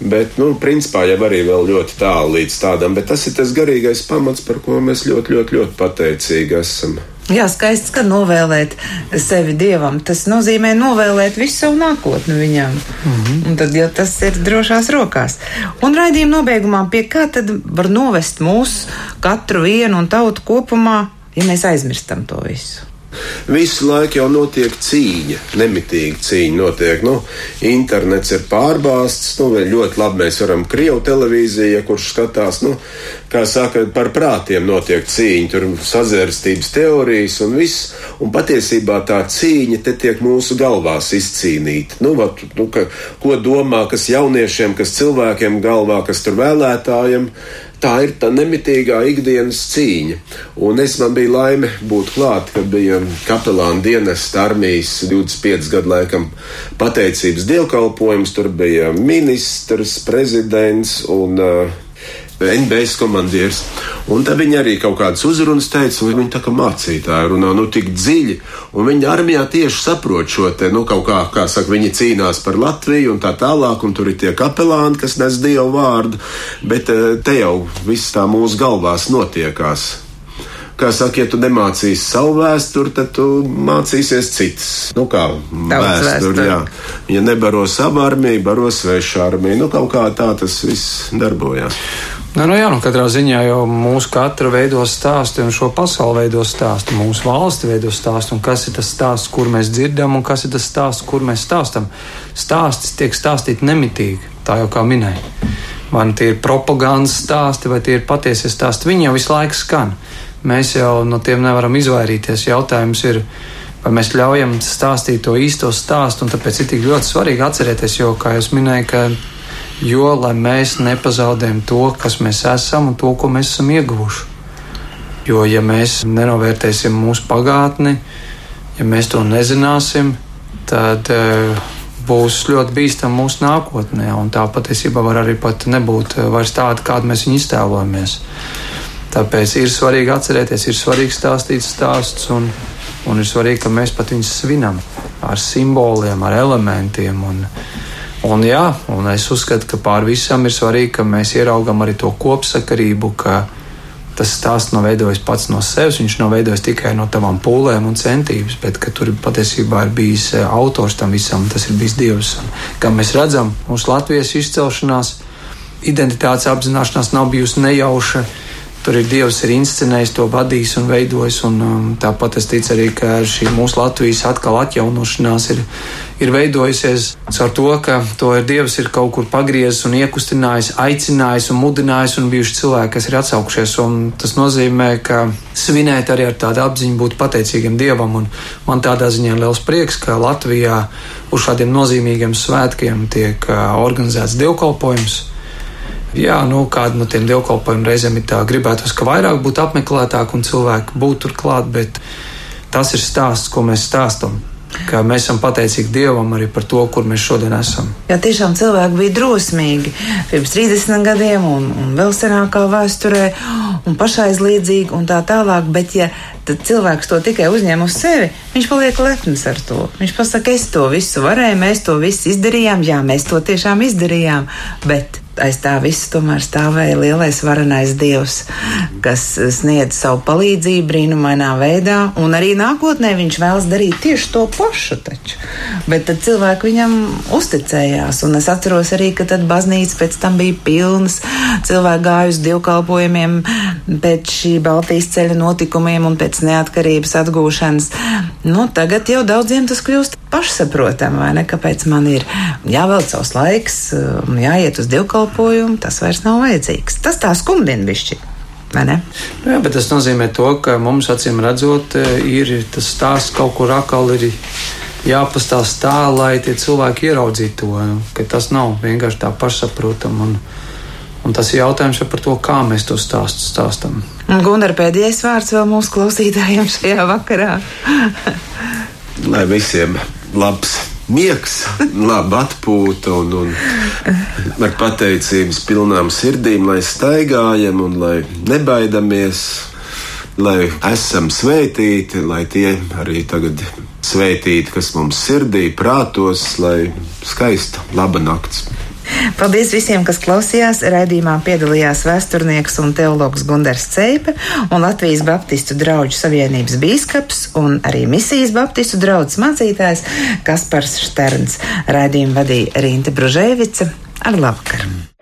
bet, 0.00 0.36
nu, 0.40 0.52
principā 0.60 1.06
jau 1.08 1.20
arī 1.28 1.42
vēl 1.48 1.72
ļoti 1.72 1.96
tālu 2.00 2.36
līdz 2.36 2.60
tādam, 2.60 2.98
bet 2.98 3.08
tas 3.12 3.24
ir 3.26 3.36
tas 3.38 3.56
garīgais 3.56 4.04
pamats, 4.08 4.44
par 4.44 4.60
ko 4.64 4.80
mēs 4.84 5.06
ļoti, 5.08 5.38
ļoti, 5.38 5.58
ļoti 5.60 5.80
pateicīgi 5.80 6.60
esam. 6.60 7.00
Jā, 7.32 7.46
skaisti, 7.48 7.92
ka 7.94 8.02
novēlēt 8.04 8.74
sevi 9.20 9.54
dievam. 9.56 10.00
Tas 10.04 10.26
nozīmē 10.28 10.74
novēlēt 10.76 11.38
visu 11.40 11.62
savu 11.62 11.78
nākotni 11.80 12.36
viņam. 12.36 12.76
Mm 12.76 13.16
-hmm. 13.16 13.40
Un 13.48 13.56
tad 13.56 13.74
jau 13.74 13.88
tas 13.88 14.12
ir 14.22 14.36
drošās 14.44 14.90
rokās. 14.90 15.38
Un 15.82 15.96
raidījuma 15.96 16.36
nobeigumā 16.36 16.84
pie 16.90 17.02
kā 17.08 17.26
tad 17.32 17.50
var 17.64 17.90
novest 17.90 18.40
mūsu 18.40 18.88
katru 19.20 19.62
vienu 19.62 19.98
un 19.98 20.08
tautu 20.08 20.42
kopumā, 20.44 21.06
ja 21.36 21.44
mēs 21.44 21.64
aizmirstam 21.64 22.26
to 22.26 22.40
visu? 22.48 22.91
Visu 23.52 23.88
laiku 23.88 24.20
jau 24.20 24.28
notiek 24.32 24.72
cīņa, 24.72 25.38
nemitīgi 25.60 26.20
cīņa 26.24 26.56
notiek. 26.56 27.02
Nu, 27.04 27.18
internets 27.68 28.32
ir 28.36 28.44
pārbāzts, 28.48 29.34
nu, 29.40 29.50
ļoti 29.58 30.00
labi 30.00 30.22
mēs 30.22 30.40
varam 30.44 30.64
Krievu 30.70 31.02
televīzija, 31.04 31.82
kurš 31.88 32.08
skatās, 32.14 32.62
nu, 32.64 32.76
kā 33.32 33.44
saka, 33.48 33.84
par 33.94 34.12
prātiem 34.14 34.64
notiek 34.68 35.04
cīņa, 35.08 35.50
tur 35.52 35.66
sazvērstības 35.92 36.72
teorijas 36.76 37.40
un 37.44 37.56
viss, 37.58 37.90
un 38.22 38.32
patiesībā 38.34 39.02
tā 39.08 39.20
cīņa 39.28 39.82
te 39.84 39.96
tiek 40.06 40.22
mūsu 40.24 40.56
galvās 40.60 41.12
izcīnīta. 41.18 42.00
Nu, 42.04 42.14
vat, 42.18 42.40
nu, 42.56 42.68
ka, 42.72 42.86
ko 43.22 43.36
domā, 43.42 43.84
kas 43.90 44.08
jauniešiem, 44.12 44.78
kas 44.78 44.96
cilvēkiem 45.00 45.60
galvā, 45.64 46.00
kas 46.06 46.24
tur 46.24 46.38
vēlētājiem, 46.40 47.28
tā 47.82 47.96
ir 48.06 48.14
tā 48.22 48.30
nemitīgā 48.32 49.02
ikdienas 49.10 49.60
cīņa. 49.72 50.18
Un 50.62 50.80
es 50.82 50.96
man 51.02 51.14
biju 51.16 51.34
laime 51.34 51.70
būt 51.90 52.14
klāt, 52.14 52.52
kad 52.54 52.68
bija 52.72 53.00
kapelāna 53.26 53.82
dienas 53.84 54.28
armijas 54.38 54.94
25 55.10 55.70
gadu 55.72 55.92
laikam 55.92 56.28
pateicības 56.80 57.48
dievkalpojums. 57.50 58.34
Tur 58.36 58.48
bija 58.54 58.92
ministrs, 58.96 59.98
prezidents 60.06 61.02
un 61.10 61.42
uh, 61.42 61.80
NBS 62.42 62.96
komandieris. 63.00 63.62
Un 64.12 64.24
tad 64.26 64.40
viņi 64.42 64.58
arī 64.58 64.76
kaut 64.82 64.98
kādas 64.98 65.24
uzrunas 65.28 65.70
teica, 65.72 66.04
un 66.06 66.18
viņi 66.18 66.32
tā 66.34 66.42
kā 66.42 66.52
mācītāji 66.54 67.32
runā 67.32 67.52
nu, 67.56 67.66
tik 67.72 67.92
dziļi. 67.94 68.38
Un 68.76 68.88
viņi 68.90 69.08
armijā 69.08 69.46
tieši 69.52 69.82
saprot 69.84 70.30
šo 70.30 70.52
te, 70.58 70.72
nu, 70.74 70.84
kaut 70.88 71.04
kā, 71.08 71.22
kā 71.34 71.46
saka, 71.50 71.72
viņi 71.72 71.92
cīnās 71.98 72.42
par 72.44 72.58
Latviju 72.60 73.14
un 73.14 73.20
tā 73.22 73.34
tālāk, 73.38 73.84
un 73.86 73.96
tur 73.96 74.12
ir 74.12 74.18
tie 74.20 74.36
kapelāni, 74.38 75.00
kas 75.00 75.18
nes 75.22 75.40
dievu 75.42 75.70
vārdu, 75.76 76.20
bet 76.66 76.90
eh, 76.92 77.04
te 77.24 77.38
jau 77.40 77.58
viss 77.86 78.14
tā 78.14 78.26
mūsu 78.30 78.60
galvās 78.60 79.10
notiekās 79.12 79.90
kā 80.82 80.90
saka, 80.94 81.22
ja 81.22 81.30
tu 81.30 81.38
nemācīsi 81.40 82.00
savu 82.02 82.38
vēsturi, 82.40 82.92
tad 82.96 83.12
tu 83.16 83.26
mācīsies 83.46 84.30
citas. 84.34 84.70
Nu, 84.96 85.06
kā 85.10 85.28
vēsturi, 85.52 86.46
jā. 86.48 86.58
Ja 87.12 87.22
nebaro 87.24 87.66
savu 87.70 88.02
armiju, 88.02 88.42
baro 88.42 88.70
svešu 88.72 89.22
armiju. 89.22 89.60
Nu, 89.62 89.70
kaut 89.72 89.92
kā 89.94 90.08
tā 90.16 90.32
tas 90.38 90.58
viss 90.66 91.12
darbojās. 91.14 91.78
Nu, 92.32 92.46
nu 92.48 92.54
jā, 92.56 92.70
nu 92.72 92.78
katrā 92.80 93.02
ziņā 93.12 93.42
jau 93.44 93.66
mūsu 93.68 94.08
katra 94.08 94.48
veido 94.48 94.80
stāstu, 94.88 95.42
un 95.44 95.50
šo 95.52 95.66
pasauli 95.76 96.22
veido 96.22 96.40
stāstu, 96.48 96.94
mūsu 96.96 97.26
valsti 97.28 97.68
veido 97.68 97.90
stāstu, 97.92 98.32
un 98.32 98.40
kas 98.40 98.62
ir 98.70 98.72
tas 98.78 98.88
stāsts, 98.88 99.28
kur 99.28 99.50
mēs 99.52 99.68
dzirdam, 99.68 100.14
un 100.16 100.24
kas 100.24 100.46
ir 100.46 100.54
tas 100.54 100.64
stāsts, 100.64 101.04
kur 101.04 101.20
mēs 101.28 101.42
stāstam. 101.44 101.90
Stāsts 102.32 102.94
tiek 102.96 103.12
stāstīts 103.12 103.60
nemitīgi, 103.68 104.32
tā 104.48 104.56
jau 104.62 104.70
kā 104.72 104.80
minēja. 104.80 105.20
Vai 105.90 106.06
nu 106.08 106.16
tie 106.16 106.30
ir 106.32 106.38
propagandas 106.40 107.18
stāsti, 107.26 107.68
vai 107.68 107.82
tie 107.84 107.98
ir 107.98 108.06
patiesie 108.08 108.48
stāsti, 108.48 108.88
viņi 108.88 109.10
jau 109.10 109.12
visu 109.18 109.34
laiku 109.34 109.58
skan. 109.58 109.92
Mēs 110.48 110.72
jau 110.78 111.02
no 111.04 111.20
tiem 111.20 111.44
nevaram 111.44 111.76
izvairīties. 111.76 112.46
Jautājums 112.48 113.04
ir, 113.10 113.20
vai 113.84 113.92
mēs 114.00 114.14
ļaujam 114.16 114.56
stāstīt 114.64 115.20
to 115.28 115.36
īsto 115.36 115.68
stāstu, 115.68 116.24
un 116.24 116.32
tāpēc 116.32 116.64
ir 116.64 116.72
tik 116.72 116.88
ļoti 116.88 117.12
svarīgi 117.12 117.44
atcerēties, 117.50 118.00
jo, 118.00 118.14
kā 118.16 118.38
jūs 118.38 118.54
minējāt, 118.56 118.88
ka 118.88 119.04
jo 119.82 120.12
lai 120.14 120.32
mēs 120.38 120.76
nepazaudējam 120.82 121.62
to, 121.66 121.82
kas 121.98 122.20
mēs 122.22 122.44
esam 122.48 122.92
un 122.92 122.98
to, 122.98 123.12
ko 123.18 123.30
mēs 123.32 123.54
esam 123.54 123.70
ieguvuši. 123.74 124.28
Jo, 125.26 125.44
ja 125.46 125.62
mēs 125.62 126.00
nenovērtēsim 126.06 126.94
mūsu 126.98 127.28
pagātni, 127.28 127.94
ja 128.78 128.86
mēs 128.86 129.12
to 129.12 129.22
nezināsim, 129.26 130.16
tad 130.66 131.10
uh, 131.14 131.60
būs 132.06 132.40
ļoti 132.50 132.74
bīstama 132.74 133.22
mūsu 133.22 133.44
nākotnē, 133.44 134.10
tā 134.34 134.46
patiesībā 134.50 135.02
var 135.04 135.22
arī 135.22 135.36
pat 135.38 135.68
nebūt 135.70 136.16
e, 136.18 136.26
vairs 136.32 136.54
tāda, 136.56 136.82
kāda 136.82 137.06
mēs 137.06 137.26
viņu 137.26 137.38
iztēlojamies. 137.38 138.16
Tāpēc 139.12 139.54
ir 139.60 139.70
svarīgi 139.70 140.10
atcerēties, 140.14 140.66
ir 140.66 140.78
svarīgi 140.78 141.14
stāstīt 141.14 141.62
stāstus, 141.62 142.30
un, 142.34 142.48
un 143.10 143.20
ir 143.20 143.28
svarīgi, 143.28 143.62
ka 143.62 143.72
mēs 143.72 143.92
pat 143.94 144.10
viņus 144.14 144.34
svinam 144.40 144.80
ar 145.22 145.38
simboliem, 145.38 146.22
ar 146.26 146.38
elementiem. 146.40 147.22
Un, 147.28 147.44
Un, 148.22 148.44
jā, 148.46 148.68
un 148.94 149.08
es 149.10 149.24
uzskatu, 149.34 149.66
ka 149.66 149.80
pār 149.82 150.04
visam 150.06 150.46
ir 150.46 150.54
svarīgi, 150.54 150.92
ka 150.94 151.02
mēs 151.06 151.34
ieraugam 151.34 151.82
arī 151.82 151.96
to 151.98 152.12
kopsakarību, 152.22 153.10
ka 153.18 153.40
tas 154.14 154.34
stāsts 154.36 154.74
nav 154.76 154.84
veidojis 154.86 155.22
pats 155.26 155.48
no 155.50 155.58
sevis, 155.64 155.98
viņš 155.98 156.18
nav 156.20 156.30
veidojis 156.36 156.62
tikai 156.62 156.92
no 156.94 157.08
tavām 157.10 157.40
pūlēm 157.42 157.88
un 157.88 157.96
centības, 157.98 158.58
bet 158.62 158.78
ka 158.78 158.92
tur 158.94 159.10
patiesībā 159.24 159.86
ir 159.86 159.92
bijis 159.96 160.28
eh, 160.36 160.44
autors 160.46 160.94
tam 161.00 161.10
visam, 161.16 161.48
tas 161.50 161.66
ir 161.66 161.78
bijis 161.80 161.96
Dievs. 161.98 162.36
Un, 162.38 162.52
kā 162.82 162.92
mēs 162.94 163.14
redzam, 163.16 163.50
mūsu 163.66 163.90
Latvijas 163.90 164.34
izcelšanās, 164.38 165.16
identitātes 165.88 166.46
apzināšanās 166.52 167.10
nav 167.16 167.32
bijusi 167.32 167.64
nejauša 167.64 168.22
Tur 168.82 168.96
ir 168.98 169.04
Dievs, 169.06 169.36
ir 169.46 169.52
inscenējis 169.54 170.10
to, 170.16 170.24
vadījis 170.26 170.72
un 170.80 170.88
veidojis. 170.90 171.36
Un, 171.46 171.60
um, 171.62 171.84
tāpat 172.02 172.40
es 172.40 172.48
ticu 172.50 172.72
arī, 172.74 172.88
ka 172.98 173.20
šī 173.22 173.52
mūsu 173.54 173.78
Latvijas 173.78 174.24
atkal 174.26 174.58
atjaunošanās 174.58 175.46
ir, 175.54 175.60
ir 176.18 176.32
veidojusies 176.34 177.06
caur 177.30 177.54
to, 177.54 177.68
ka 177.84 178.00
to 178.18 178.32
ir 178.34 178.48
Dievs 178.48 178.80
ir 178.82 178.90
kaut 178.90 179.14
kur 179.14 179.30
pagriezis 179.30 179.86
un 179.86 179.94
iekustinājis, 180.00 180.72
aicinājis 180.82 181.48
un 181.54 181.62
mudinājis, 181.62 182.18
un 182.18 182.28
bijuši 182.34 182.58
cilvēki, 182.58 182.92
kas 182.98 183.06
ir 183.06 183.18
atsaukušies. 183.22 183.78
Tas 184.18 184.34
nozīmē, 184.40 184.90
ka 185.06 185.28
svinēt 185.54 186.10
arī 186.10 186.26
ar 186.32 186.38
tādu 186.42 186.66
apziņu, 186.66 186.98
būt 186.98 187.18
pateicīgiem 187.22 187.78
Dievam. 187.78 188.18
Un 188.18 188.30
man 188.66 188.82
tādā 188.82 189.12
ziņā 189.14 189.36
ir 189.36 189.44
liels 189.44 189.62
prieks, 189.62 190.02
ka 190.02 190.18
Latvijā 190.18 190.88
uz 191.30 191.46
šādiem 191.46 191.70
nozīmīgiem 191.70 192.34
svētkiem 192.34 193.06
tiek 193.14 193.46
uh, 193.46 193.78
organizēts 193.78 194.34
dievkalpojums 194.42 195.22
Jā, 196.12 196.42
nu, 196.44 196.66
kāda 196.68 196.98
no 197.00 197.06
tiem 197.08 197.24
dievkalpojumiem 197.28 197.88
reizēm 197.88 198.18
ir 198.20 198.26
tā, 198.28 198.42
gribētos, 198.48 198.92
ka 198.92 199.06
vairāk 199.08 199.40
būtu 199.44 199.64
apmeklētāk 199.64 200.34
un 200.36 200.44
cilvēki 200.44 200.98
būtu 201.00 201.26
turklāt, 201.26 201.70
bet 201.72 202.00
tas 202.72 202.92
ir 202.92 203.00
stāsts, 203.00 203.52
ko 203.52 203.64
mēs 203.64 203.86
stāstam. 203.88 204.40
Ka 204.88 205.02
mēs 205.04 205.26
esam 205.26 205.36
pateicīgi 205.40 205.92
Dievam 205.92 206.30
arī 206.32 206.46
par 206.52 206.64
to, 206.68 206.80
kur 206.92 207.04
mēs 207.08 207.20
šodien 207.20 207.52
esam. 207.52 207.90
Jā, 208.08 208.16
tiešām 208.24 208.54
cilvēki 208.56 208.96
bija 208.96 209.14
drosmīgi 209.18 209.92
pirms 210.30 210.54
30 210.54 211.04
gadiem, 211.04 211.44
un, 211.44 211.66
un 211.76 211.90
vēl 211.98 212.12
senākā 212.16 212.64
vēsturē, 212.72 213.26
un 213.88 213.98
pašaizliedzīgi, 214.00 214.88
un 214.96 215.04
tā 215.08 215.20
tālāk. 215.28 215.68
Bet, 215.76 215.96
ja 215.96 216.08
cilvēks 216.48 217.12
to 217.12 217.20
tikai 217.24 217.50
uzņem 217.52 217.84
uz 217.84 217.98
sevi, 218.00 218.30
viņš 218.56 218.70
paliek 218.72 219.02
lepns 219.04 219.44
ar 219.52 219.60
to. 219.68 219.86
Viņš 220.00 220.16
pasaka, 220.16 220.56
es 220.56 220.68
to 220.72 220.88
visu 220.92 221.24
varēju, 221.24 221.60
mēs 221.60 221.84
to 221.88 221.98
visu 222.02 222.32
izdarījām, 222.32 222.84
jā, 222.88 223.02
mēs 223.06 223.28
to 223.28 223.44
tiešām 223.44 223.84
izdarījām, 223.88 224.48
bet 224.88 225.21
aiz 225.40 225.58
tā 225.62 225.76
visa 225.82 226.10
tomēr 226.12 226.42
stāvēja 226.44 226.98
lielais 226.98 227.38
varenais 227.44 227.94
dievs, 228.00 228.42
kas 229.04 229.24
sniedz 229.56 229.96
savu 229.96 230.20
palīdzību 230.26 230.86
brīnumainā 230.90 231.52
veidā, 231.60 231.98
un 232.20 232.36
arī 232.36 232.52
nākotnē 232.58 233.14
viņš 233.18 233.38
vēlas 233.40 233.68
darīt 233.70 233.96
tieši 234.04 234.28
to 234.34 234.44
pašu 234.52 234.98
taču. 235.06 235.38
Bet 235.88 236.06
tad 236.10 236.20
cilvēki 236.24 236.68
viņam 236.68 236.96
uzticējās, 237.38 238.22
un 238.26 238.36
es 238.40 238.50
atceros 238.52 238.92
arī, 238.96 239.12
ka 239.16 239.26
tad 239.28 239.46
baznīca 239.48 240.02
pēc 240.02 240.18
tam 240.22 240.38
bija 240.40 240.58
pilnas, 240.66 241.20
cilvēki 241.68 242.06
gāja 242.06 242.34
uz 242.34 242.42
divkalpojumiem 242.44 243.38
pēc 244.02 244.36
šī 244.36 244.54
Baltijas 244.64 245.10
ceļa 245.16 245.38
notikumiem 245.38 246.06
un 246.08 246.18
pēc 246.20 246.42
neatkarības 246.46 247.16
atgūšanas. 247.24 247.90
Nu, 248.42 248.66
tagad 248.74 249.06
jau 249.06 249.22
daudziem 249.22 249.68
tas 249.70 249.78
kļūst 249.86 250.16
pašsaprotami, 250.32 251.20
vai 251.22 251.30
ne? 251.36 251.44
Kāpēc 251.46 251.84
man 251.90 252.08
ir 252.10 252.26
jāvelc 252.66 253.06
savs 253.12 253.36
laiks, 253.36 253.78
jāiet 254.34 254.80
uz 254.82 254.90
divkalpojumu, 254.90 255.78
tas 255.82 256.00
vairs 256.02 256.24
nav 256.26 256.40
vajadzīgs. 256.42 256.98
Tas 257.04 257.20
tā 257.22 257.30
skumdina 257.38 257.86
bišķi. 257.86 258.18
Nu 259.44 259.52
jā, 259.52 259.60
bet 259.62 259.76
tas 259.76 259.86
nozīmē 259.92 260.30
to, 260.34 260.48
ka 260.64 260.78
mums 260.80 261.10
acīm 261.12 261.38
redzot, 261.44 261.94
ir 262.26 262.54
tas 262.72 262.88
stāsts 262.96 263.34
kaut 263.36 263.54
kur 263.58 263.70
atkal 263.74 264.10
ir 264.16 264.32
jāpastāst 265.06 265.82
tā, 265.82 266.08
lai 266.14 266.36
tie 266.42 266.54
cilvēki 266.58 267.12
ieraudzītu 267.12 267.58
to, 267.62 267.86
ka 268.16 268.26
tas 268.36 268.50
nav 268.54 268.78
vienkārši 268.82 269.22
tā 269.22 269.30
pašsaprotami. 269.38 270.26
Un, 270.26 270.36
un 271.24 271.36
tas 271.36 271.52
ir 271.52 271.62
jautājums 271.62 272.02
par 272.10 272.22
to, 272.24 272.36
kā 272.42 272.60
mēs 272.66 272.86
to 272.88 272.98
stāstu 273.00 273.44
stāstam. 273.46 274.00
Gunār, 274.42 274.74
pēdējais 274.78 275.22
vārds 275.26 275.52
vēl 275.54 275.68
mūsu 275.70 275.96
klausītājiem 275.96 276.70
šajā 276.70 277.06
vakarā. 277.10 277.58
lai 279.32 279.46
visiem 279.46 279.98
labs 280.34 280.76
miegs, 281.12 281.62
laba 281.94 282.44
atpūta 282.46 283.12
un, 283.20 283.32
un 283.42 284.64
ar 284.64 284.74
pateicības 284.80 285.60
pilnām 285.68 286.10
sirdīm, 286.12 286.66
lai 286.70 286.80
staigājam 286.84 287.82
un 287.84 287.98
lai 288.00 288.14
nebaidamies, 288.48 289.42
lai 290.40 290.70
esam 290.92 291.28
svētīti, 291.32 292.22
lai 292.24 292.44
tie 292.50 292.78
arī 293.02 293.26
tagad 293.28 293.60
svētīti, 294.02 294.72
kas 294.72 294.94
mums 294.96 295.20
sirdī, 295.26 295.68
prātos, 295.76 296.56
lai 296.62 296.92
skaista 297.26 297.84
laba 297.98 298.22
nakts. 298.22 298.66
Paldies 299.38 299.72
visiem, 299.74 300.04
kas 300.06 300.20
klausījās. 300.22 300.82
Raidījumā 300.92 301.38
piedalījās 301.46 302.04
vēsturnieks 302.08 302.78
un 302.82 302.92
teologs 302.96 303.46
Gundars 303.48 303.86
Ceipe 303.94 304.34
un 304.68 304.84
Latvijas 304.84 305.24
Baptistu 305.26 305.76
draugu 305.78 306.14
savienības 306.16 306.78
bīskaps 306.82 307.44
un 307.60 307.80
arī 307.88 308.04
misijas 308.10 308.54
Baptistu 308.56 309.00
draugs 309.02 309.38
mācītājs 309.42 310.04
Kaspars 310.46 310.98
Šterns. 311.06 311.58
Raidījumu 311.90 312.38
vadīja 312.40 312.84
Rīta 312.84 313.14
Bružēvica 313.14 313.90
ar 314.26 314.38
labvakaru. 314.38 315.12